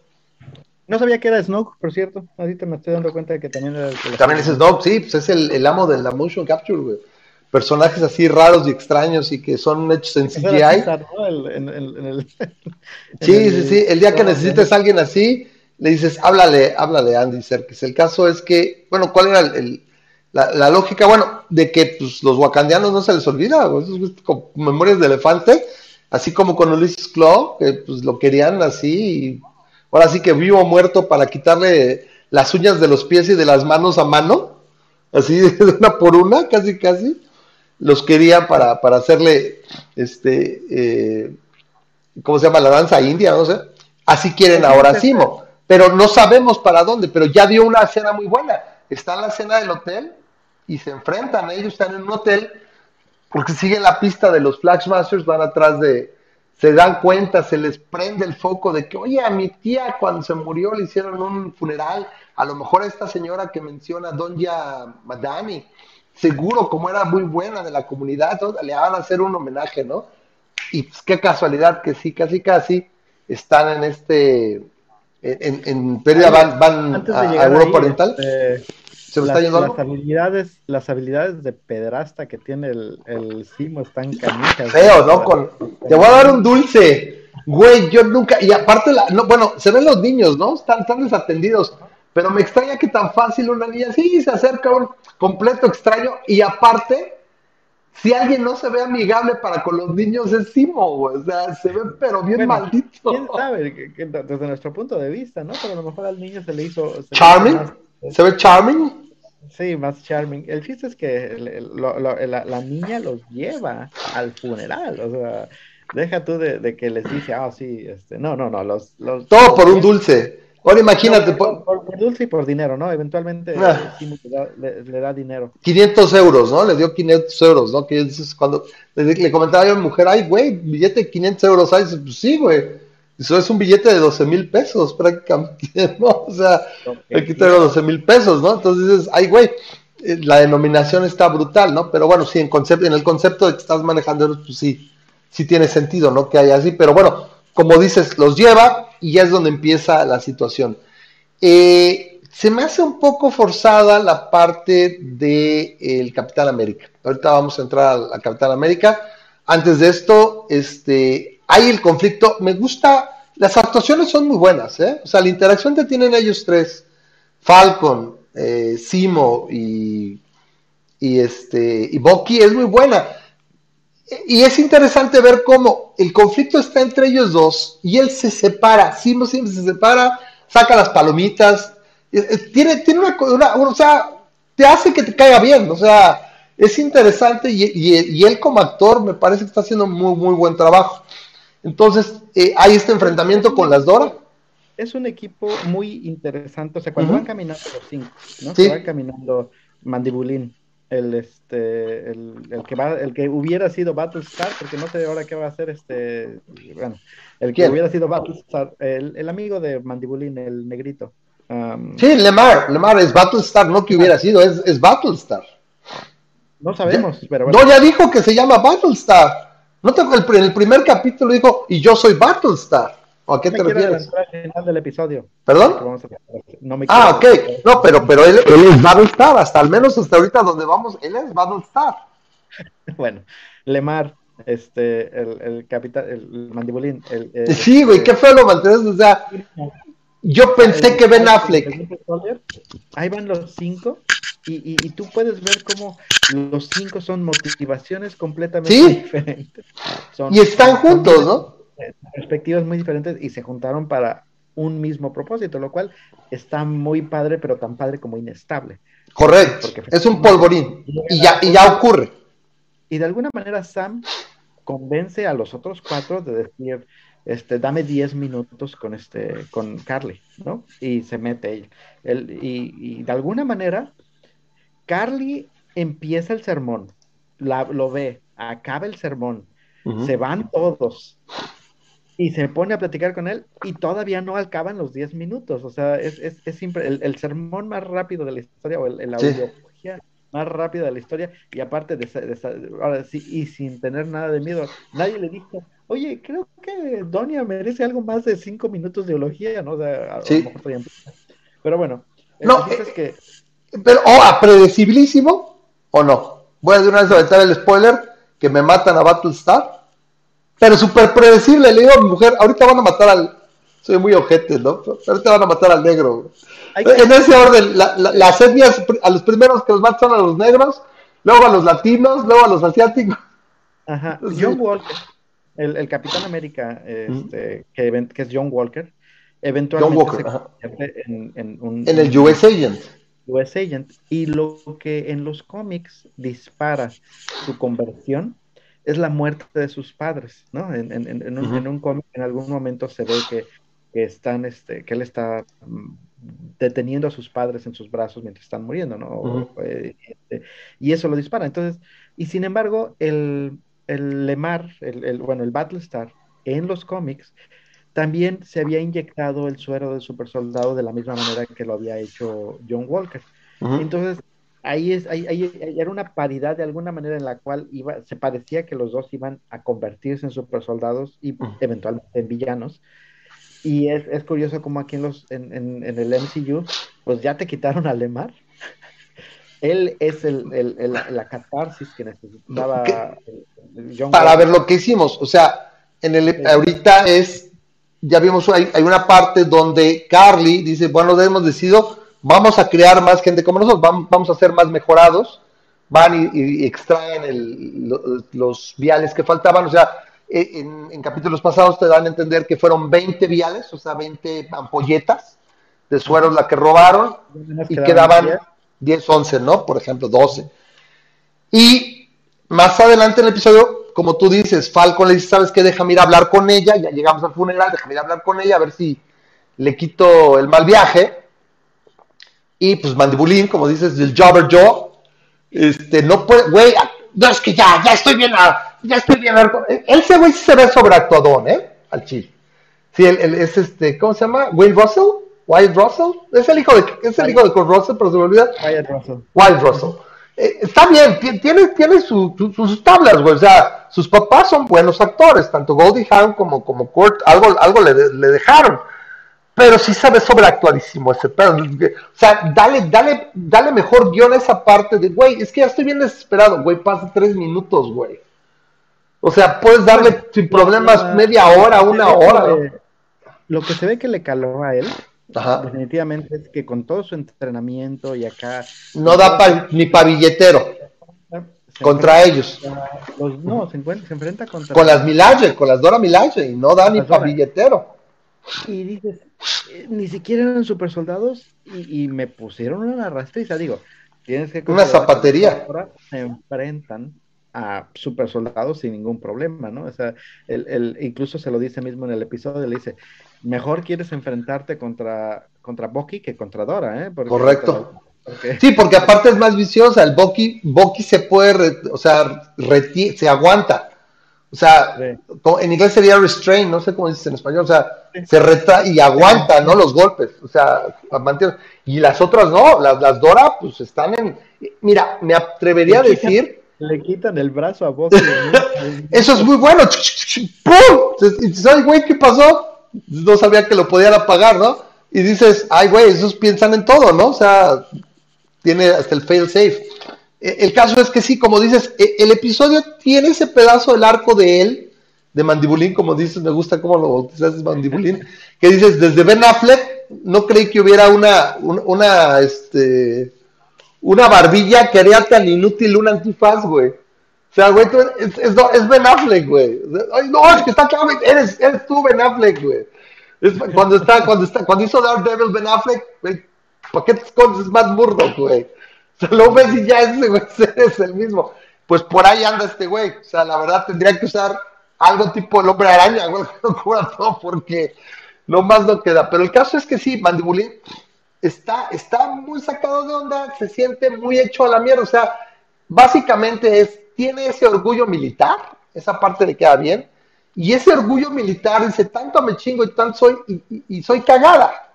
[0.86, 2.24] No sabía que era Snoke, por cierto.
[2.36, 3.90] Ahorita me estoy dando cuenta de que también era.
[4.18, 6.96] También es Snoke, sí, pues es el, amo de la motion capture, güey.
[7.50, 10.84] Personajes así raros y extraños y que son hechos en CGI.
[13.20, 13.84] sí, sí, sí.
[13.86, 15.48] El día que necesites a alguien así,
[15.78, 17.82] le dices, háblale, háblale, Andy Serkis.
[17.82, 19.82] El caso es que, bueno, ¿cuál era el
[20.32, 23.70] la, lógica, bueno, de que pues, los wakandianos no se les olvida,
[24.24, 25.64] como memorias de elefante,
[26.10, 29.42] así como con Ulises Claw, que pues lo querían así, y
[29.92, 33.44] ahora sí que vivo o muerto para quitarle las uñas de los pies y de
[33.44, 34.56] las manos a mano,
[35.12, 37.22] así de una por una, casi casi,
[37.78, 39.62] los querían para, para hacerle,
[39.94, 41.36] este, eh,
[42.22, 42.60] ¿cómo se llama?
[42.60, 43.60] La danza india, no sé.
[44.06, 48.26] Así quieren ahora Simo, pero no sabemos para dónde, pero ya dio una escena muy
[48.26, 48.60] buena.
[48.88, 50.12] Está en la escena del hotel
[50.66, 52.50] y se enfrentan, ellos están en un hotel
[53.30, 56.14] porque siguen la pista de los Flashmasters, van atrás de,
[56.58, 60.22] se dan cuenta, se les prende el foco de que, oye, a mi tía cuando
[60.22, 64.86] se murió le hicieron un funeral, a lo mejor a esta señora que menciona, Doña
[65.04, 65.66] Madami,
[66.14, 70.06] seguro como era muy buena de la comunidad, le van a hacer un homenaje, ¿no?
[70.70, 72.86] Y pues qué casualidad que sí, casi casi
[73.28, 74.54] están en este,
[75.22, 78.16] en, en pérdida, van, van a, Europa Oriental.
[78.18, 78.81] Este,
[79.16, 84.70] las, habilidades, las habilidades de pedrasta que tiene el, el Simo están canijas.
[84.70, 85.24] Feo, ¿no?
[85.24, 85.50] Con,
[85.88, 87.28] te voy a dar un dulce.
[87.46, 90.54] Güey, yo nunca, y aparte, la, no, bueno, se ven los niños, ¿no?
[90.54, 91.76] Están, están desatendidos,
[92.12, 96.40] pero me extraña que tan fácil una niña, sí, se acerca un completo extraño, y
[96.40, 97.14] aparte,
[97.94, 101.16] si alguien no se ve amigable para con los niños es Simo, güey.
[101.16, 103.10] O sea, se ve pero bien maldito.
[103.10, 103.92] ¿Quién sabe?
[103.96, 105.52] desde nuestro punto de vista, ¿no?
[105.60, 106.94] Pero a lo mejor al niño se le hizo...
[107.10, 107.58] ¿Charming?
[108.10, 109.01] ¿Se ve charming?
[109.50, 110.44] Sí, más charming.
[110.48, 115.00] El chiste es que la, niña los lleva al funeral.
[115.00, 115.48] O sea,
[115.94, 118.94] deja tú de, que les dice, ah, sí, este, no, no, no, los.
[118.98, 120.40] los Todo por un dulce.
[120.64, 121.32] Ahora imagínate.
[121.32, 121.64] por,
[121.98, 122.90] dulce y por dinero, ¿no?
[122.90, 123.96] Eventualmente ah.
[124.58, 125.52] le, da dinero.
[125.60, 126.64] 500 euros, ¿no?
[126.64, 127.86] Le dio 500 euros, ¿no?
[127.86, 128.08] Que
[128.38, 128.64] cuando
[128.94, 132.82] le, comentaba a mi mujer, ay, güey, billete de 500 euros, ay, pues sí, güey.
[133.22, 136.24] Eso es un billete de 12 mil pesos prácticamente, ¿no?
[136.26, 136.60] O sea,
[137.14, 138.54] aquí tengo 12 mil pesos, ¿no?
[138.54, 139.50] Entonces dices, ay, güey,
[140.04, 141.90] eh, la denominación está brutal, ¿no?
[141.90, 144.90] Pero bueno, sí, en, concepto, en el concepto de que estás manejando, pues sí,
[145.30, 146.28] sí tiene sentido, ¿no?
[146.28, 150.18] Que haya así, pero bueno, como dices, los lleva y ya es donde empieza la
[150.18, 150.76] situación.
[151.40, 156.86] Eh, se me hace un poco forzada la parte del de, Capitán América.
[157.04, 159.00] Ahorita vamos a entrar a, a Capitán América.
[159.46, 162.36] Antes de esto, este, hay el conflicto.
[162.40, 165.00] Me gusta, las actuaciones son muy buenas, ¿eh?
[165.04, 166.84] O sea, la interacción que tienen ellos tres,
[167.40, 170.20] Falcon, eh, Simo y,
[171.00, 173.06] y, este, y Bucky es muy buena.
[174.26, 178.94] y es interesante ver cómo el conflicto está entre ellos dos y él se separa,
[178.96, 180.18] siempre, siempre se separa,
[180.48, 181.72] saca las palomitas,
[182.12, 184.10] eh, eh, tiene, tiene una, o sea,
[184.54, 189.14] te hace que te caiga bien, o sea, es interesante y, él como actor me
[189.14, 191.02] parece que está haciendo muy, muy buen trabajo.
[191.62, 194.14] Entonces, eh, hay este enfrentamiento con las Dora.
[194.76, 198.08] Es un equipo muy interesante, o sea, cuando van caminando los cinco,
[198.42, 198.54] ¿no?
[198.54, 199.50] Se van caminando
[199.82, 200.54] Mandibulín,
[200.92, 205.24] el este el, el, que va el que hubiera sido Battlestar porque no sé ahora
[205.24, 206.40] qué va a hacer este
[206.74, 206.96] bueno
[207.40, 211.14] el que hubiera sido Battlestar el, el, amigo de Mandibulín el negrito
[211.48, 215.42] um, sí Lemar Lemar es Battlestar no que hubiera sido es, es Battlestar
[216.60, 217.58] no sabemos pero bueno.
[217.58, 219.51] no ya dijo que se llama Battlestar
[219.82, 224.10] no tengo el, el primer capítulo dijo y yo soy Battlestar ¿A qué te refieres?
[224.14, 225.26] Al final del episodio.
[225.44, 226.00] ¿Perdón?
[226.88, 227.24] ah, ok.
[227.64, 231.14] No, pero, pero él, él es Battlestar, hasta al menos hasta ahorita donde vamos, él
[231.16, 231.94] es Battlestar.
[232.96, 233.22] bueno,
[233.64, 234.14] Lemar,
[234.44, 237.02] este, el, el capitán, el mandibulín.
[237.10, 239.26] El, sí, güey, qué feo lo mantienes, o sea,
[240.22, 241.98] yo pensé que Ben Affleck.
[242.94, 243.98] Ahí van los cinco,
[244.46, 245.98] y, y, tú puedes ver cómo
[246.34, 249.64] los cinco son motivaciones completamente diferentes.
[250.30, 251.62] y están juntos, ¿no?
[252.14, 254.24] perspectivas muy diferentes y se juntaron para
[254.54, 255.92] un mismo propósito, lo cual
[256.30, 258.80] está muy padre, pero tan padre como inestable.
[259.14, 262.12] Correcto, es un polvorín y ya, y ya ocurre.
[262.88, 264.02] Y de alguna manera Sam
[264.64, 266.86] convence a los otros cuatro de decir,
[267.24, 270.64] este, dame 10 minutos con, este, con Carly, ¿no?
[270.80, 271.68] Y se mete
[272.02, 272.38] él.
[272.42, 273.92] y, y, de alguna manera,
[274.86, 276.88] Carly empieza el sermón,
[277.38, 279.46] la, lo ve, acaba el sermón,
[280.06, 281.18] se van todos,
[282.16, 285.64] y se pone a platicar con él y todavía no acaban los 10 minutos.
[285.64, 288.86] O sea, es, es, es siempre el, el, sermón más rápido de la historia o
[288.86, 289.10] el, el
[290.32, 292.08] más rápido de la historia y aparte de,
[292.82, 297.44] ahora sí, y sin tener nada de miedo, nadie le dijo, oye, creo que Donia
[297.44, 299.72] merece algo más de 5 minutos de eología, ¿no?
[299.72, 300.48] O sea, a, sí.
[301.62, 302.04] Pero bueno,
[302.40, 303.14] no, es eh, que...
[303.82, 305.58] Pero, o oh, a predecibilísimo
[305.90, 306.42] o no.
[306.60, 308.00] Voy a de una vez aventar el spoiler
[308.38, 309.82] que me matan a Battlestar
[310.62, 311.72] pero súper predecible.
[311.72, 313.36] Le digo a mi mujer, ahorita van a matar al.
[313.80, 314.80] Soy muy ojete, ¿no?
[315.08, 316.30] Ahorita van a matar al negro.
[316.76, 320.80] En ese orden, las etnias, a los primeros que los matan son a los negros,
[321.24, 323.18] luego a los latinos, luego a los asiáticos.
[323.88, 324.20] Ajá.
[324.40, 324.96] John Walker,
[325.56, 328.92] el, Capitán América, este, que, que, es John Walker,
[329.42, 332.80] eventualmente se convierte en, un, en el US Agent.
[333.26, 333.92] US Agent.
[334.08, 336.90] Y lo que en los cómics dispara
[337.44, 338.36] su conversión
[338.84, 340.74] es la muerte de sus padres, ¿no?
[340.74, 343.44] En, un, cómic en algún momento se ve que,
[343.92, 345.94] están, este, que él está mm,
[346.58, 349.50] deteniendo a sus padres en sus brazos mientras están muriendo, ¿no?
[349.62, 350.42] Eh, este,
[350.80, 351.46] y eso lo dispara.
[351.46, 351.80] Entonces,
[352.16, 353.58] y sin embargo, el,
[353.92, 356.12] el Lemar, el, bueno, el Battlestar,
[356.44, 357.32] en los cómics,
[357.92, 361.74] también se había inyectado el suero de super soldado de la misma manera que lo
[361.74, 363.20] había hecho John Walker.
[363.60, 364.22] Entonces,
[364.62, 368.16] ahí, es, ahí, ahí, era una paridad de alguna manera en la cual iba, se
[368.16, 372.82] parecía que los dos iban a convertirse en super soldados y eventualmente en villanos.
[373.62, 376.64] Y es, es, curioso como aquí en, los, en, en, el MCU,
[377.04, 378.34] pues ya te quitaron a Lemar.
[379.62, 382.84] Él es el, el, la catarsis que necesitaba
[384.10, 385.16] Para ver lo que hicimos.
[385.22, 385.72] O sea,
[386.02, 387.48] en el, ahorita es,
[388.02, 393.02] ya vimos, hay, hay una parte donde Carly dice, bueno, hemos decidido vamos a crear
[393.02, 395.40] más gente como nosotros, vamos a ser más mejorados,
[395.88, 397.90] van y, extraen
[398.32, 399.90] los viales que faltaban, o sea,
[400.28, 404.48] e, en, capítulos pasados te dan a entender que fueron 20 viales, o sea, 20
[404.52, 405.36] ampolletas
[405.90, 407.16] de sueros la que robaron
[407.68, 408.38] y quedaban
[408.82, 409.64] 10, 11, ¿no?
[409.64, 410.50] Por ejemplo, 12.
[411.50, 412.08] Y
[412.48, 415.62] más adelante en el episodio, como tú dices, Falcon le dice, ¿sabes qué?
[415.62, 418.40] Déjame ir a hablar con ella, ya llegamos al funeral, déjame ir a hablar con
[418.40, 418.98] ella, a ver si
[419.56, 421.22] le quito el mal viaje
[422.64, 424.92] y pues Mandibulín, como dices, del Jobber Joe,
[425.50, 426.72] este, no puede, güey,
[427.12, 429.34] no es que ya, ya estoy bien, ah, ya estoy bien.
[429.84, 431.70] Ese güey sí se ve sobreactuadón, ¿eh?
[431.90, 432.30] Al chile.
[432.92, 434.50] Sí, él, es este, ¿cómo se llama?
[434.52, 438.10] Will Russell, Wyatt Russell, es el hijo de, es el hijo de Kurt Russell, pero
[438.10, 438.50] se me olvida.
[438.64, 439.16] Wyatt Russell.
[439.34, 439.90] Wyatt Russell.
[440.36, 443.34] Eh, está bien, tiene, tiene su, sus tablas, güey.
[443.34, 447.80] O sea, sus papás son buenos actores, tanto Goldie Hawn como, como Kurt, algo, algo
[447.80, 448.78] le, le dejaron
[449.54, 451.56] pero sí sabe sobreactuadísimo ese pedo.
[451.56, 455.66] O sea, dale, dale, dale mejor guion a esa parte de, güey, es que ya
[455.66, 458.18] estoy bien desesperado, güey, pasa tres minutos, güey.
[459.20, 462.72] O sea, puedes darle sin problemas media hora, una hora.
[463.48, 464.88] lo que se ve que le caló a él,
[465.64, 468.64] definitivamente es que con todo su entrenamiento y acá...
[468.94, 470.74] No da ni pa billetero.
[471.80, 472.60] contra ellos.
[473.18, 474.74] los- no, se, encuentra- se enfrenta contra.
[474.74, 477.96] Con las Milaje, con las Dora Milaje, y no da ni pa' billetero.
[478.66, 479.20] Y dices,
[479.72, 483.56] eh, ni siquiera eran super soldados y, y me pusieron una rastriza.
[483.56, 483.80] Digo,
[484.24, 484.62] tienes que.
[484.66, 485.64] Una zapatería.
[485.66, 487.14] Ahora se enfrentan
[487.54, 489.84] a super soldados sin ningún problema, ¿no?
[489.84, 490.14] O sea,
[490.48, 492.96] el, el- incluso se lo dice mismo en el episodio, le dice,
[493.42, 497.10] mejor quieres enfrentarte contra, contra Bucky que contra Dora, ¿eh?
[497.14, 497.92] Porque- Correcto.
[498.60, 500.02] Sí, porque aparte es más viciosa.
[500.04, 503.88] El Bucky, Bucky se puede, re- o sea, reti- se aguanta.
[504.52, 505.18] O sea, Sí.
[505.60, 507.64] en inglés sería restrain, no sé cómo dices en español.
[507.64, 508.20] O sea, Sí.
[508.26, 509.74] se retrae y aguanta, ¿no?
[509.74, 510.30] Los golpes.
[510.42, 510.82] O sea,
[511.20, 512.78] mantiene- Y las otras no.
[512.80, 514.38] Las, las Dora, pues están en.
[514.82, 516.60] Mira, me atrevería a decir.
[516.78, 518.16] Le quitan el brazo a Bucky.
[518.20, 518.20] ¿no?
[519.10, 519.82] Eso es muy bueno.
[520.62, 521.84] ¡Pum!
[521.84, 522.71] Güey, ¿qué pasó?
[523.08, 524.78] No sabía que lo podían apagar, ¿no?
[525.10, 527.28] Y dices, ay, güey, esos piensan en todo, ¿no?
[527.28, 527.86] O sea,
[528.62, 529.86] tiene hasta el fail safe.
[530.40, 534.04] E- El caso es que sí, como dices, e- el episodio tiene ese pedazo del
[534.04, 534.92] arco de él,
[535.32, 538.26] de Mandibulín, como dices, me gusta cómo lo bautizaste, Mandibulín,
[538.60, 539.80] que dices, desde Ben Affleck,
[540.24, 543.32] no creí que hubiera una, un- una, este,
[544.00, 546.92] una barbilla que haría tan inútil un antifaz, güey.
[547.52, 549.80] O sea, güey, tú- es, es, es Ben Affleck, güey.
[550.14, 552.86] Ay, no, es que está claro, eres, eres tú Ben Affleck, güey.
[553.74, 556.44] Cuando está, cuando está, cuando hizo Daredevil Ben Affleck, güey,
[556.92, 557.66] ¿para qué te escondes?
[557.66, 558.62] Es más Murdoch, güey.
[558.62, 560.42] O sea, lo ves y ya ese güey
[560.76, 561.52] es el mismo.
[561.86, 563.10] Pues por ahí anda este güey.
[563.10, 564.58] O sea, la verdad tendría que usar
[564.98, 567.94] algo tipo el hombre araña, güey, no cubra todo porque
[568.46, 569.28] no más no queda.
[569.28, 570.72] Pero el caso es que sí, Mandibulín
[571.42, 575.02] está, está muy sacado de onda, se siente muy hecho a la mierda.
[575.02, 575.34] O sea,
[575.88, 580.08] básicamente es, tiene ese orgullo militar, esa parte le queda bien,
[580.54, 584.92] y ese orgullo militar dice, tanto me chingo y tanto soy, y, soy cagada.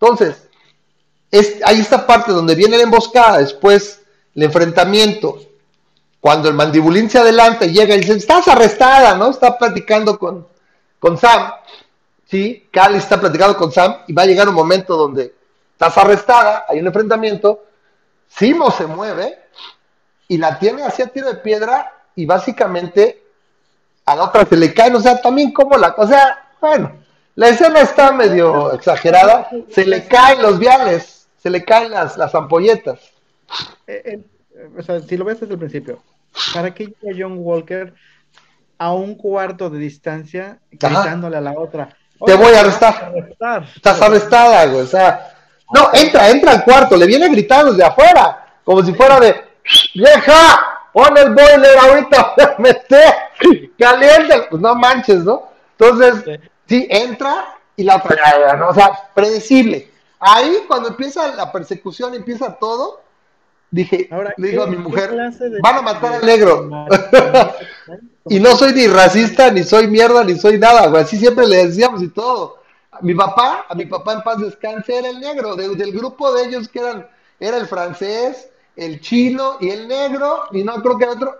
[0.00, 0.48] Entonces,
[1.30, 4.02] es, hay esta parte donde viene la emboscada, después
[4.34, 5.38] el enfrentamiento,
[6.20, 9.30] cuando el mandibulín se adelanta y llega y dice, estás arrestada, ¿no?
[9.30, 10.46] Está platicando con,
[10.98, 11.52] con Sam,
[12.26, 12.68] ¿sí?
[12.70, 15.34] Cali está platicando con Sam y va a llegar un momento donde
[15.72, 17.64] estás arrestada, hay un enfrentamiento,
[18.28, 19.38] Simo se mueve
[20.30, 23.20] y la tiene hacia tiro de piedra y básicamente
[24.06, 26.92] a la otra se le caen, o sea, también como la, o sea, bueno,
[27.34, 32.32] la escena está medio exagerada, se le caen los viales, se le caen las, las
[32.36, 33.00] ampolletas.
[33.88, 36.00] Eh, eh, o sea, si lo ves desde el principio,
[36.54, 37.92] ¿para qué llega John Walker
[38.78, 41.88] a un cuarto de distancia gritándole a la otra?
[42.24, 42.94] Te "Oye, voy a arrestar".
[42.94, 43.66] a arrestar"?
[43.74, 45.34] Estás arrestada, güey, o sea,
[45.74, 49.49] no, entra, entra al cuarto, le viene gritando desde afuera, como si fuera de,
[49.94, 53.14] vieja, pon el boiler ahorita, a meter,
[53.78, 55.48] caliente, pues no manches, ¿no?
[55.78, 58.68] Entonces, sí, entra y la otra, ¿no?
[58.68, 59.90] o sea, predecible.
[60.18, 63.00] Ahí, cuando empieza la persecución, empieza todo,
[63.70, 65.16] dije, Ahora, le digo a ¿qué- mi mujer,
[65.62, 66.68] van a matar al negro.
[68.26, 71.02] Y no soy ni racista, ni soy mierda, ni soy nada, güey.
[71.02, 72.58] Así siempre le decíamos y todo.
[72.92, 76.32] A mi papá, a mi papá en paz descanse, era el negro, de- del grupo
[76.34, 77.08] de ellos que eran,
[77.40, 78.50] era el francés,
[78.80, 81.36] el chino y el negro, y no creo que el otro,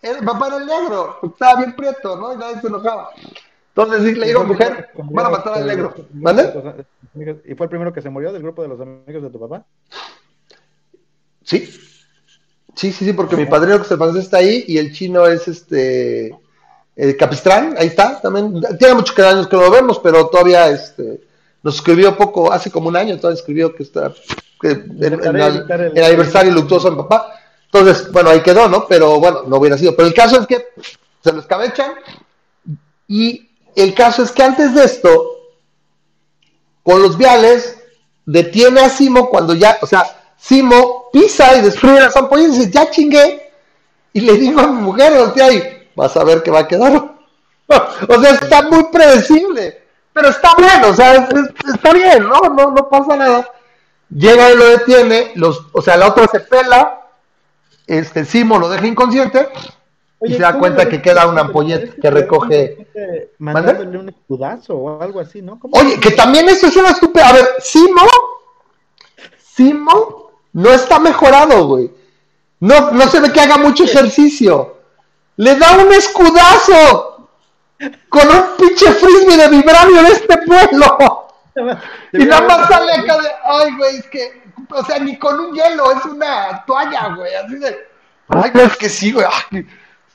[0.00, 2.32] el papá era el negro, estaba bien prieto, ¿no?
[2.32, 3.10] Y nadie se enojaba.
[3.68, 5.94] Entonces sí, le digo, mujer, van a matar al negro.
[6.10, 6.52] ¿Vale?
[7.44, 9.64] ¿Y fue el primero que se murió del grupo de los amigos de tu papá?
[11.44, 11.68] Sí.
[12.74, 15.26] Sí, sí, sí, porque mi padrino que es el francés está ahí y el chino
[15.26, 16.34] es este
[16.96, 18.60] eh, Capistrán, ahí está, también.
[18.78, 21.20] Tiene muchos años que lo vemos, pero todavía este,
[21.62, 24.14] nos escribió poco, hace como un año, todavía escribió que está
[24.62, 27.34] en, en el, el- el aniversario luctuoso de mi papá.
[27.72, 28.86] Entonces, bueno, ahí quedó, ¿no?
[28.86, 29.94] Pero bueno, no hubiera sido.
[29.94, 30.68] Pero el caso es que
[31.22, 31.92] se lo escabechan
[33.06, 35.24] y el caso es que antes de esto,
[36.82, 37.78] con los viales,
[38.24, 40.04] detiene a Simo cuando ya, o sea,
[40.36, 43.52] Simo pisa y destruye las ampollas y dice, ya chingué.
[44.12, 47.14] Y le digo a mi mujer, voltea y vas a ver que va a quedar.
[48.08, 49.82] o sea, está muy predecible.
[50.12, 52.40] Pero está bien, o sea, es- es- está bien, ¿no?
[52.54, 52.70] ¿no?
[52.70, 53.48] No pasa nada.
[54.10, 57.06] Llega y lo detiene, los, o sea, la otra se pela,
[57.86, 59.48] este Simo lo deja inconsciente
[60.22, 62.86] y se da ¿cómo cuenta que queda una ampolleta que recoge.
[63.38, 65.58] Mandándole un escudazo o algo así, ¿no?
[65.58, 65.76] ¿Cómo?
[65.76, 67.28] Oye, que también eso es una estúpida.
[67.28, 68.02] A ver, Simo,
[69.54, 71.90] Simo no está mejorado, güey.
[72.60, 74.78] No, no se ve que haga mucho ejercicio.
[75.36, 77.28] Le da un escudazo
[78.08, 81.27] con un pinche frisbee de vibranio de este pueblo.
[82.12, 85.54] Y nada más sale acá de, ay, güey, es que, o sea, ni con un
[85.54, 87.88] hielo, es una toalla, güey, así de,
[88.28, 89.66] ay, güey, es que sí, güey, ay,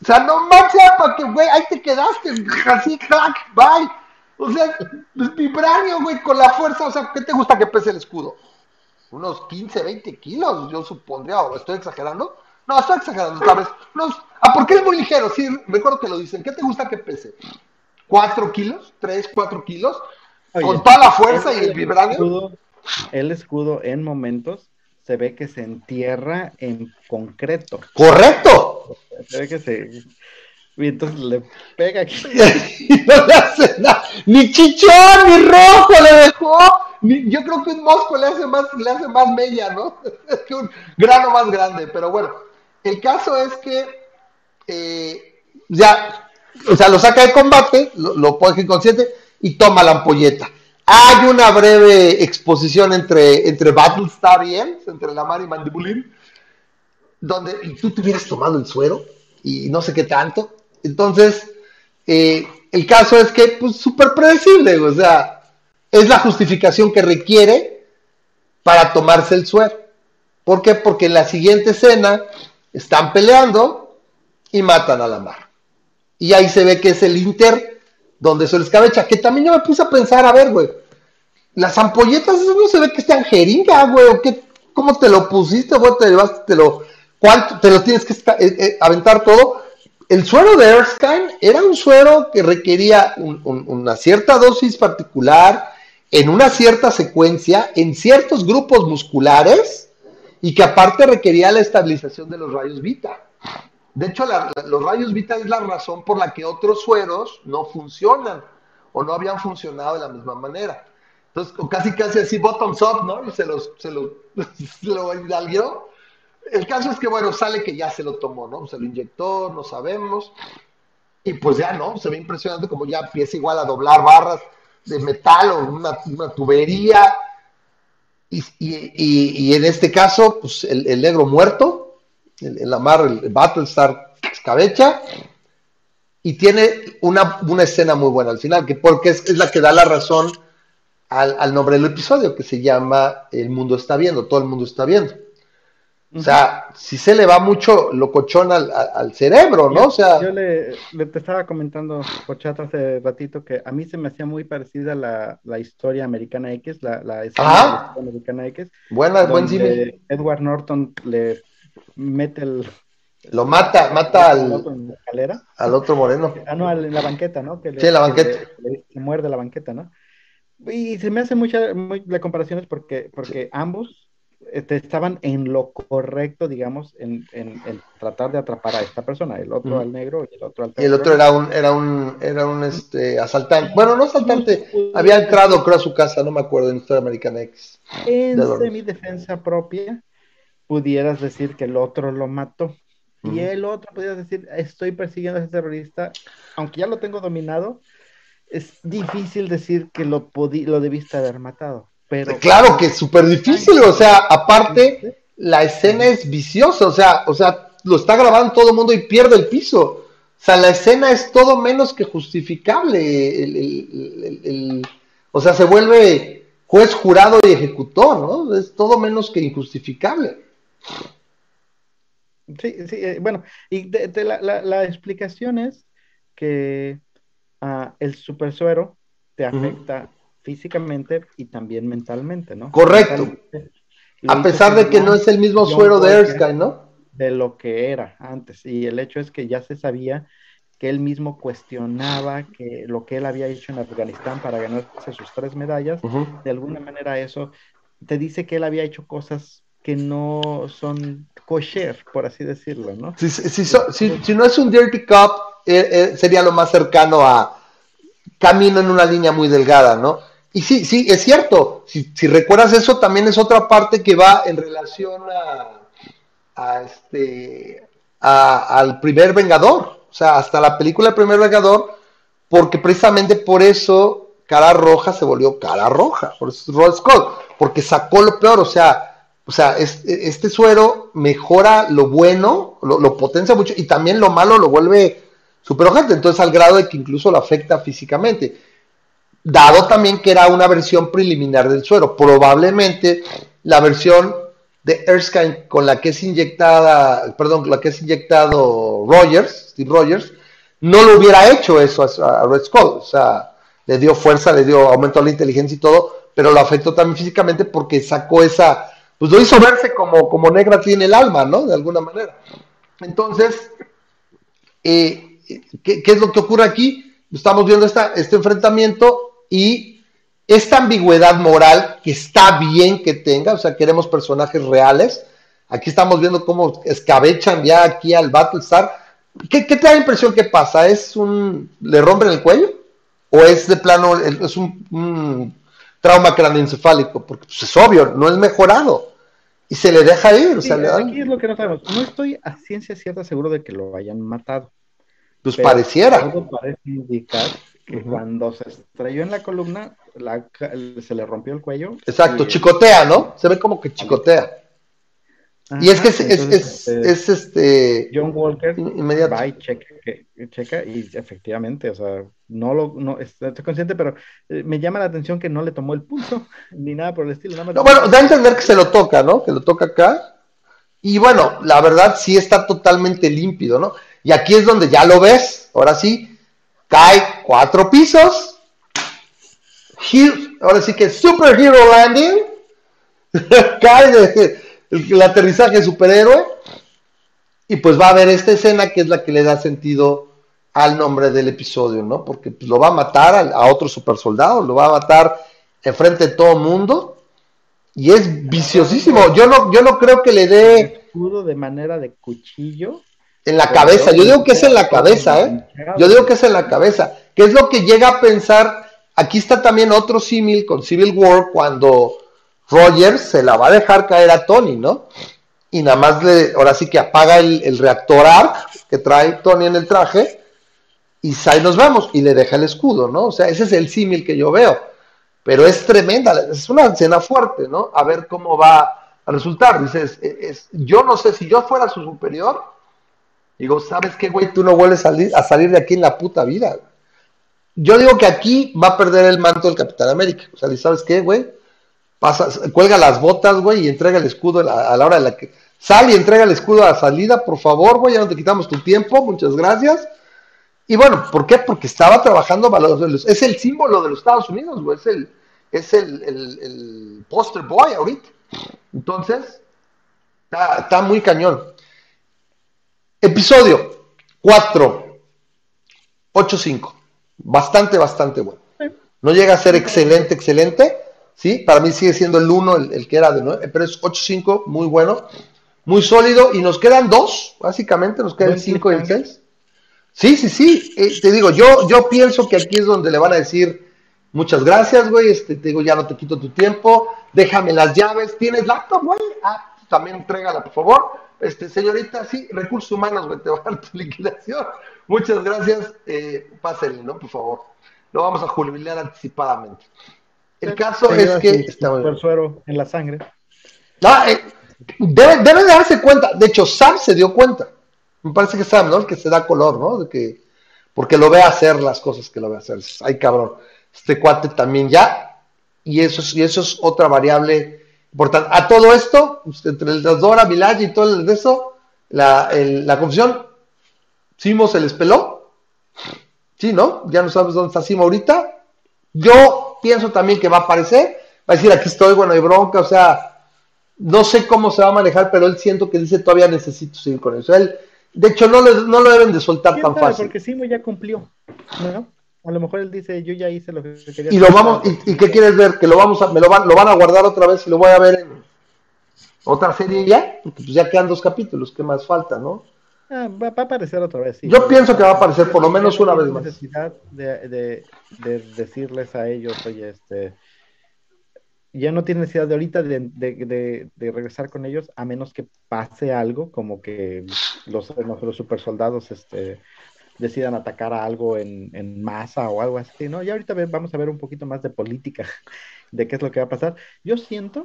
[0.03, 2.33] o sea, no manches, para que, güey, ahí te quedaste,
[2.65, 3.89] así, crack, bye.
[4.37, 4.65] O sea,
[5.15, 8.35] es vibranio, güey, con la fuerza, o sea, ¿qué te gusta que pese el escudo?
[9.11, 12.37] Unos 15, 20 kilos, yo supondría, o estoy exagerando.
[12.67, 13.67] No, estoy exagerando otra vez.
[13.93, 16.43] No, ah, porque es muy ligero, sí, recuerdo que lo dicen.
[16.43, 17.35] ¿Qué te gusta que pese?
[18.07, 18.93] ¿Cuatro kilos?
[18.99, 20.01] ¿Tres, cuatro kilos?
[20.61, 22.51] Con toda la fuerza y el vibranio.
[23.11, 24.69] el escudo en momentos
[25.05, 27.79] se ve que se entierra en concreto.
[27.93, 28.97] ¡Correcto!
[29.27, 29.89] Se ve que se.
[30.75, 31.43] Y entonces le
[31.75, 32.15] pega aquí.
[32.79, 34.03] y no le hace nada.
[34.25, 36.57] Ni chichón, ni rojo le dejó.
[37.01, 39.97] Yo creo que un mosco le hace más, le hace más mella, ¿no?
[40.29, 41.87] Es que un grano más grande.
[41.87, 42.33] Pero bueno,
[42.83, 43.85] el caso es que
[44.67, 46.29] eh, ya,
[46.69, 50.49] o sea, lo saca de combate, lo, lo pone inconsciente y toma la ampolleta.
[50.85, 56.11] Hay una breve exposición entre, entre Battlestar y él, entre Lamar y Mandibulín,
[57.19, 59.03] donde tú te hubieras tomado el suero
[59.43, 60.55] y no sé qué tanto.
[60.81, 61.51] Entonces,
[62.07, 65.43] eh, el caso es que, pues, súper predecible, o sea,
[65.91, 67.85] es la justificación que requiere
[68.63, 69.77] para tomarse el suero.
[70.45, 70.75] ¿Por qué?
[70.75, 72.23] Porque en la siguiente escena
[72.71, 73.99] están peleando
[74.51, 75.49] y matan a Lamar.
[76.17, 77.72] Y ahí se ve que es el Inter
[78.23, 80.69] donde se les escabecha, que también yo me puse a pensar, a ver, güey,
[81.55, 85.27] las ampolletas, eso no se ve que están jeringa, güey, o qué, ¿cómo te lo
[85.27, 85.91] pusiste, güey?
[85.99, 86.83] Te llevaste, te lo,
[87.19, 89.61] ¿cuánto, te lo tienes que eh, eh, aventar todo?
[90.07, 95.73] El suero de Erskine era un suero que requería una cierta dosis particular,
[96.09, 99.89] en una cierta secuencia, en ciertos grupos musculares,
[100.41, 103.19] y que aparte requería la estabilización de los rayos Vita.
[103.95, 104.25] De hecho,
[104.65, 108.43] los rayos Vita es la razón por la que otros sueros no funcionan
[108.91, 110.85] o no habían funcionado de la misma manera.
[111.27, 113.27] Entonces, casi casi así bottoms up, ¿no?
[113.27, 114.13] Y se, los, se lo,
[114.55, 115.11] se lo
[116.51, 118.67] El caso es que, bueno, sale que ya se lo tomó, ¿no?
[118.67, 120.31] Se lo inyectó, no sabemos.
[121.23, 121.97] Y pues ya, ¿no?
[121.97, 124.41] Se ve impresionante como ya empieza igual a doblar barras
[124.85, 127.15] de metal o una, tubería.
[128.29, 131.82] Y, en este caso, pues el negro muerto,
[132.45, 135.01] el, la mar, el Battlestar escabecha,
[136.21, 136.69] y tiene
[137.01, 139.83] una, una, escena muy buena al final, que porque es, es la que da la
[139.83, 140.31] razón
[141.09, 144.65] al, al, nombre del episodio, que se llama El mundo está viendo, todo el mundo
[144.65, 145.13] está viendo.
[146.15, 149.81] O sea, si se le va mucho locochón al, al cerebro, ¿no?
[149.81, 153.71] Yo, o sea, yo le, le, te estaba comentando por chat hace ratito que a
[153.71, 158.45] mí se me hacía muy parecida la, la historia americana X, la, la escena americana
[158.47, 158.71] X.
[158.91, 160.01] Buena, buen cine.
[160.07, 161.41] Edward Norton le
[161.95, 162.65] mete el...
[163.31, 164.51] Lo mata, mata al,
[165.57, 166.33] al otro moreno.
[166.45, 167.61] Ah, no, en la banqueta, ¿no?
[167.61, 168.37] Que sí, la banqueta.
[168.59, 169.91] le, muerde la banqueta, ¿no?
[170.67, 174.09] Y se me hace mucha muy, la comparación porque, porque ambos
[174.51, 179.37] este, estaban en lo correcto, digamos, en, en, en, tratar de atrapar a esta persona,
[179.37, 179.79] el otro mm.
[179.79, 182.63] al negro y el otro al Y el otro era un, era un, era un
[182.63, 186.77] este, asaltante, bueno, no asaltante, había entrado creo a su casa, no me acuerdo, en
[186.77, 187.79] Historia Americana X.
[188.05, 190.03] En semi-defensa propia,
[190.73, 192.75] pudieras decir que el otro lo mató.
[193.21, 196.11] Y el otro pudieras decir, estoy persiguiendo a ese terrorista,
[196.55, 197.79] aunque ya lo tengo dominado,
[198.47, 201.91] es difícil decir que lo, lo debiste haber matado.
[202.09, 202.39] Pero...
[202.39, 207.35] Claro que es súper difícil, o sea, aparte, la escena es viciosa, o sea, o
[207.35, 209.83] sea, lo está grabando todo el mundo y pierde el piso.
[209.83, 213.43] O sea, la escena es todo menos que justificable.
[213.43, 214.81] El,
[215.31, 218.55] o sea, se vuelve juez, jurado y ejecutor, ¿no?
[218.55, 220.42] Es todo menos que injustificable.
[222.59, 225.87] Sí, sí, eh, bueno, y de, de la, la, la, explicación es
[226.35, 226.99] que
[227.61, 228.97] uh, el supersuero
[229.35, 230.09] te afecta uh -huh.
[230.43, 232.71] físicamente y también mentalmente, ¿no?
[232.71, 233.37] Correcto.
[234.27, 236.93] A pesar de que no es el mismo suero de Erskine, ¿no?
[237.11, 238.65] De lo que era antes.
[238.65, 240.27] Y el hecho es que ya se sabía
[240.79, 245.31] que él mismo cuestionaba que lo que él había hecho en Afganistán para ganarse sus
[245.33, 246.43] tres medallas, uh -huh.
[246.43, 247.51] de alguna manera eso
[248.05, 253.13] te dice que él había hecho cosas que no son kosher, por así decirlo, ¿no?
[253.17, 255.31] Si, si, so, si, si no es un dirty cup,
[255.65, 257.59] eh, eh, sería lo más cercano a
[258.39, 260.19] camino en una línea muy delgada, ¿no?
[260.53, 261.83] Y sí, sí, es cierto.
[261.87, 265.81] Si, si recuerdas eso, también es otra parte que va en relación a,
[266.55, 267.87] a este,
[268.19, 270.01] a, al primer Vengador.
[270.09, 271.97] O sea, hasta la película El primer Vengador,
[272.47, 277.55] porque precisamente por eso Cara Roja se volvió Cara Roja, por eso es Roll Scott,
[277.57, 279.12] porque sacó lo peor, o sea,
[279.45, 284.57] o sea, es, este suero mejora lo bueno, lo, potencia mucho y también lo malo
[284.57, 285.21] lo vuelve
[285.61, 288.57] súper ojete, entonces al grado de que incluso lo afecta físicamente.
[289.43, 293.23] Dado también que era una versión preliminar del suero, probablemente
[293.63, 294.33] la versión
[294.83, 300.31] de Erskine con la que es inyectada, perdón, la que es inyectado Rogers, Steve Rogers,
[300.79, 303.55] no lo hubiera hecho eso a Red Skull, o sea,
[303.85, 307.17] le dio fuerza, le dio aumento a la inteligencia y todo, pero lo afectó también
[307.17, 308.92] físicamente porque sacó esa
[309.23, 311.65] pues lo hizo verse como, como negra tiene el alma, ¿no?
[311.65, 312.37] De alguna manera.
[312.99, 313.71] Entonces,
[314.83, 315.39] eh,
[315.81, 317.15] ¿qué, es lo que ocurre aquí?
[317.31, 320.03] Estamos viendo esta, este enfrentamiento y
[320.45, 325.25] esta ambigüedad moral que está bien que tenga, o sea, queremos personajes reales.
[325.69, 328.93] Aquí estamos viendo cómo escabechan ya aquí al Battlestar.
[329.49, 330.85] ¿Qué, qué te da la impresión que pasa?
[330.85, 331.71] ¿Es un.
[331.79, 332.73] ¿Le rompen el cuello?
[333.29, 335.55] ¿O es de plano, es un,
[336.01, 337.25] trauma craneoencefálico?
[337.25, 339.12] Porque pues, es obvio, no es mejorado
[339.69, 340.57] y se le deja ir.
[340.57, 341.83] o sea, le Aquí es lo que no sabemos.
[341.95, 344.71] No estoy a ciencia cierta seguro de que lo hayan matado.
[345.41, 346.31] Pues pareciera.
[346.31, 347.47] Todo parece indicar
[347.85, 351.97] que cuando se estrelló en la columna, se le rompió el cuello.
[352.05, 353.33] Exacto, chicotea, ¿no?
[353.37, 354.62] Se ve como que chicotea.
[355.79, 358.09] Y es que es, es, es, este.
[358.13, 359.35] John Walker inmediato.
[359.35, 359.85] va y checa,
[360.49, 364.15] checa, y efectivamente, o sea, no lo, no, estoy consciente, pero
[364.49, 367.31] eh, me llama la atención que no le tomó el pulso, ni nada por el
[367.31, 367.63] estilo.
[367.63, 369.43] no, bueno, da a entender que se lo toca, ¿no?
[369.43, 370.35] Que lo toca acá.
[371.01, 373.93] Y bueno, la verdad sí está totalmente límpido, ¿no?
[374.21, 376.37] Y aquí es donde ya lo ves, ahora sí,
[376.87, 378.59] cae cuatro pisos.
[380.61, 382.53] ahora sí que Super Hero Landing.
[383.81, 384.61] cae de,
[384.93, 386.45] el, aterrizaje superhéroe.
[387.67, 390.27] Y pues va a haber esta escena que es la que le da sentido
[390.73, 392.25] al nombre del episodio, ¿no?
[392.25, 395.35] Porque pues, lo va a matar a, a otro super soldado, lo va a matar
[395.83, 397.17] enfrente de todo el mundo.
[397.95, 399.33] Y es viciosísimo.
[399.33, 400.79] Yo no, yo no creo que le dé.
[401.05, 403.01] Escudo de manera de cuchillo.
[403.45, 405.67] En la cabeza, yo digo que es en la cabeza, ¿eh?
[405.97, 407.13] Yo digo que es en la cabeza.
[407.35, 408.89] ¿Qué es lo que llega a pensar?
[409.15, 412.17] Aquí está también otro símil con Civil War cuando
[412.69, 415.07] Rogers se la va a dejar caer a Tony, ¿no?
[415.71, 419.75] Y nada más le, ahora sí que apaga el, reactor ARC que trae Tony en
[419.75, 420.39] el traje
[421.21, 423.25] y ahí nos vamos y le deja el escudo, ¿no?
[423.25, 424.77] O sea, ese es el símil que yo veo.
[425.43, 427.91] Pero es tremenda, es una escena fuerte, ¿no?
[427.93, 428.79] A ver cómo va
[429.25, 429.81] a resultar.
[429.81, 432.73] Dices, es, yo no sé si yo fuera su superior,
[433.57, 434.53] Digo, ¿sabes qué, güey?
[434.53, 436.75] Tú no vuelves a salir, a salir de aquí en la puta vida.
[437.75, 440.43] Yo digo que aquí va a perder el manto del Capitán América.
[440.53, 441.49] O sea, ¿sabes qué, güey?
[442.23, 445.53] Pasa, cuelga las botas, güey, y entrega el escudo a la, hora de la que.
[445.77, 448.65] Sal y entrega el escudo a la salida, por favor, güey, ya no te quitamos
[448.69, 450.07] tu tiempo, muchas gracias.
[450.87, 451.57] Y bueno, ¿por qué?
[451.57, 453.25] Porque estaba trabajando valores.
[453.25, 454.97] Es el símbolo de los Estados Unidos, güey.
[454.97, 455.29] Es el,
[455.69, 458.29] es el, el, poster boy ahorita.
[458.93, 459.59] Entonces,
[460.45, 461.61] está, está muy cañón.
[463.19, 465.17] Episodio 4,
[466.31, 466.93] 8-5.
[467.39, 468.61] Bastante, bastante bueno.
[469.21, 471.02] No llega a ser excelente, excelente.
[471.35, 471.59] ¿Sí?
[471.59, 474.87] Para mí sigue siendo el 1, el, que era de 9, pero es 8-5, muy
[474.87, 475.27] bueno,
[475.85, 476.53] muy sólido.
[476.53, 479.41] Y nos quedan dos, básicamente, nos quedan el 5 y el 6.
[480.11, 480.93] Sí, sí, sí.
[480.97, 483.91] Eh, te digo, yo, yo pienso que aquí es donde le van a decir
[484.31, 485.29] muchas gracias, güey.
[485.29, 487.09] Este, te digo, ya no te quito tu tiempo.
[487.33, 488.37] Déjame las llaves.
[488.37, 489.19] ¿Tienes laptop, güey?
[489.43, 493.81] Ah, también entrégala, por favor este, señorita, sí, recursos humanos, güey, te va a dar
[493.81, 494.65] tu liquidación.
[495.07, 497.19] Muchas gracias, eh, pásenle, ¿no?
[497.19, 497.61] Por favor.
[498.11, 499.85] Lo vamos a jubilar anticipadamente.
[500.63, 501.49] El caso es que...
[501.49, 503.19] Está muy suero en la sangre.
[504.03, 504.41] Ah, eh,
[504.99, 506.31] debe, debe, darse cuenta.
[506.33, 507.69] De hecho, Sam se dio cuenta.
[508.21, 508.97] Me parece que Sam, ¿no?
[508.97, 509.99] El que se da color, ¿no?
[509.99, 510.41] De que,
[510.93, 512.79] porque lo ve hacer las cosas que lo ve hacer.
[513.01, 513.53] Ay, cabrón.
[513.93, 515.41] Este cuate también ya.
[515.83, 517.83] Y eso, y eso es otra variable
[518.49, 521.73] a todo esto, pues, entre el Dora, Village y todo el de eso,
[522.09, 523.47] la, la confusión,
[524.37, 525.51] Simo se les peló.
[526.59, 527.09] Sí, ¿no?
[527.09, 528.63] Ya no sabes dónde está Simo ahorita.
[529.13, 531.17] Yo pienso también que va a aparecer.
[531.47, 533.37] Va a decir, aquí estoy, bueno, hay bronca, o sea,
[533.97, 537.19] no sé cómo se va a manejar, pero él siento que dice, todavía necesito seguir
[537.19, 537.53] con eso.
[537.53, 537.75] Él,
[538.13, 540.25] de hecho, no, no lo deben de soltar tan fácil.
[540.25, 541.27] Porque Simo ya cumplió,
[541.81, 542.07] ¿no?
[542.45, 544.33] A lo mejor él dice, yo ya hice lo que quería.
[544.33, 545.79] Y lo vamos, y, qué quieres ver?
[545.79, 547.77] Que lo vamos a, me lo van, lo van a guardar otra vez y lo
[547.77, 548.43] voy a ver en
[549.45, 552.63] otra serie ya, porque pues ya quedan dos capítulos, ¿qué más falta, no?
[553.15, 554.37] Ah, va, a aparecer otra vez.
[554.37, 554.49] Sí.
[554.49, 556.43] Yo pienso que va a aparecer por lo menos una vez más.
[556.43, 557.83] necesidad de, de,
[558.23, 560.33] de, decirles a ellos, oye, este,
[561.73, 565.45] ya no tiene necesidad de ahorita de, de, de, regresar con ellos a menos que
[565.67, 567.23] pase algo como que
[567.67, 569.59] los, los super soldados este,
[570.17, 573.21] decidan atacar a algo en, en, masa o algo así, ¿no?
[573.21, 575.27] Ya ahorita vamos a ver un poquito más de política,
[575.91, 576.75] de qué es lo que va a pasar.
[577.03, 577.61] Yo siento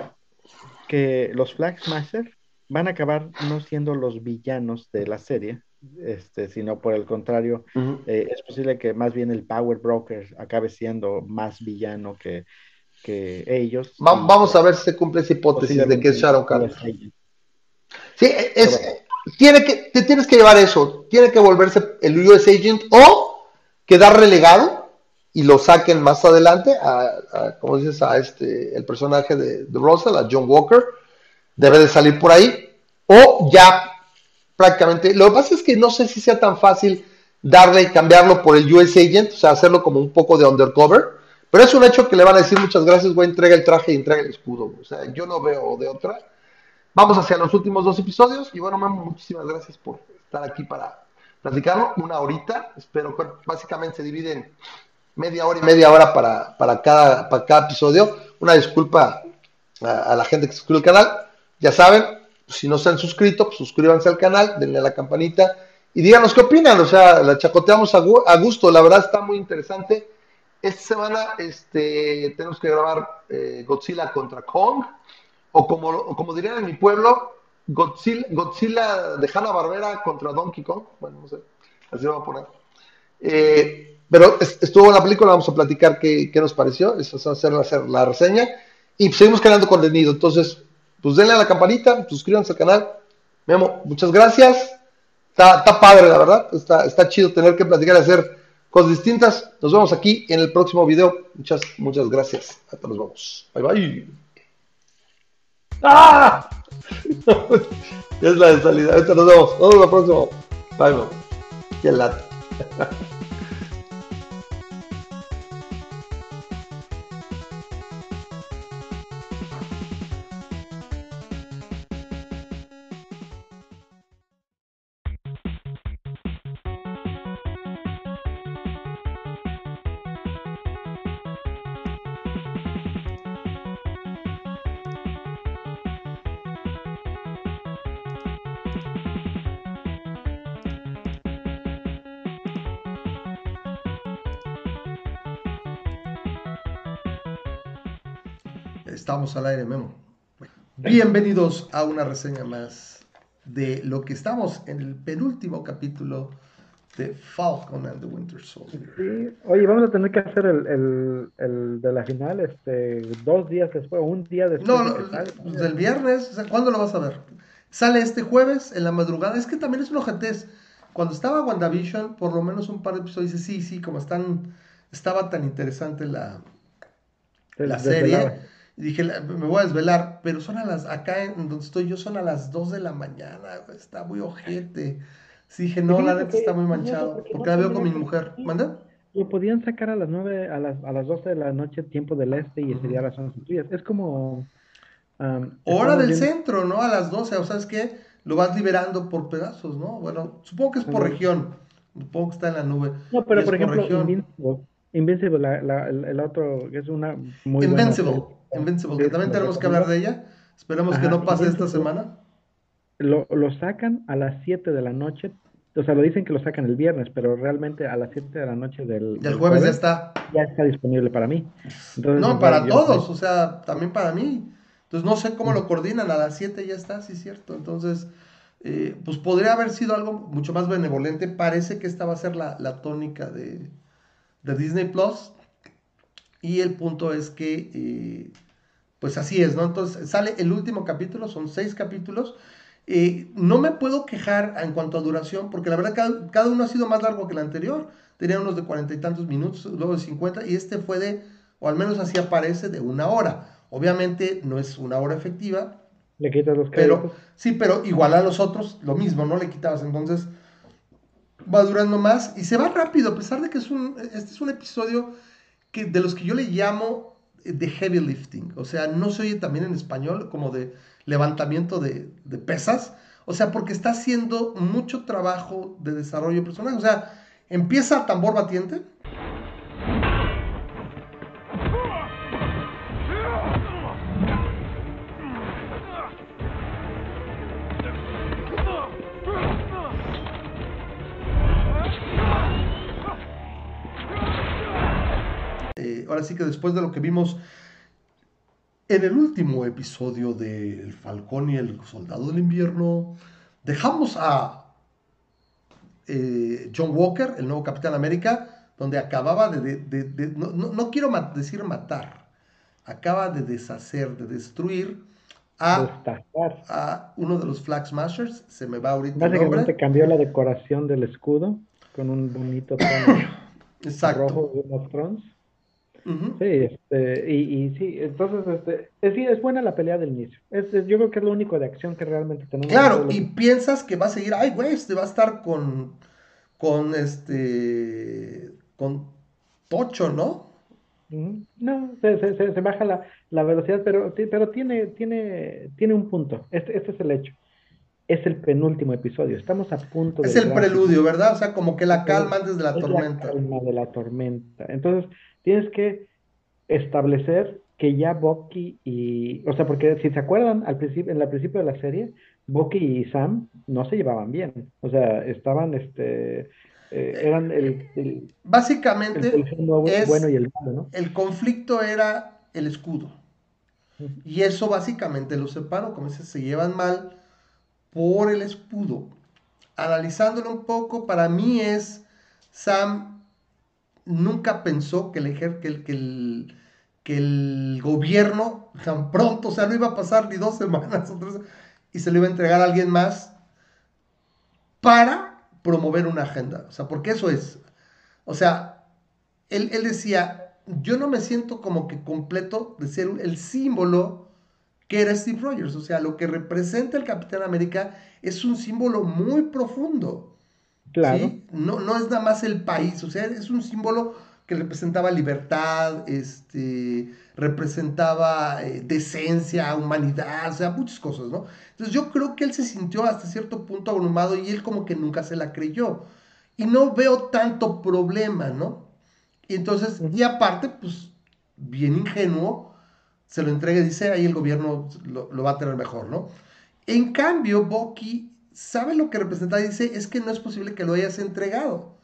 [0.88, 2.37] que los Flag Smasher
[2.68, 5.62] van a acabar no siendo los villanos de la serie,
[6.04, 7.64] este, sino por el contrario,
[8.06, 12.44] eh, es posible que más bien el Power Broker acabe siendo más villano que,
[13.02, 13.94] que ellos.
[13.98, 16.46] vamos a ver si se cumple esa hipótesis de que es Shadow
[18.16, 18.98] Sí, es,
[19.38, 23.46] tiene que, te tienes que llevar eso, tiene que volverse el US Agent o
[23.86, 24.90] quedar relegado
[25.32, 30.16] y lo saquen más adelante a, como dices, a este, el personaje de, de Russell,
[30.16, 30.84] a John Walker,
[31.58, 32.70] debe de salir por ahí,
[33.06, 33.92] o ya
[34.56, 37.04] prácticamente, lo que pasa es que no sé si sea tan fácil
[37.42, 41.18] darle y cambiarlo por el US Agent, o sea, hacerlo como un poco de undercover,
[41.50, 43.92] pero es un hecho que le van a decir muchas gracias, güey, entrega el traje
[43.92, 46.18] y entrega el escudo, o sea, yo no veo de otra.
[46.94, 51.04] Vamos hacia los últimos dos episodios y bueno, Memo, muchísimas gracias por estar aquí para
[51.42, 54.50] platicarlo, una horita, espero que básicamente se dividen
[55.18, 58.16] media hora y media hora para, para, cada, para cada episodio.
[58.40, 59.22] Una disculpa
[59.82, 61.27] a, la gente que suscribe al canal.
[61.60, 62.04] Ya saben,
[62.46, 65.56] si no se han suscrito, pues suscríbanse al canal, denle a la campanita
[65.94, 66.80] y díganos qué opinan.
[66.80, 68.00] O sea, la chacoteamos a,
[68.36, 70.08] gusto, la verdad está muy interesante.
[70.60, 74.84] Esta semana este, tenemos que grabar eh, Godzilla contra Kong,
[75.52, 77.36] o como, como dirían en mi pueblo,
[77.66, 80.84] Godzilla, Godzilla de Hanna Barbera contra Donkey Kong.
[81.00, 81.36] Bueno, no sé,
[81.90, 82.46] así lo voy a poner.
[83.20, 87.34] Eh, pero estuvo la película, vamos a platicar qué, qué nos pareció, eso va a
[87.34, 88.48] hacer, hacer la reseña.
[88.96, 90.12] Y seguimos creando contenido.
[90.12, 90.64] Entonces,
[91.02, 92.88] pues denle a la campanita, suscríbanse al canal.
[93.46, 94.70] Memo, muchas gracias.
[95.30, 96.48] Está, está padre, la verdad.
[96.52, 98.38] Está, está chido tener que platicar y hacer
[98.70, 99.50] cosas distintas.
[99.60, 101.28] Nos vemos aquí en el próximo video.
[101.34, 102.58] Muchas, muchas gracias.
[102.70, 103.48] Hasta nos vemos.
[103.54, 104.08] Bye bye.
[105.82, 106.48] ¡Ah!
[108.20, 108.94] es la de salida.
[108.94, 109.50] Ahorita nos vemos.
[109.60, 110.24] Nos vemos la próxima.
[110.78, 111.08] Bye, bye.
[111.82, 112.24] Qué lata.
[149.28, 149.94] Estamos al aire, Memo.
[150.78, 153.00] Bienvenidos a una reseña más
[153.44, 156.30] de lo que estamos en el penúltimo capítulo
[156.96, 158.90] de Falcon and the Winter Soldier.
[158.96, 159.36] Sí.
[159.44, 164.00] Oye, vamos a tener que hacer el, el, de la final este, dos días después,
[164.00, 164.66] o un día después.
[164.66, 167.20] No, no del viernes, ¿cuándo lo vas a ver?
[167.68, 169.36] Sale este jueves en la madrugada.
[169.36, 170.48] Es que también es un ojatez.
[170.94, 174.54] Cuando estaba WandaVision, por lo menos un par de episodios, sí, sí, como están,
[174.90, 176.40] estaba tan interesante la,
[177.58, 178.48] la serie
[178.78, 181.96] y dije, me voy a desvelar, pero son a las, acá en donde estoy yo
[181.96, 183.40] son a las 2 de la mañana,
[183.74, 185.00] está muy ojete.
[185.48, 188.34] Sí, dije, no, la neta está muy manchado, porque la veo con mi mujer.
[188.38, 188.78] ¿Manda?
[189.14, 192.14] Lo podían sacar a las 9, a las, a las 12 de la noche, tiempo
[192.14, 193.66] del este, y sería las 11 tuyas.
[193.72, 194.46] Es como...
[195.64, 196.80] Hora del centro, ¿no?
[196.80, 199.98] A las 12, o sea, es que lo vas liberando por pedazos, ¿no?
[199.98, 201.56] Bueno, supongo que es por región,
[201.98, 202.92] supongo que está en la nube.
[203.10, 203.88] No, pero por ejemplo,
[204.92, 208.22] Invincible, la, la, el, otro, es una muy Invincible.
[208.54, 210.24] Invincible, que también tenemos que hablar de ella.
[210.56, 212.18] Esperemos que no pase esta semana.
[212.98, 215.30] Lo, lo sacan a las 7 de la noche.
[215.76, 218.46] O sea, lo dicen que lo sacan el viernes, pero realmente a las 7 de
[218.46, 220.12] la noche del, del jueves, ya está.
[220.32, 221.46] Ya está disponible para mí.
[221.96, 224.50] no, para todos, o sea, también para mí.
[224.84, 227.54] Entonces no sé cómo lo coordinan, a las 7 ya está, sí es cierto.
[227.54, 228.08] Entonces,
[228.64, 231.28] eh, pues podría haber sido algo mucho más benevolente.
[231.28, 233.70] Parece que esta va a ser la, la tónica de,
[234.42, 235.32] de Disney Plus.
[236.40, 238.32] Y el punto es que, eh,
[238.98, 239.64] pues así es, ¿no?
[239.64, 242.36] Entonces sale el último capítulo, son seis capítulos.
[242.86, 246.64] Eh, no me puedo quejar en cuanto a duración, porque la verdad cada, cada, uno
[246.64, 247.88] ha sido más largo que el anterior.
[248.16, 251.22] Tenía unos de cuarenta y tantos minutos, luego de cincuenta, y este fue de,
[251.58, 253.58] o al menos así aparece, de una hora.
[253.70, 255.82] Obviamente no es una hora efectiva.
[256.18, 259.36] Le quitas los pero Sí, pero igual a los otros, lo mismo, ¿no?
[259.36, 259.82] Le quitabas.
[259.82, 260.26] Entonces
[261.52, 264.40] va durando más y se va rápido, a pesar de que es un, este es
[264.40, 265.14] un episodio
[265.70, 268.52] que, de los que yo le llamo eh, de heavy lifting.
[268.56, 270.74] O sea, no se oye también en español como de
[271.04, 272.94] levantamiento de, de pesas.
[273.24, 276.76] O sea, porque está haciendo mucho trabajo de desarrollo personal.
[276.76, 278.82] O sea, empieza tambor batiente
[296.08, 297.36] ahora sí que después de lo que vimos
[298.88, 303.16] en el último episodio de El Falcón y el Soldado del Invierno,
[303.62, 304.64] dejamos a
[306.06, 312.28] eh, John Walker, el nuevo Capitán América, donde acababa de, no, quiero decir matar,
[312.84, 315.04] acaba de deshacer, de destruir
[315.58, 316.02] a,
[316.68, 321.02] a, uno de los Flag Smashers, se me va ahorita Básicamente cambió la decoración del
[321.02, 321.58] escudo
[321.94, 323.18] con un bonito tono
[323.82, 324.28] Exacto.
[324.28, 325.22] rojo de los Thrones.
[326.04, 330.38] Sí, este, y, y, sí, entonces este, es, sí, es buena la pelea del inicio.
[330.50, 332.72] Es, yo creo que es lo único de acción que realmente tenemos.
[332.72, 335.92] Claro, y piensas que va a seguir, ay, güey, este va a estar con,
[336.56, 339.06] con este, con
[339.68, 340.48] Tocho, ¿no?
[341.10, 346.46] No, se, se, se baja la, la, velocidad, pero, pero tiene, tiene, tiene un punto.
[346.50, 347.32] Este, este es el hecho
[348.08, 349.36] es el penúltimo episodio.
[349.36, 350.28] Estamos a punto de.
[350.28, 351.34] Es el preludio, ¿verdad?
[351.34, 353.26] O sea, como que la calma antes de la tormenta.
[353.26, 354.64] La calma de la tormenta.
[354.68, 355.10] Entonces,
[355.48, 356.06] tienes que
[356.68, 359.42] establecer que ya Bucky y.
[359.48, 362.12] O sea, porque si se acuerdan, al principio, en el principio de la serie,
[362.46, 364.70] Bucky y Sam no se llevaban bien.
[364.82, 366.50] O sea, estaban este.
[366.90, 370.88] Eh, eran el, Básicamente, el, bueno y el malo, ¿no?
[370.92, 373.10] El conflicto era el escudo.
[374.26, 377.16] Y eso básicamente lo separó, como dices, se llevan mal
[377.90, 379.08] por el escudo.
[379.76, 382.04] Analizándolo un poco, para mí es
[382.50, 383.17] Sam
[384.08, 386.56] nunca pensó que el, que que el,
[387.04, 391.12] que el gobierno tan pronto, o sea, no iba a pasar ni dos semanas
[391.92, 393.34] y se lo iba a entregar a alguien más
[394.80, 396.66] para promover una agenda.
[396.68, 397.58] O sea, porque eso es.
[398.24, 398.86] O sea,
[399.50, 404.28] él, él decía, yo no me siento como que completo de ser el símbolo
[404.88, 405.76] que era Steve Rogers.
[405.76, 410.37] O sea, lo que representa el Capitán América es un símbolo muy profundo.
[410.92, 411.32] Claro.
[411.52, 414.14] No, no es nada más el país, o sea, es un símbolo
[414.48, 421.44] que representaba libertad, este, representaba eh, decencia, humanidad, o sea, muchas cosas, ¿no?
[421.72, 424.96] Entonces yo creo que él se sintió hasta cierto punto abrumado y él como que
[424.96, 426.04] nunca se la creyó.
[426.56, 428.88] Y no veo tanto problema, ¿no?
[429.46, 431.10] Y entonces, y aparte, pues,
[431.56, 432.74] bien ingenuo,
[433.26, 436.28] se lo entrega y dice, ahí el gobierno lo, va a tener mejor, ¿no?
[436.86, 440.84] En cambio, Bucky sabe lo que representa y dice, es que no es posible que
[440.84, 441.94] lo hayas entregado.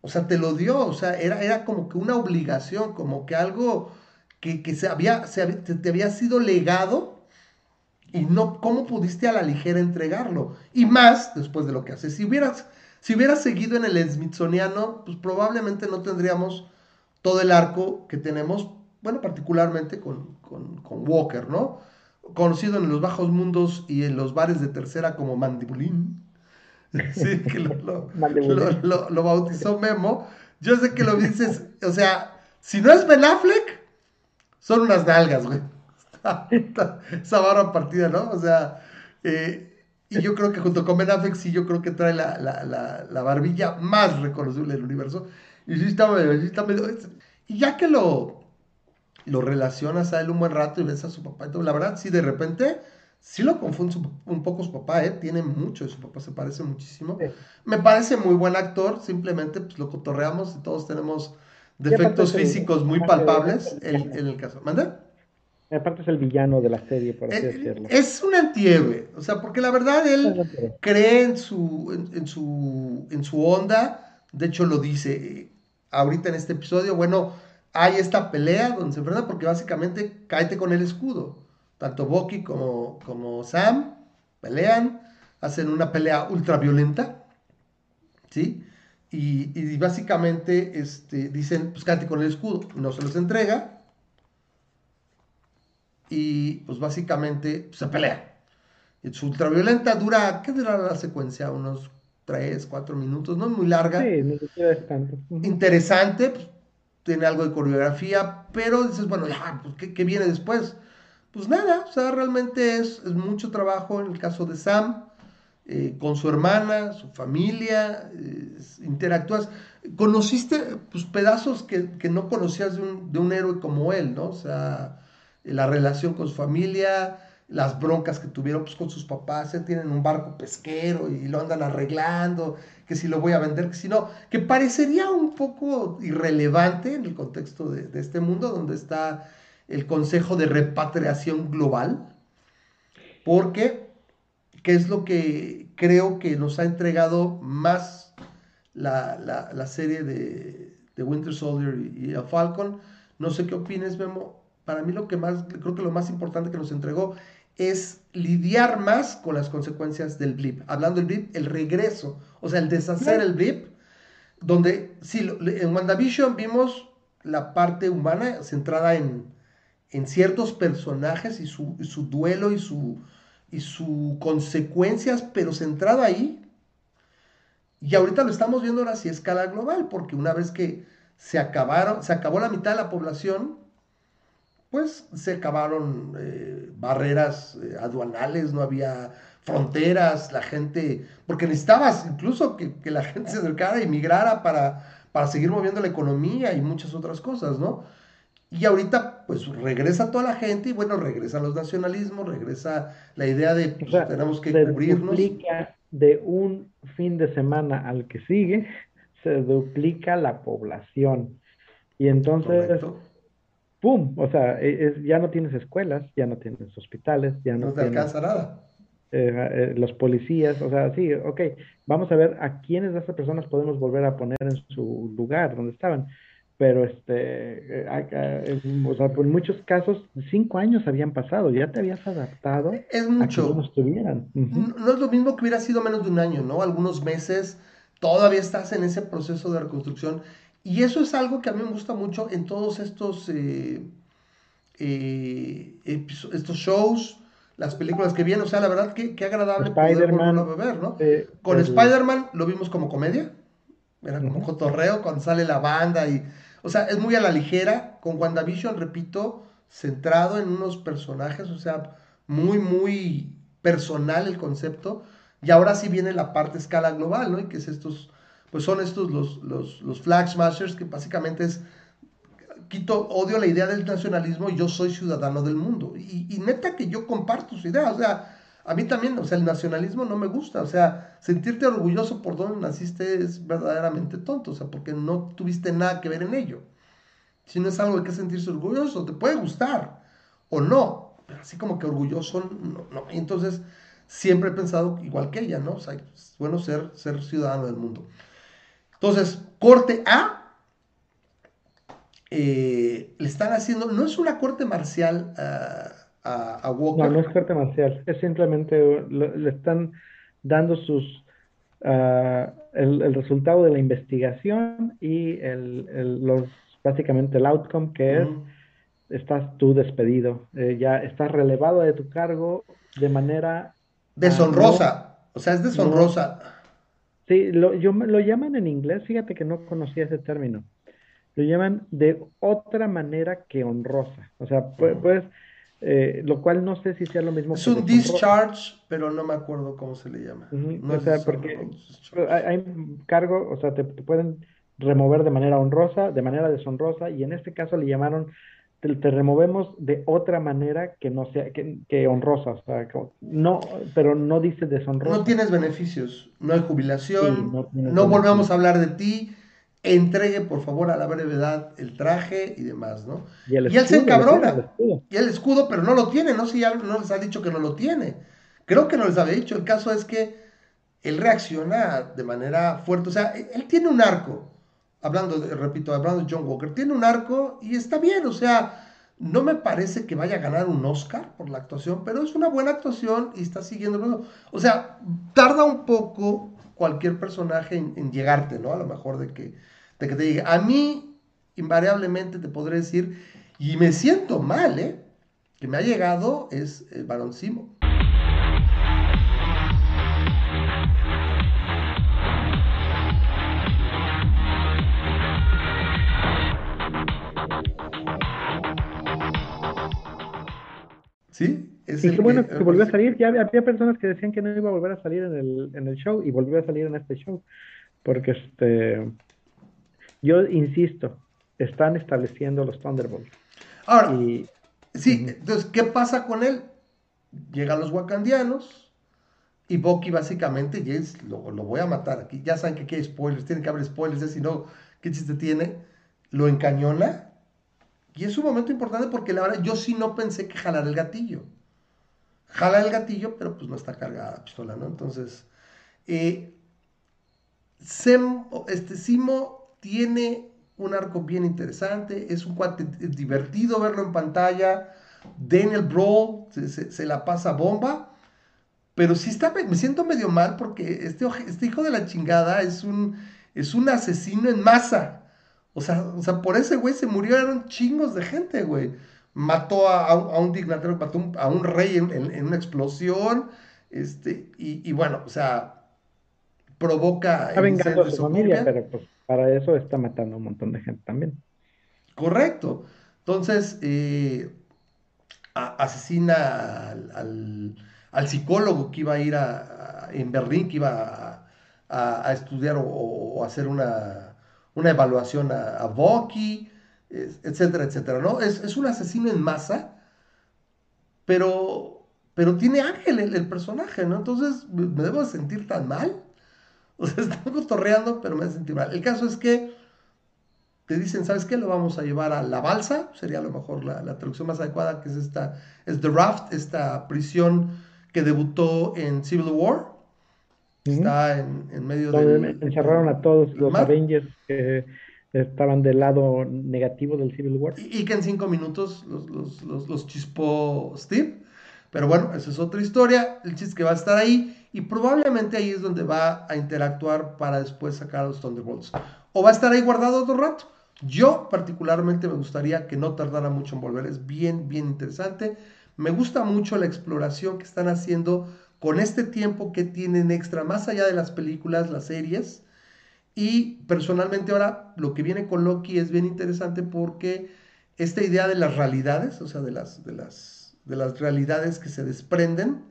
[0.00, 3.36] O sea, te lo dio, o sea, era, era como que una obligación, como que
[3.36, 3.92] algo
[4.40, 7.26] que, se había, se te, había sido legado
[8.10, 10.56] y no, ¿cómo pudiste a la ligera entregarlo?
[10.72, 12.16] Y más después de lo que haces.
[12.16, 12.64] Si hubieras,
[13.00, 16.70] si hubieras seguido en el Smithsoniano, pues probablemente no tendríamos
[17.20, 18.70] todo el arco que tenemos,
[19.02, 21.80] bueno, particularmente con, con, Walker, ¿no?
[22.34, 26.24] Conocido en los bajos mundos y en los bares de tercera como Mandibulín.
[27.14, 28.10] Sí, que lo,
[28.82, 30.26] lo, bautizó Memo.
[30.60, 33.80] Yo sé que lo dices, o sea, si no es Ben Affleck,
[34.58, 35.60] son unas nalgas, güey.
[37.22, 38.30] Esa barra partida, ¿no?
[38.30, 38.82] O sea,
[39.22, 42.38] eh, y yo creo que junto con Ben Affleck, sí, yo creo que trae la,
[42.38, 45.28] la, la, barbilla más reconocible del universo.
[45.66, 46.08] Y sí está,
[46.40, 46.88] sí está medio,
[47.46, 48.37] Y ya que lo,
[49.28, 51.46] lo relacionas a él un buen rato y ves a su papá.
[51.46, 52.78] Entonces, la verdad, sí, de repente,
[53.20, 53.96] sí lo confunde
[54.26, 55.10] un poco su papá, ¿eh?
[55.10, 57.18] Tiene mucho de su papá, se parece muchísimo.
[57.64, 61.34] Me parece muy buen actor, simplemente pues lo cotorreamos y todos tenemos
[61.78, 64.60] defectos físicos muy palpables en, el caso.
[64.64, 65.04] ¿Manda?
[65.70, 67.88] Aparte es el villano de la serie, por así decirlo.
[67.90, 73.22] Es un antihéroe, o sea, porque la verdad él cree en su, en, su, en
[73.22, 75.52] su onda, de hecho lo dice eh,
[75.90, 77.34] ahorita en este episodio, bueno,
[77.78, 81.38] hay esta pelea donde se enfrenta porque básicamente caete con el escudo.
[81.78, 83.94] Tanto Bucky como, como Sam
[84.40, 85.00] pelean,
[85.40, 87.24] hacen una pelea ultra violenta,
[88.30, 88.66] ¿sí?
[89.12, 93.80] Y, básicamente este, dicen, pues cáete con el escudo, no se los entrega.
[96.10, 98.38] Y pues básicamente pues, se pelea.
[99.04, 101.52] Es ultraviolenta, dura, ¿qué dura la secuencia?
[101.52, 101.92] Unos
[102.24, 104.02] 3, 4 minutos, no es muy larga.
[104.02, 105.16] Sí, no tanto.
[105.30, 106.48] Interesante, pues,
[107.08, 109.26] tiene algo de coreografía, pero dices, bueno,
[109.62, 110.76] pues, ¿qué, viene después?
[111.32, 115.06] Pues nada, o sea, realmente es, mucho trabajo en el caso de Sam,
[115.64, 118.12] eh, con su hermana, su familia,
[118.82, 119.48] interactúas.
[119.96, 124.28] Conociste pues, pedazos que, no conocías de un, de un, héroe como él, ¿no?
[124.28, 125.00] O sea,
[125.44, 127.18] la relación con su familia,
[127.48, 131.40] las broncas que tuvieron pues, con sus papás, ya tienen un barco pesquero y lo
[131.40, 132.56] andan arreglando,
[132.88, 137.04] que si lo voy a vender, que si no, que parecería un poco irrelevante en
[137.04, 139.30] el contexto de, este mundo donde está
[139.68, 142.08] el Consejo de Repatriación Global,
[143.26, 143.90] porque,
[144.62, 148.14] ¿qué es lo que creo que nos ha entregado más
[148.72, 152.80] la, serie de, Winter Soldier y, y Falcon?
[153.18, 154.42] No sé qué opines, Memo.
[154.64, 157.16] Para mí lo que más, creo que lo más importante que nos entregó
[157.58, 160.62] es lidiar más con las consecuencias del blip.
[160.68, 163.66] Hablando del blip, el regreso, o sea, el deshacer el blip,
[164.40, 166.88] donde sí, en WandaVision vimos
[167.22, 169.26] la parte humana centrada en,
[169.90, 173.02] en ciertos personajes y su, su duelo y su,
[173.50, 176.44] y sus consecuencias, pero centrado ahí.
[177.80, 180.86] Y ahorita lo estamos viendo ahora sí a escala global, porque una vez que
[181.16, 183.58] se acabaron, se acabó la mitad de la población,
[184.70, 189.12] pues se acabaron eh, barreras eh, aduanales, no había
[189.42, 195.26] fronteras, la gente, porque necesitabas incluso que, la gente se acercara y migrara para, para
[195.26, 197.84] seguir moviendo la economía y muchas otras cosas, ¿no?
[198.50, 203.54] Y ahorita, pues regresa toda la gente y bueno, regresan los nacionalismos, regresa la idea
[203.54, 205.18] de pues, tenemos que cubrirnos.
[205.90, 208.66] de un fin de semana al que sigue,
[209.22, 211.38] se duplica la población.
[211.98, 212.80] Y entonces,
[213.80, 214.14] ¡pum!
[214.16, 217.82] O sea, e, ya no tienes escuelas, ya no tienes hospitales, ya no, no te
[217.82, 218.68] alcanza nada.
[219.10, 221.40] Eh, eh, los policías, o sea, sí, ok,
[221.86, 225.56] vamos a ver a quiénes de estas personas podemos volver a poner en su lugar
[225.56, 226.08] donde estaban.
[226.58, 232.04] Pero, este, eh, o sea, por muchos casos, cinco años habían pasado, ya te habías
[232.06, 233.44] adaptado es mucho.
[233.44, 234.26] a que no estuvieran.
[234.34, 236.60] No es lo mismo que hubiera sido menos de un año, ¿no?
[236.60, 237.58] Algunos meses,
[238.00, 240.22] todavía estás en ese proceso de reconstrucción.
[240.68, 243.30] Y eso es algo que a mí me gusta mucho en todos estos,
[244.78, 247.20] estos shows,
[247.56, 248.44] las películas que vienen.
[248.44, 250.96] O sea, la verdad, que qué agradable poder volverlo a ver, ¿no?
[251.00, 253.32] Eh, con Spider-Man lo vimos como comedia.
[254.02, 256.22] Era como cotorreo cuando sale la banda y...
[256.62, 257.98] O sea, es muy a la ligera.
[258.02, 261.48] Con WandaVision, repito, centrado en unos personajes.
[261.48, 261.96] O sea,
[262.26, 263.32] muy, muy
[263.62, 265.02] personal el concepto.
[265.40, 267.38] Y ahora sí viene la parte escala global, ¿no?
[267.38, 268.10] Y que es estos...
[268.50, 271.60] Pues son estos los, los, los Flag Smashers, que básicamente es
[272.68, 275.94] quito, odio la idea del nacionalismo y yo soy ciudadano del mundo.
[275.96, 279.44] Y, neta que yo comparto su idea, o sea, a mí también, o sea, el
[279.44, 284.54] nacionalismo no me gusta, o sea, sentirte orgulloso por donde naciste es verdaderamente tonto, o
[284.54, 286.62] sea, porque no tuviste nada que ver en ello.
[287.46, 290.02] Si no es algo de que sentirse orgulloso, te puede gustar
[290.50, 293.10] o no, pero así como que orgulloso, no, no.
[293.10, 293.62] entonces,
[294.06, 295.72] siempre he pensado igual que ella, ¿no?
[295.72, 298.06] O sea, es bueno ser, ser ciudadano del mundo.
[299.00, 300.54] Entonces, corte A,
[302.30, 307.06] eh, le están haciendo, no es una corte marcial a, Walker.
[307.06, 309.92] No, no es corte marcial, es simplemente le están
[310.42, 311.24] dando sus
[311.84, 316.44] ah, el, resultado de la investigación y el, los
[316.84, 318.28] básicamente el outcome que es
[319.10, 322.64] estás tú despedido, eh, ya estás relevado de tu cargo
[323.00, 323.74] de manera
[324.16, 326.57] deshonrosa, o sea, es deshonrosa.
[327.28, 330.64] Sí, lo, yo, lo llaman en inglés, fíjate que no conocía ese término
[331.38, 334.32] lo llaman de otra manera que honrosa.
[334.38, 335.22] O sea, pues,
[335.80, 337.54] eh, lo cual no sé si sea lo mismo.
[337.54, 340.48] Es un discharge, pero no me acuerdo cómo se le llama.
[340.50, 341.56] o sea, porque
[342.28, 342.64] hay,
[343.06, 344.44] cargo, o sea, te, pueden
[344.78, 348.32] remover de manera honrosa, de manera deshonrosa, y en este caso le llamaron,
[348.80, 352.88] te, removemos de otra manera que no sea, que, honrosa, o sea,
[353.20, 353.60] no,
[353.94, 355.18] pero no dice deshonrosa.
[355.18, 359.34] No tienes beneficios, no hay jubilación, no, no volvemos a hablar de ti,
[359.82, 363.26] entregue por favor a la brevedad el traje y demás, ¿no?
[363.48, 364.72] Y, él se encabrona.
[364.78, 367.42] Y el escudo, pero no lo tiene, no sé si ya no les ha dicho
[367.42, 368.16] que no lo tiene.
[368.64, 369.56] Creo que no les había dicho.
[369.56, 370.36] El caso es que
[371.02, 373.08] él reacciona de manera fuerte.
[373.08, 374.50] O sea, él tiene un arco.
[375.00, 378.26] Hablando, repito, hablando de John Walker, tiene un arco y está bien.
[378.26, 382.22] O sea, no me parece que vaya a ganar un Oscar por la actuación, pero
[382.22, 384.26] es una buena actuación y está siguiendo.
[384.50, 384.98] O sea,
[385.34, 388.72] tarda un poco cualquier personaje en, llegarte, ¿no?
[388.72, 389.54] A lo mejor de que,
[389.98, 391.20] de que te diga, a mí
[391.56, 393.20] invariablemente te podré decir,
[393.58, 395.04] y me siento mal, ¿eh?
[395.58, 397.77] Que me ha llegado es el Barón Simo.
[411.38, 411.70] ¿Sí?
[411.86, 413.16] y qué bueno que, volvió a salir.
[413.16, 415.86] Ya había, personas que decían que no iba a volver a salir en el, en
[415.86, 417.40] el show y volvió a salir en este show.
[418.02, 419.08] Porque este,
[420.20, 421.16] yo insisto,
[421.56, 423.30] están estableciendo los Thunderbolts.
[423.86, 424.18] Ahora,
[424.94, 426.62] sí, entonces, ¿qué pasa con él?
[427.52, 428.92] Llegan los wakandianos
[429.68, 433.44] y Bucky básicamente, y lo, lo, voy a matar aquí, ya saben que hay spoilers,
[433.44, 434.64] tiene que haber spoilers, si no,
[435.00, 435.76] ¿qué chiste tiene?
[436.32, 437.27] Lo encañona
[438.18, 440.94] y es un momento importante porque la verdad yo sí no pensé que jalar el
[440.94, 441.44] gatillo
[442.48, 444.86] jala el gatillo, pero pues no está cargada la pistola, ¿no?
[444.86, 445.44] Entonces,
[446.06, 446.54] eh,
[448.68, 454.94] este Simo tiene un arco bien interesante, es un cuate divertido verlo en pantalla,
[455.36, 458.14] Daniel Brawl se, la pasa bomba,
[458.94, 462.84] pero sí está, me siento medio mal porque este, este hijo de la chingada es
[462.84, 463.16] un,
[463.54, 465.17] es un asesino en masa.
[465.78, 468.92] O sea, o sea, por ese güey se murieron chingos de gente, güey
[469.38, 473.50] mató a, un dignatario, mató a un rey en, una explosión,
[473.88, 475.84] este, y, bueno, o sea,
[476.76, 477.50] provoca...
[477.50, 479.04] Está vengando a su familia, pero pues...
[479.26, 481.40] para eso está matando a un montón de gente también.
[482.16, 482.84] Correcto.
[483.20, 484.50] Entonces, eh,
[485.54, 487.76] asesina al,
[488.26, 491.46] psicólogo que iba a ir a, en Berlín, que iba
[491.88, 494.27] a, estudiar o, hacer una,
[494.86, 495.94] evaluación a, a
[497.10, 498.40] etcétera, etcétera, ¿no?
[498.40, 499.96] Es, un asesino en masa,
[501.24, 504.16] pero, pero tiene ángel el, personaje, ¿no?
[504.16, 506.22] Entonces, ¿me debo sentir tan mal?
[507.00, 508.92] O sea, estoy cotorreando, pero me debo sentir mal.
[508.92, 509.72] El caso es que
[510.86, 511.56] te dicen, ¿sabes qué?
[511.56, 515.00] Lo vamos a llevar a la balsa, sería a lo mejor la, traducción más adecuada,
[515.00, 517.70] que es esta, es The Raft, esta prisión
[518.12, 519.97] que debutó en Civil War.
[520.90, 522.56] Está en, medio de...
[522.60, 524.84] Encerraron a todos los Avengers que
[525.32, 527.74] estaban del lado negativo del Civil War.
[527.76, 531.42] Y, que en cinco minutos los, los, los, chispó Steve.
[531.90, 533.38] Pero bueno, esa es otra historia.
[533.44, 534.66] El chiste que va a estar ahí.
[534.72, 538.92] Y probablemente ahí es donde va a interactuar para después sacar a los Thunderbolts.
[539.32, 540.64] O va a estar ahí guardado otro rato.
[541.00, 545.56] Yo particularmente me gustaría que no tardara mucho en volver, es bien, bien interesante.
[545.96, 548.48] Me gusta mucho la exploración que están haciendo
[548.78, 552.62] con este tiempo que tienen extra, más allá de las películas, las series.
[553.34, 557.50] Y personalmente ahora lo que viene con Loki es bien interesante porque
[557.96, 561.88] esta idea de las realidades, o sea, de las, de las, de las realidades que
[561.88, 562.84] se desprenden,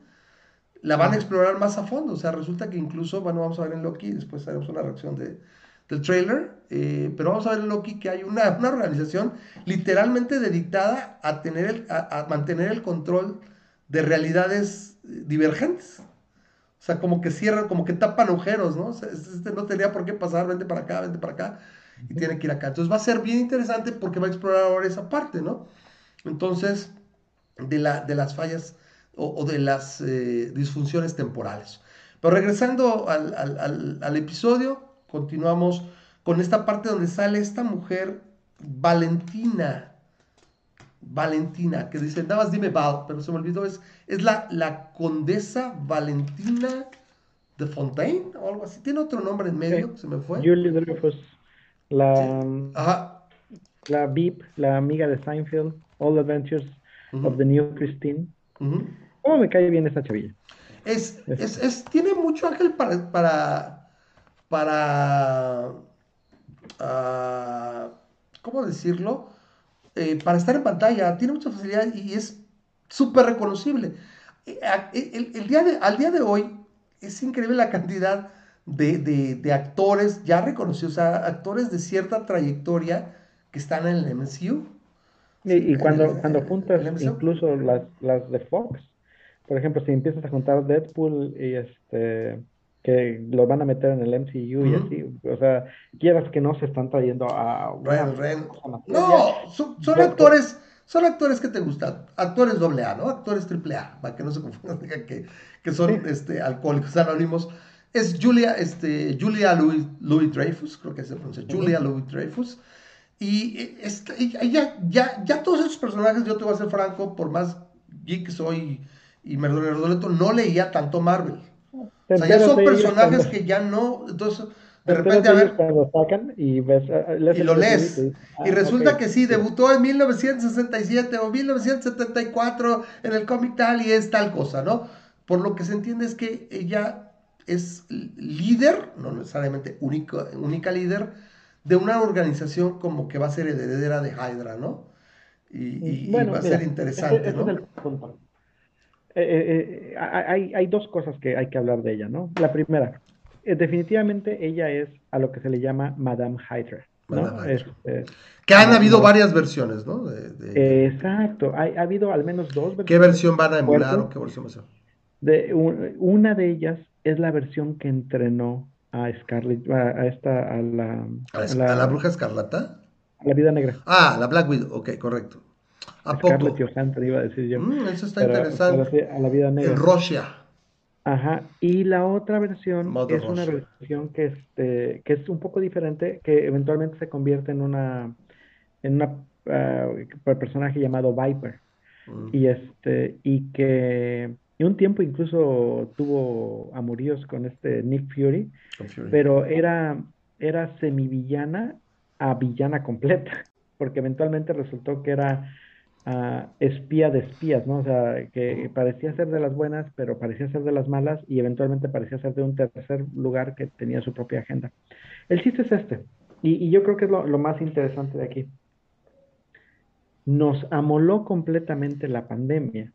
[0.82, 2.14] la van a explorar más a fondo.
[2.14, 5.16] O sea, resulta que incluso, bueno, vamos a ver en Loki, después haremos una reacción
[5.16, 5.38] de,
[5.88, 9.32] del trailer, eh, pero vamos a ver en Loki que hay una, una organización
[9.64, 13.40] literalmente dedicada a, tener a, mantener el control
[13.88, 16.00] de realidades eh, divergentes.
[16.00, 18.90] O sea, como que cierran, como que tapan agujeros, ¿no?
[18.90, 21.58] este no tenía por qué pasar, vente para acá, vente para acá,
[22.08, 22.68] y tiene que ir acá.
[22.68, 25.66] Entonces va a ser bien interesante porque va a explorar ahora esa parte, ¿no?
[26.24, 26.90] Entonces,
[27.58, 28.76] de, la, de las fallas
[29.16, 31.80] o, de las eh, disfunciones temporales.
[32.20, 35.84] Pero regresando al, al, al episodio, continuamos
[36.22, 38.20] con esta parte donde sale esta mujer,
[38.60, 39.87] Valentina.
[41.00, 44.92] Valentina, que dice, nada más dime Val, pero se me olvidó, es, es la, la
[44.92, 46.86] condesa Valentina
[47.56, 48.80] de Fontaine o algo así.
[48.80, 50.38] Tiene otro nombre en medio, se me fue.
[50.38, 51.16] Julie Dreyfus,
[51.88, 53.22] la,
[53.88, 56.66] la VIP, la amiga de Seinfeld, All Adventures
[57.24, 58.28] of the New Christine.
[58.58, 60.34] ¿Cómo me cae bien esta chavilla?
[60.84, 63.78] Es, es, es, tiene mucho ángel para, para
[64.48, 65.72] para,
[66.80, 67.90] uh,
[68.42, 69.27] ¿cómo decirlo?
[69.98, 72.40] Eh, para estar en pantalla, tiene mucha facilidad y es
[72.88, 73.92] súper reconocible.
[74.46, 74.60] Eh,
[75.34, 76.56] el, día de, al día de hoy
[77.00, 78.30] es increíble la cantidad
[78.64, 83.16] de, de, actores ya reconocidos, o sea, actores de cierta trayectoria
[83.50, 84.66] que están en el MCU.
[85.44, 88.80] Y, cuando, cuando juntas incluso las, las de Fox,
[89.46, 92.42] por ejemplo, si empiezas a juntar Deadpool y este
[92.82, 95.04] que lo van a meter en el MCU y así.
[95.24, 95.64] O sea,
[95.98, 97.74] quieras que no se están trayendo a.
[98.86, 100.60] No, son, actores.
[100.84, 103.10] Son actores que te gustan, actores doble A, ¿no?
[103.10, 105.26] Actores triple A, para que no se confundan, que,
[105.62, 107.48] que son este, alcohólicos anónimos.
[107.92, 112.58] Es Julia, este, Julia Louis, Louis Dreyfus, creo que se pronuncia, Julia Louis Dreyfus.
[113.18, 117.30] Y, este, ya, ya, ya todos esos personajes, yo te voy a ser franco, por
[117.30, 117.56] más
[118.04, 118.80] geek que soy
[119.24, 121.40] y Merdoleto, no leía tanto Marvel.
[121.72, 124.46] O sea, ya son personajes que ya no, entonces
[124.88, 125.54] de repente a ver
[126.36, 126.84] y, ves,
[127.36, 133.26] y lo lees y, ah, resulta que sí debutó en 1967 o 1974 en el
[133.26, 134.88] cómic tal y es tal cosa, ¿no?
[135.26, 137.12] Por lo que se entiende es que ella
[137.46, 141.10] es líder, no necesariamente única, única líder,
[141.64, 144.88] de una organización como que va a ser heredera de Hydra, ¿no?
[145.50, 147.46] Y, va a ser interesante, ¿no?
[149.22, 152.30] Eh, eh, hay, hay, dos cosas que hay que hablar de ella, ¿no?
[152.40, 153.00] La primera,
[153.44, 156.84] definitivamente ella es a lo que se le llama Madame Hydra.
[157.08, 157.42] ¿no?
[157.44, 158.04] Este,
[158.44, 160.10] que han habido varias versiones, ¿no?
[160.54, 162.86] exacto, ha habido al menos dos versiones.
[162.86, 164.62] ¿Qué versión van a emular o qué versión va a ser?
[165.20, 171.06] De, una de ellas es la versión que entrenó a Scarlett, a, esta, a la,
[171.32, 172.80] ¿A, la, ¿A la bruja escarlata?
[173.18, 173.76] A la vida negra.
[173.86, 175.42] Ah, la Black Widow, ok, correcto.
[176.08, 176.56] ¿A poco?
[176.56, 177.60] Johansson iba a decir yo.
[177.60, 179.08] Mm, eso está interesante.
[179.08, 179.72] a la vida negra.
[179.72, 180.24] En Rusia.
[181.04, 186.20] Ajá, y la otra versión es una versión que, este, que es un poco diferente,
[186.22, 188.14] que eventualmente se convierte en una,
[188.82, 189.06] en una
[189.46, 191.60] uh, personaje llamado Viper.
[192.06, 192.28] Mm.
[192.32, 199.08] Y este, y que y un tiempo incluso tuvo amoríos con este Nick Fury, Fury.
[199.10, 199.96] pero era,
[200.40, 201.76] era semivillana
[202.18, 203.44] a villana completa,
[203.78, 205.54] porque eventualmente resultó que era
[206.58, 207.78] espía de espías, ¿no?
[207.78, 211.38] O sea, que parecía ser de las buenas, pero parecía ser de las malas y
[211.38, 214.72] eventualmente parecía ser de un tercer lugar que tenía su propia agenda.
[215.28, 216.00] El chiste es este.
[216.42, 218.46] Y, yo creo que es lo, más interesante de aquí.
[220.24, 222.92] Nos amoló completamente la pandemia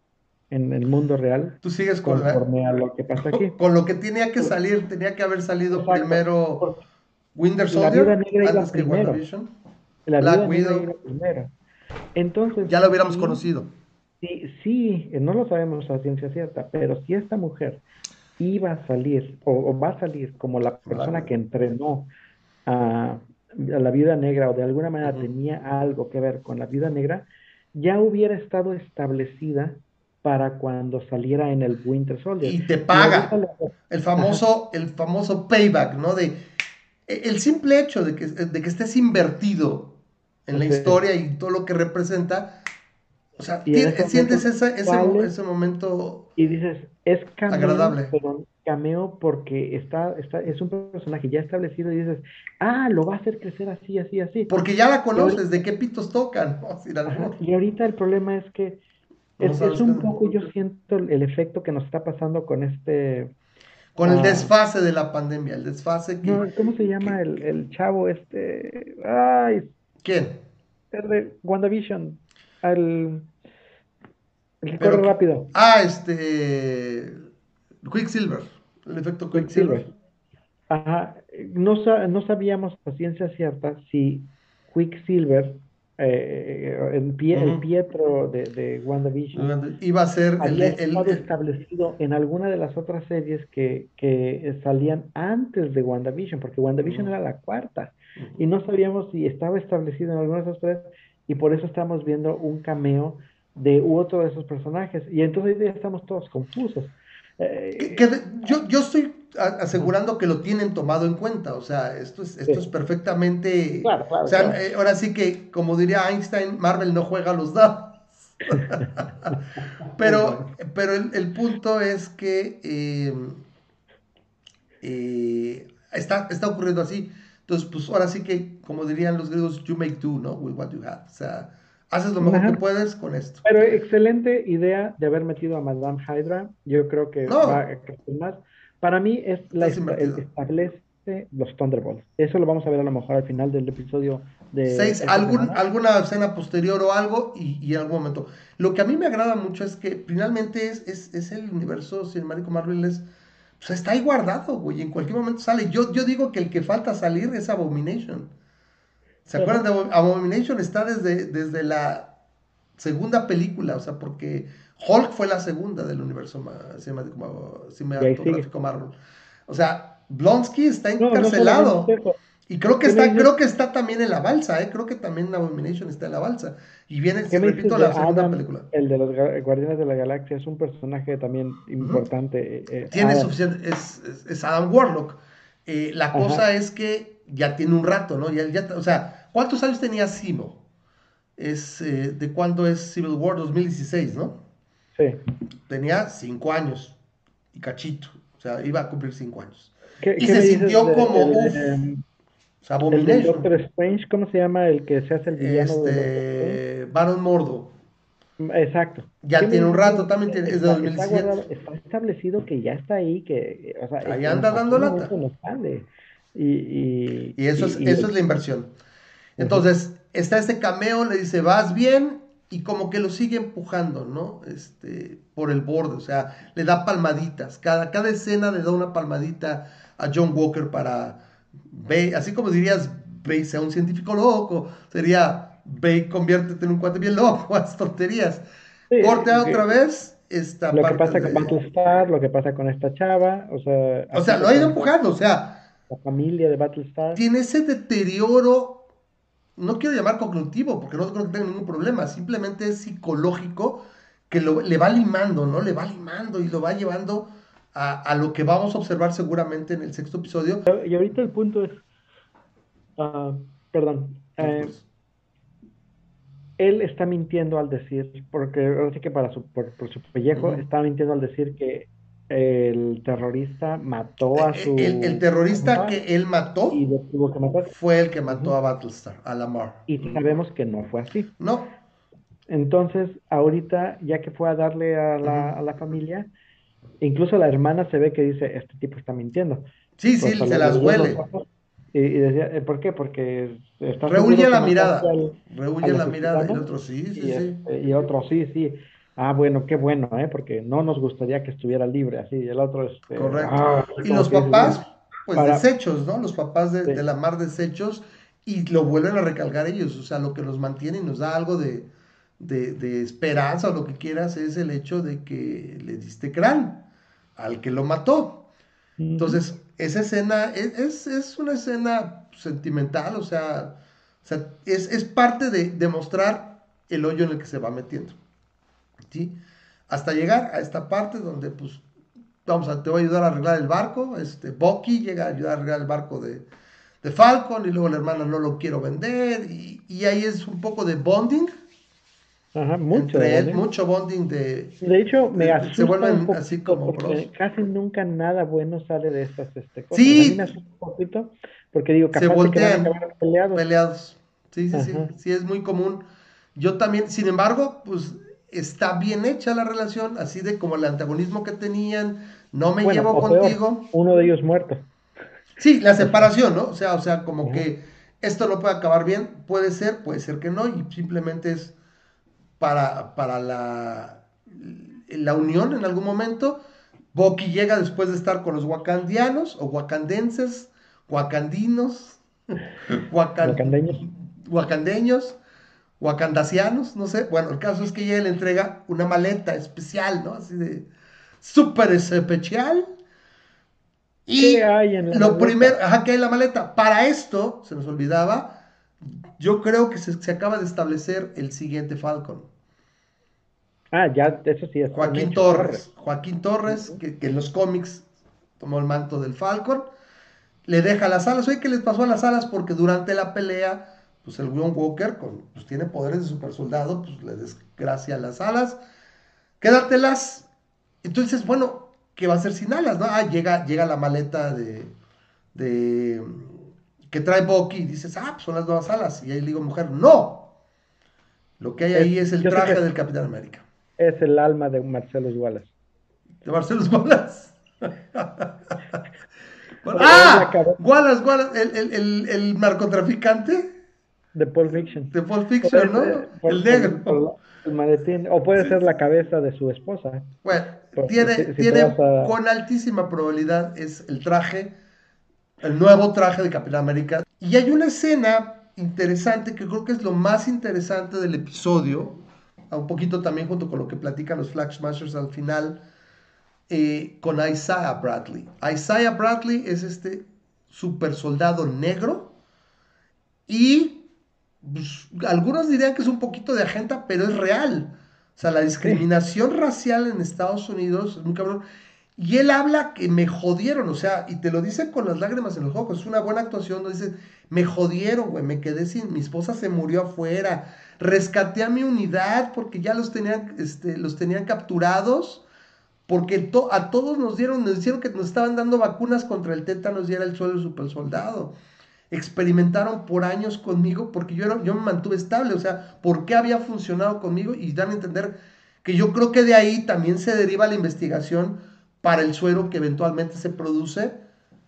[0.50, 1.58] en el mundo real.
[1.62, 3.52] Tú sigues con conforme a lo que pasa aquí.
[3.58, 6.80] Con lo que tenía que salir, tenía que haber salido primero
[7.36, 9.50] Winter Soldier la vida antes que WandaVision.
[10.06, 10.98] La Black Widow.
[11.04, 11.50] primero.
[12.16, 13.66] Entonces, ya lo hubiéramos conocido.
[14.22, 17.80] Sí, sí, no lo sabemos a ciencia cierta, pero si esta mujer
[18.40, 22.08] iba a salir o, va a salir como la persona que entrenó
[22.66, 23.18] a,
[23.58, 27.26] la vida negra o de alguna manera tenía algo que ver con la vida negra,
[27.74, 29.76] ya hubiera estado establecida
[30.22, 32.54] para cuando saliera en el Winter Soldier.
[32.54, 33.30] Y te paga.
[33.90, 36.16] El famoso, el famoso payback, ¿no?
[36.16, 36.32] De
[37.08, 39.93] e, el simple hecho de que, de que estés invertido
[40.48, 42.64] en la historia y todo lo que representa,
[43.38, 48.08] o sea, sientes ese, ese, momento y dices, es cameo, agradable.
[48.12, 52.20] Pero cameo porque está, está, es un personaje ya establecido y dices,
[52.60, 54.46] ah, lo va a hacer crecer así, así, así.
[54.46, 56.62] Porque ya la conoces, de qué pitos tocan.
[57.40, 58.80] y ahorita el problema es que
[59.40, 63.30] es, es un poco, yo siento el efecto que nos está pasando con este...
[63.96, 66.32] Con el ah, desfase de la pandemia, el desfase que...
[66.32, 68.96] No, ¿Cómo se llama el, el, chavo este?
[69.06, 69.64] Ay,
[70.04, 70.40] ¿Quién?
[70.92, 72.18] El de WandaVision.
[72.62, 73.22] El,
[74.62, 75.48] el que corre rápido.
[75.54, 77.14] Ah, este...
[77.92, 78.42] Quicksilver.
[78.86, 79.88] El efecto Quicksilver.
[80.70, 81.16] Ajá.
[81.54, 81.76] No,
[82.08, 84.22] no sabíamos a ciencia cierta si
[84.74, 85.56] Quicksilver
[86.00, 92.58] eh, el, Pietro de, de WandaVision iba a ser había estado establecido en alguna de
[92.58, 97.94] las otras series que, que salían antes de WandaVision, porque WandaVision era la cuarta,
[98.38, 100.78] y no sabíamos si estaba establecido en alguna de esas tres,
[101.28, 103.18] y por eso estamos viendo un cameo
[103.56, 106.86] de otro de esos personajes, y entonces ya estamos todos confusos.
[107.40, 107.96] Eh,
[108.46, 111.56] yo, yo estoy asegurando que lo tienen tomado en cuenta.
[111.56, 113.84] O sea, esto es, esto es perfectamente.
[113.84, 117.92] o sea, eh, ahora sí que, como diría Einstein, Marvel no juega los dados.
[119.98, 122.60] pero pero el, punto es que
[124.82, 127.12] eh, está, está ocurriendo así.
[127.44, 130.34] Entonces, pues ahora sí que, como dirían los griegos, you make do, ¿no?
[130.34, 131.04] With what you have.
[131.06, 131.50] O sea,
[131.90, 133.42] haces lo mejor que puedes con esto.
[133.44, 136.50] Pero excelente idea de haber metido a Madame Hydra.
[136.66, 138.36] Yo creo que va a crecer más.
[138.80, 140.82] Para mí es la el establece
[141.32, 142.04] los Thunderbolts.
[142.18, 144.22] Eso lo vamos a ver a lo mejor al final del episodio
[144.52, 144.76] de...
[144.76, 148.28] Seis, algún, alguna escena posterior o algo y, en algún momento.
[148.58, 152.52] Lo que a mí me agrada mucho es que finalmente es, es, el universo cinemático
[152.52, 153.04] Marvel es...
[153.66, 155.70] Pues está ahí guardado, güey, en cualquier momento sale.
[155.70, 158.30] Yo, yo digo que el que falta salir es Abomination.
[159.26, 160.60] ¿Se acuerdan de Abomination?
[160.60, 162.18] Está desde, desde la
[162.78, 164.50] segunda película, o sea, porque
[164.88, 166.44] Hulk fue la segunda del universo
[166.80, 168.90] cinematográfico Marvel.
[169.46, 171.88] O sea, Blonsky está encarcelado.
[172.50, 174.70] Y creo que está, creo que está también en la balsa, ¿eh?
[174.72, 176.58] creo que también Abomination está en la balsa.
[176.90, 178.64] Y viene, repito, la segunda película.
[178.72, 182.58] El de los Guardianes de la Galaxia es un personaje también importante.
[182.58, 185.16] Eh, eh, tiene suficiente, es, Adam Warlock.
[185.66, 188.30] Eh, la cosa es que ya tiene un rato, ¿no?
[188.30, 190.62] Ya, ya, o sea, ¿cuántos años tenía Simo?
[191.38, 193.38] Es, ¿De cuándo es Civil War?
[193.38, 194.44] 2016, ¿no?
[194.98, 195.16] Sí.
[195.70, 196.96] Tenía cinco años
[197.54, 198.10] y cachito.
[198.38, 199.74] O sea, iba a cumplir cinco años.
[200.18, 201.32] y se sintió como,
[202.70, 202.94] uff.
[202.94, 205.88] El Doctor Strange, ¿cómo se llama el que se hace el villano?
[205.88, 207.72] Este, Baron Mordo.
[208.40, 209.04] Exacto.
[209.22, 211.54] Ya tiene un rato, también tiene, es de 2017.
[211.54, 215.10] Está, establecido que ya está ahí, que, o sea, ahí anda dando lata.
[216.34, 218.68] Y, y, y, eso, es, eso es la inversión.
[219.38, 224.42] Entonces, está este cameo, le dice, vas bien, y como que lo sigue empujando, ¿no?
[224.48, 227.58] Este, por el borde, o sea, le da palmaditas.
[227.58, 231.23] Cada, cada escena le da una palmadita a John Walker para,
[231.72, 232.90] ve, así como dirías,
[233.24, 238.42] ve, sea un científico loco, sería, ve, conviértete en un cuate bien loco, las tonterías.
[239.04, 243.48] Corte otra vez esta Lo que pasa con Battlestar, lo que pasa con esta chava,
[243.52, 244.08] o sea...
[244.14, 245.60] O sea, lo ha ido empujando, o sea...
[245.90, 247.16] La familia de Battlestar.
[247.16, 248.84] Tiene ese deterioro
[249.56, 253.86] no quiero llamar cognitivo, porque no creo que tenga ningún problema, simplemente es psicológico
[254.30, 255.62] que le va limando, ¿no?
[255.62, 257.28] Le va limando y lo va llevando
[257.74, 260.62] a, lo que vamos a observar seguramente en el sexto episodio.
[260.86, 261.72] Y ahorita el punto es,
[262.98, 263.36] ah,
[263.72, 264.68] perdón, eh,
[266.58, 270.82] él está mintiendo al decir, porque ahora sí que para su, por, su pellejo, está
[270.82, 271.88] mintiendo al decir que
[272.30, 274.76] el terrorista mató a eh, su...
[274.78, 276.88] El, terrorista que él mató y
[277.72, 279.84] fue el que mató a Battlestar, a Lamar.
[279.88, 281.30] Y sabemos que no fue así.
[281.40, 281.66] No.
[282.48, 286.28] Entonces, ahorita, ya que fue a darle a la, a la familia,
[287.06, 289.64] incluso la hermana se ve que dice, este tipo está mintiendo.
[289.98, 291.18] Sí, sí, se las huele.
[291.94, 292.92] Y, decía, eh, ¿por qué?
[292.92, 295.04] Porque está Rehuye la mirada.
[295.56, 296.46] Rehuye la mirada.
[296.50, 297.56] Y otro sí, sí, y, sí.
[297.84, 298.74] y otro sí, sí.
[299.16, 300.28] Ah, bueno, qué bueno, ¿eh?
[300.28, 302.48] Porque no nos gustaría que estuviera libre así.
[302.48, 302.94] El otro es.
[302.94, 303.52] Este, Correcto.
[303.54, 304.88] Ah, y los papás,
[305.28, 306.18] pues desechos, ¿no?
[306.18, 308.04] Los papás de, la mar desechos
[308.44, 309.96] y lo vuelven a recalcar ellos.
[309.98, 311.86] O sea, lo que nos mantiene y nos da algo de,
[313.04, 316.83] esperanza o lo que quieras es el hecho de que le diste crán
[317.36, 318.50] al que lo mató.
[318.98, 323.76] Entonces, esa escena es, es, una escena sentimental, o sea,
[324.24, 328.14] o sea es, es, parte de demostrar el hoyo en el que se va metiendo.
[329.10, 329.36] ¿sí?
[329.88, 331.80] Hasta llegar a esta parte donde, pues,
[332.46, 335.52] vamos a, te voy a ayudar a arreglar el barco, este, Bucky llega a ayudar
[335.52, 336.46] a arreglar el barco de,
[337.02, 340.62] de Falcon y luego la hermana no lo quiero vender y, y ahí es un
[340.62, 341.48] poco de bonding.
[342.56, 343.56] Ajá, mucho entre bonding.
[343.56, 348.44] mucho bonding de de hecho me asusta se vuelven así como porque casi nunca nada
[348.44, 351.32] bueno sale de estas este, cosas sí a un poquito
[351.72, 352.88] porque digo capaz se voltean,
[353.20, 353.56] peleados.
[353.56, 354.18] peleados
[354.52, 356.04] sí sí sí sí es muy común
[356.54, 358.14] yo también sin embargo pues
[358.54, 363.20] está bien hecha la relación, así de como el antagonismo que tenían, no me llevo
[363.20, 363.86] contigo.
[363.92, 364.78] uno de ellos muerto.
[365.58, 366.66] Sí, la separación, ¿no?
[366.66, 367.82] O sea, o sea, como que
[368.22, 371.74] esto no puede acabar bien, puede ser, puede ser que no, y simplemente es
[372.64, 374.24] para, para la,
[375.10, 376.62] la unión en algún momento.
[377.12, 380.70] Boki llega después de estar con los wakandianos o wakandenses,
[381.10, 382.20] wakandinos,
[383.12, 383.98] wakandeños.
[384.48, 385.36] wakandeños
[386.00, 387.26] wakandasianos, no sé.
[387.26, 390.36] Bueno, el caso es que ella le entrega una maleta especial, ¿no?
[390.36, 390.88] Así de
[391.42, 392.86] súper especial.
[394.26, 396.76] Y hay en lo primero, ajá, ¿qué hay en la maleta?
[396.76, 398.72] Para esto, se nos olvidaba,
[399.38, 402.53] yo creo que se, acaba de establecer el siguiente Falcon.
[403.94, 404.92] Ah, ya, eso sí es.
[404.92, 405.92] Joaquín Torres.
[405.96, 408.04] Joaquín Torres, que, que, en los cómics
[408.58, 409.84] tomó el manto del Falcon,
[410.66, 411.48] le deja las alas.
[411.48, 412.48] Oye, ¿qué les pasó a las alas?
[412.48, 413.94] Porque durante la pelea
[414.24, 418.42] pues el William Walker con, pues tiene poderes de super soldado, pues le desgracia las
[418.42, 418.78] alas,
[419.60, 420.48] quédatelas.
[421.04, 422.98] Entonces, bueno, ¿qué va a hacer sin alas?
[423.00, 423.06] No?
[423.10, 424.86] Ah, llega, llega la maleta de,
[425.54, 426.24] de
[427.12, 429.24] que trae Bucky y dices, ah, pues son las nuevas alas.
[429.24, 430.54] Y ahí le digo, mujer, no.
[431.60, 433.63] Lo que hay ahí es, el traje del Capitán América.
[433.98, 435.72] Es el alma de Marcelo Wallace.
[436.46, 437.54] ¿De Marcelo Wallace?
[439.86, 443.72] ah, Wallace, Wallace, el, el, el, el narcotraficante.
[444.34, 445.10] De Paul Fiction.
[445.12, 446.04] De Paul Fiction, ¿no?
[446.50, 447.38] el negro.
[447.66, 450.22] El, maletín, o puede ser la cabeza de su esposa.
[450.44, 450.66] Bueno,
[451.08, 454.74] tiene, tiene con altísima probabilidad es el traje,
[455.60, 457.24] el nuevo traje de Capitán América.
[457.40, 462.23] Y hay una escena interesante que creo que es lo más interesante del episodio,
[462.76, 465.82] un poquito también junto con lo que platican los Flag Smashers al final,
[466.70, 468.48] eh, con Isaiah Bradley.
[468.72, 470.26] Isaiah Bradley es este
[470.68, 472.34] super soldado negro
[473.48, 474.04] y
[474.72, 477.98] pues, algunos dirían que es un poquito de agenda, pero es real.
[478.36, 481.64] O sea, la discriminación racial en Estados Unidos es muy cabrón.
[482.16, 485.58] Y él habla que me jodieron, o sea, y te lo dice con las lágrimas
[485.58, 486.02] en los ojos.
[486.02, 487.16] Es una buena actuación, no dice,
[487.50, 492.54] me jodieron, güey, me quedé sin, mi esposa se murió afuera, rescaté a mi unidad
[492.54, 495.46] porque ya los tenían, este, los tenían capturados,
[496.08, 500.10] porque a todos nos dieron, nos dijeron que nos estaban dando vacunas contra el tétanos
[500.10, 501.54] y era el suelo super soldado
[502.14, 506.60] experimentaron por años conmigo porque yo, yo me mantuve estable, o sea, ¿por qué había
[506.60, 507.56] funcionado conmigo?
[507.56, 508.40] Y dan a entender
[508.84, 511.58] que yo creo que de ahí también se deriva la investigación
[512.02, 514.14] para el suero que eventualmente se produce,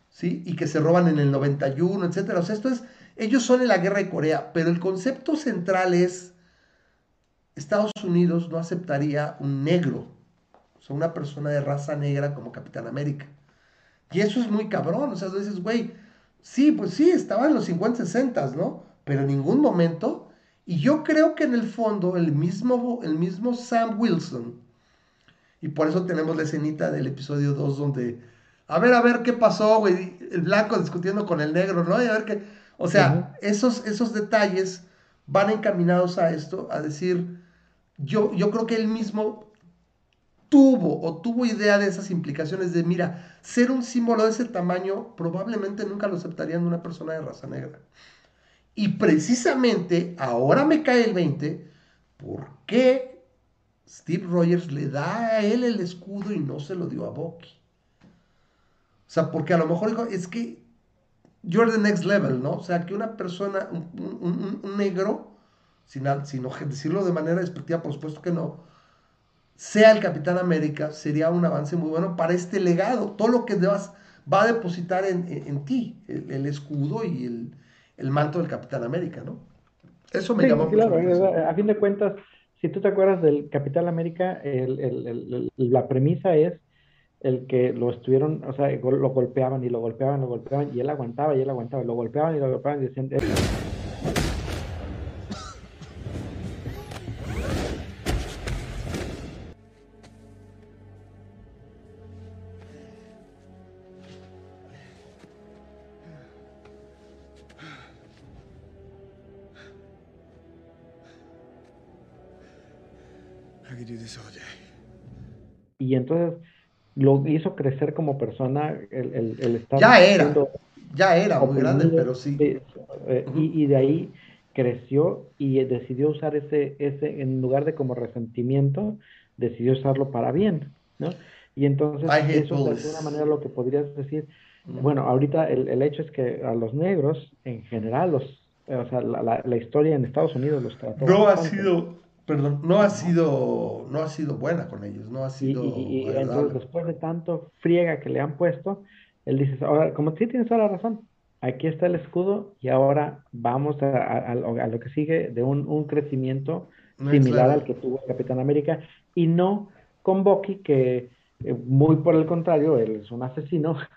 [0.10, 0.42] ¿sí?
[0.46, 2.40] Y que se roban en el 91, etcétera.
[2.40, 2.84] O sea, esto es,
[3.16, 6.34] ellos son en la guerra de Corea, pero el concepto central es,
[7.56, 10.08] Estados Unidos no aceptaría un negro,
[10.78, 13.28] o sea, una persona de raza negra como Capitán América.
[14.12, 15.94] Y eso es muy cabrón, o sea, tú dices, güey,
[16.46, 18.84] Sí, pues sí, estaba en los 50, 60, ¿no?
[19.04, 20.30] Pero en ningún momento.
[20.68, 24.54] Y yo creo que en el fondo el mismo, el mismo Sam Wilson,
[25.62, 28.22] y por eso tenemos la escenita del episodio 2 donde,
[28.68, 32.02] a ver, a ver qué pasó, güey, el blanco discutiendo con el negro, ¿no?
[32.04, 32.44] Y a ver qué,
[32.78, 34.84] o sea, esos, esos detalles
[35.28, 37.42] van encaminados a esto, a decir,
[37.98, 39.52] yo, yo creo que él mismo
[40.50, 45.16] tuvo o tuvo idea de esas implicaciones de, mira, ser un símbolo de ese tamaño
[45.16, 47.80] probablemente nunca lo aceptarían una persona de raza negra.
[48.76, 51.72] Y precisamente ahora me cae el 20,
[52.18, 53.24] ¿por qué
[53.88, 57.54] Steve Rogers le da a él el escudo y no se lo dio a Bucky?
[59.08, 60.65] O sea, porque a lo mejor dijo, es que
[61.46, 62.54] you're the next level, ¿no?
[62.54, 65.32] O sea, que una persona, un, negro,
[65.86, 68.64] sin, sin decirlo de manera despectiva, por supuesto que no,
[69.56, 73.12] sea el Capitán América, sería un avance muy bueno para este legado.
[73.12, 73.94] Todo lo que vas,
[74.32, 77.52] va a depositar en, ti el, escudo y
[77.98, 79.40] el, manto del Capitán América, ¿no?
[80.12, 80.96] Eso me llamó claro,
[81.50, 82.14] a fin de cuentas,
[82.62, 84.42] si tú te acuerdas del Capitán América,
[85.58, 86.54] la premisa es
[87.26, 90.90] el que lo estuvieron, o sea, lo golpeaban y lo golpeaban, lo golpeaban, y él
[90.92, 93.10] aguantaba y él aguantaba, lo golpeaban y lo golpeaban y decían...
[115.78, 116.40] Y entonces
[116.96, 120.34] lo hizo crecer como persona, el, el, estar Ya era,
[120.94, 122.38] ya era muy grande, pero sí.
[122.40, 124.14] Eh, y, de ahí
[124.54, 128.96] creció y decidió usar ese, ese, en lugar de como resentimiento,
[129.36, 131.10] decidió usarlo para bien, ¿no?
[131.54, 134.28] Y entonces eso de alguna manera lo que podrías decir,
[134.66, 138.24] bueno, ahorita el, el, hecho es que a los negros en general, los,
[138.68, 141.06] o sea, la, la, historia en Estados Unidos los trató.
[141.06, 141.96] No ha sido
[142.26, 145.64] perdón, no ha sido, no ha sido buena con ellos, no ha sido.
[145.64, 148.84] Y, entonces después de tanto friega que le han puesto,
[149.26, 151.02] él dice, ahora, como sí tienes toda la razón,
[151.42, 157.50] aquí está el escudo y ahora vamos a, lo que sigue de un, crecimiento similar
[157.50, 158.80] al que tuvo el Capitán América
[159.14, 159.70] y no
[160.02, 161.10] con Bucky que
[161.44, 163.78] eh, muy por el contrario, él es un asesino.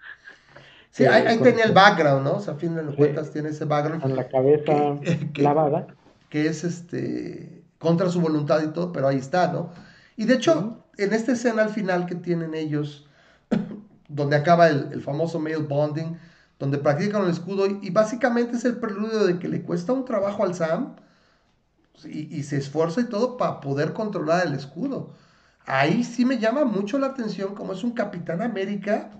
[0.90, 2.36] Sí, ahí, tenía el background, ¿no?
[2.36, 4.02] O sea, a fin de cuentas tiene ese background.
[4.04, 4.98] En la cabeza
[5.36, 5.86] lavada.
[6.28, 9.70] Que es este contra su voluntad y todo, pero ahí está, ¿no?
[10.16, 13.06] Y de hecho, en esta escena al final que tienen ellos,
[14.08, 16.18] donde acaba el, famoso male bonding,
[16.58, 20.42] donde practican el escudo, y, básicamente es el preludio de que le cuesta un trabajo
[20.42, 20.96] al Sam,
[22.04, 25.14] y, y se esfuerza y todo para poder controlar el escudo.
[25.66, 29.10] Ahí sí me llama mucho la atención como es un Capitán América,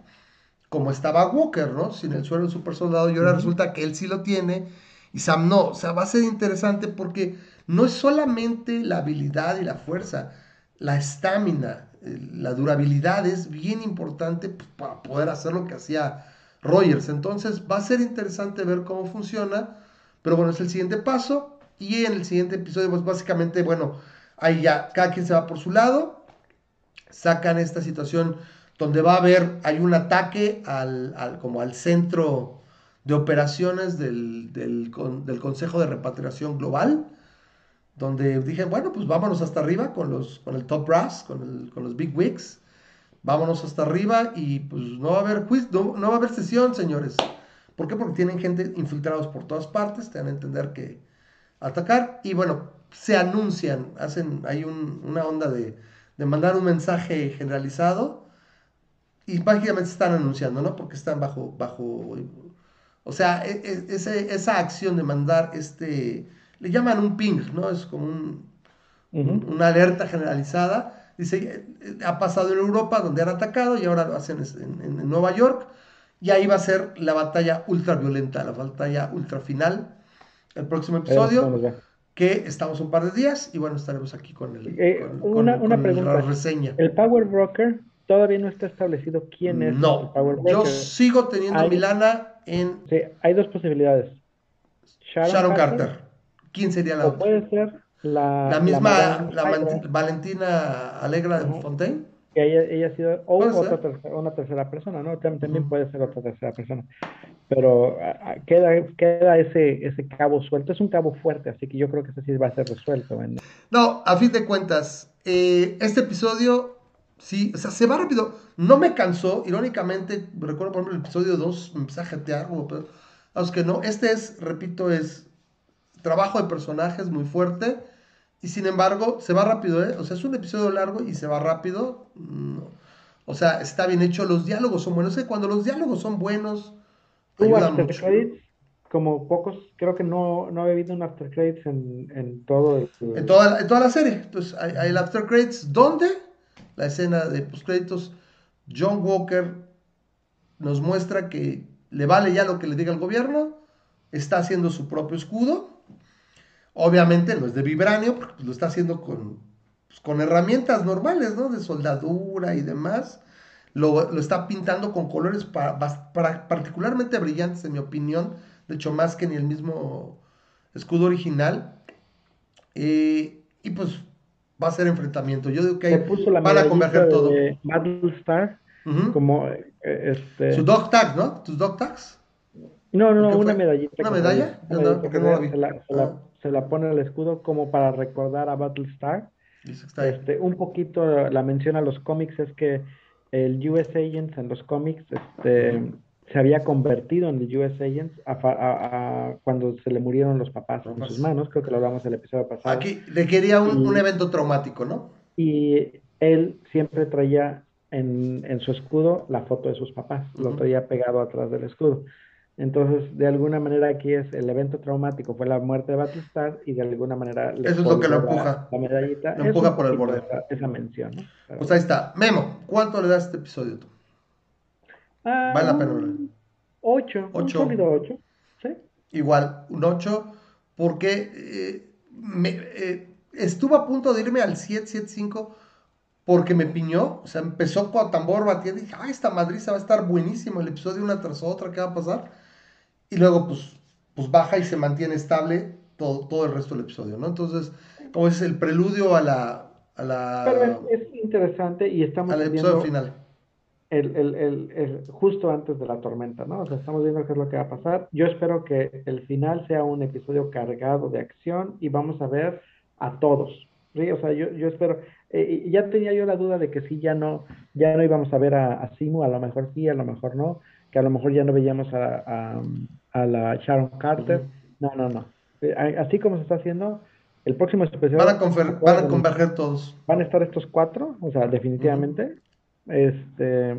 [0.69, 1.93] como estaba Walker, ¿no?
[1.93, 4.69] Sin el suelo del super soldado, y ahora resulta que él sí lo tiene,
[5.13, 5.69] y Sam no.
[5.69, 7.37] O sea, va a ser interesante porque
[7.69, 10.32] no es solamente la habilidad y la fuerza,
[10.78, 16.24] la estamina, eh, la durabilidad es bien importante para poder hacer lo que hacía
[16.62, 17.09] Rogers.
[17.11, 19.77] Entonces va a ser interesante ver cómo funciona,
[20.23, 23.97] pero bueno, es el siguiente paso y en el siguiente episodio pues básicamente, bueno,
[24.39, 26.24] ahí ya cada quien se va por su lado,
[27.11, 28.36] sacan esta situación
[28.78, 32.62] donde va a haber, hay un ataque al, como al centro
[33.05, 37.07] de operaciones del, del Consejo de Repatriación Global,
[37.99, 41.97] donde dije, bueno, pues vámonos hasta arriba con, los, con el top brass, con, los
[41.97, 42.61] big wigs,
[43.23, 47.16] vámonos hasta arriba y pues no va a haber no, va a haber sesión, señores.
[47.77, 47.97] ¿Por qué?
[47.97, 51.01] Porque tienen gente infiltrados por todas partes, te dan a entender que
[51.61, 55.77] atacar y bueno, se anuncian, hacen, hay una onda de,
[56.19, 58.29] mandar un mensaje generalizado
[59.27, 60.75] y prácticamente están anunciando, ¿no?
[60.77, 62.16] Porque están bajo, bajo,
[63.05, 66.29] o sea, e, e, esa acción de mandar este
[66.61, 67.71] le llaman un ping, ¿no?
[67.71, 68.49] Es como un,
[69.13, 71.13] una alerta generalizada.
[71.17, 71.67] Dice,
[72.05, 75.67] ha pasado en Europa donde han atacado y ahora lo hacen en, Nueva York.
[76.21, 79.97] Y ahí va a ser la batalla ultra violenta, la batalla ultra final.
[80.55, 81.75] El próximo episodio,
[82.15, 86.15] que estamos un par de días y bueno, estaremos aquí con, el, eh, una, pregunta.
[86.15, 86.75] la reseña.
[86.77, 90.53] ¿El Power Broker todavía no está establecido quién es no, el Power Broker?
[90.53, 92.81] Yo sigo teniendo mi lana en...
[92.89, 94.11] Sí, hay dos posibilidades.
[95.15, 96.08] Sharon, Carter
[96.53, 97.19] ¿Quién sería la otra?
[97.19, 99.45] Puede ser la, la misma la
[99.89, 102.05] Valentina Alegra de Fontaine.
[102.35, 105.19] Que ella, ha sido, o otra tercera, una tercera persona, ¿no?
[105.19, 106.85] También, puede ser otra tercera persona.
[107.49, 107.97] Pero
[108.47, 110.73] queda, queda ese, ese cabo suelto.
[110.73, 113.19] Es un cabo fuerte, así que yo creo que ese sí va a ser resuelto.
[113.70, 116.77] No, a fin de cuentas, eh, este episodio,
[117.16, 118.35] sí, o sea, se va rápido.
[118.57, 122.87] No me cansó, irónicamente, recuerdo por ejemplo el episodio 2, me empecé a jetear, pero,
[123.53, 125.28] que no, este es, repito, es
[126.03, 127.79] trabajo de personajes muy fuerte.
[128.41, 129.97] Y sin embargo, se va rápido, ¿eh?
[129.99, 132.07] O sea, es un episodio largo y se va rápido.
[133.25, 134.25] O sea, está bien hecho.
[134.25, 135.19] Los diálogos son buenos.
[135.25, 136.75] cuando los diálogos son buenos,
[138.89, 142.91] como pocos, creo que no, no había habido un after credits en, en todo el...
[143.16, 144.15] En toda, en toda la serie.
[144.15, 145.73] Entonces, hay, el after credits.
[145.73, 146.07] ¿Dónde?
[146.77, 148.12] La escena de créditos
[148.75, 149.53] John Walker
[150.59, 153.59] nos muestra que le vale ya lo que le diga el gobierno.
[154.12, 155.78] Está haciendo su propio escudo
[156.81, 159.41] Obviamente no es de vibranio, porque pues, lo está haciendo con,
[159.89, 161.49] pues, con herramientas normales, ¿no?
[161.49, 163.21] De soldadura y demás.
[163.75, 168.35] Lo, está pintando con colores particularmente brillantes, en mi opinión.
[168.69, 170.19] De hecho, más que ni el mismo
[170.73, 171.75] escudo original.
[172.77, 174.01] Eh, y pues
[174.63, 175.51] va a ser enfrentamiento.
[175.51, 175.97] Yo digo que
[176.41, 177.33] van a converger todo.
[177.65, 178.61] Battlestar
[179.13, 180.53] como eh, este...
[180.53, 181.43] Su dog tag, ¿no?
[181.43, 182.19] ¿Tus dog tags?
[182.93, 183.55] No, no, ¿Qué no, una fue?
[183.55, 183.95] medallita.
[183.99, 184.61] ¿Una medalla?
[184.69, 185.49] una No, medallita porque no la vi.
[185.51, 186.28] Se la, se la- Ah.
[186.43, 189.31] Se la pone el escudo como para recordar a Battlestar.
[189.98, 192.81] Este, un poquito la mención a los cómics es que
[193.32, 195.93] el US Agents en los cómics este,
[196.32, 200.51] se había convertido en el US Agents a a- a- cuando se le murieron los
[200.51, 202.74] papás en sus manos, creo que lo hablamos el episodio pasado.
[202.77, 205.10] Aquí requería un, un Y- evento traumático, ¿no?
[205.36, 210.86] Y él siempre traía en, en su escudo la foto de sus papás, lo traía
[210.89, 212.05] pegado atrás del escudo.
[212.59, 216.73] Entonces, de alguna manera aquí es el evento traumático, fue la muerte de Battlestar y
[216.73, 218.69] de alguna manera le Eso es lo que lo la- empuja.
[218.73, 219.35] La, medallita.
[219.37, 220.19] Lo empuja por el borde.
[220.19, 221.23] Esa, esa mención, ¿no?
[221.47, 222.13] Pero- Pues ahí está.
[222.17, 223.87] Memo, ¿cuánto le das a este episodio tú?
[225.25, 225.99] Ah, Vale la pena, ¿no?
[226.01, 226.33] un
[226.81, 227.61] Ocho, Ocho.
[227.61, 228.19] un sólido ocho,
[228.63, 228.69] ¿sí?
[229.13, 230.33] Igual, un 8,
[230.77, 235.55] porque eh, me, eh, estuve a punto de irme al 775
[236.25, 239.79] porque me piñó, o sea, empezó con tambor batiendo y dije, ay, esta madriza va
[239.79, 242.31] a estar buenísimo el episodio una tras otra, ¿qué va a pasar?
[243.11, 243.77] Y luego, pues,
[244.15, 247.27] pues baja y se mantiene estable todo, todo el resto del episodio, ¿no?
[247.29, 247.73] Entonces,
[248.13, 252.43] como es el preludio a la, a la, Pero es, es interesante y estamos al
[252.43, 253.13] episodio viendo final.
[253.91, 256.61] el, el, el, el- justo antes de la tormenta, ¿no?
[256.63, 258.09] O sea, estamos viendo qué es lo que va a pasar.
[258.13, 262.63] Yo espero que el final sea un episodio cargado de acción y vamos a ver
[262.99, 264.11] a todos, ¿sí?
[264.11, 267.15] O sea, yo, yo espero, eh, ya tenía yo la duda de que sí, ya
[267.15, 270.05] no, ya no íbamos a ver a, a Simu, a lo mejor sí, a lo
[270.05, 272.62] mejor no, que a lo mejor ya no veíamos a, a,
[273.12, 274.43] a la Sharon Carter.
[274.81, 275.24] No, no, no.
[275.60, 277.01] Eh, Así como se está haciendo,
[277.44, 279.97] el próximo episodio Van a, confer- van a converger todos.
[280.06, 282.36] van a estar estos cuatro, o sea, definitivamente.
[282.86, 283.77] Este,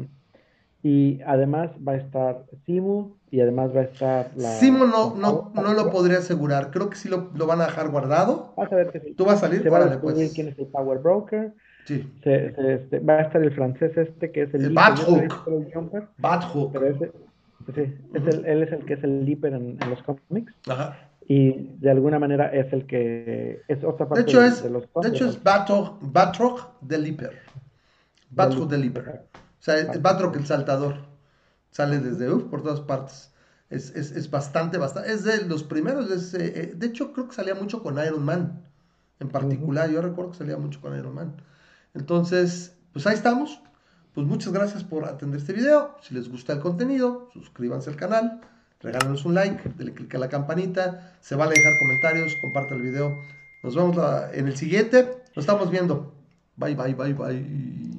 [0.83, 4.49] y además va a estar Simu y además va a estar la.
[4.49, 7.89] Simo no, no, no lo podría asegurar, creo que sí lo, lo van a dejar
[7.89, 8.53] guardado.
[8.55, 9.13] Vas a ver que sí.
[9.13, 9.61] ¿Tú vas a salir?
[9.61, 10.33] Se va a Órale, descubrir pues.
[10.33, 11.53] quién es el Power Broker.
[11.89, 12.07] Sí.
[12.23, 16.09] Se- se- este, va a estar el francés este que es el El Leaper, Bathook.
[16.19, 16.77] Bathook.
[17.73, 17.81] sí,
[18.13, 20.97] es el, él es el que es el Leaper en, en los cómics Ajá.
[21.27, 24.69] y de alguna manera es el que es otra De parte hecho de, es, de
[24.69, 27.31] los de hecho es Batroc, Batroc de Liper.
[28.29, 29.23] Batroc de Liper.
[29.33, 30.95] O sea, es Batroc el saltador.
[31.71, 33.33] Sale desde uf, por todas partes.
[33.71, 35.11] Es, es, es bastante, bastante.
[35.11, 36.09] Es de los primeros.
[36.11, 38.61] es, eh, eh, de hecho, creo que salía mucho con Iron Man.
[39.19, 41.35] En particular, yo recuerdo que salía mucho con Iron Man.
[41.93, 43.61] Entonces, pues ahí estamos.
[44.13, 45.95] Pues muchas gracias por atender este video.
[46.01, 48.41] Si les gusta el contenido, suscríbanse al canal,
[48.81, 53.17] regálanos un like, denle click a la campanita, se vale dejar comentarios, comparte el video.
[53.63, 53.97] Nos vemos
[54.33, 55.23] en el siguiente.
[55.35, 56.11] Nos estamos viendo.
[56.55, 57.98] Bye, bye, bye, bye.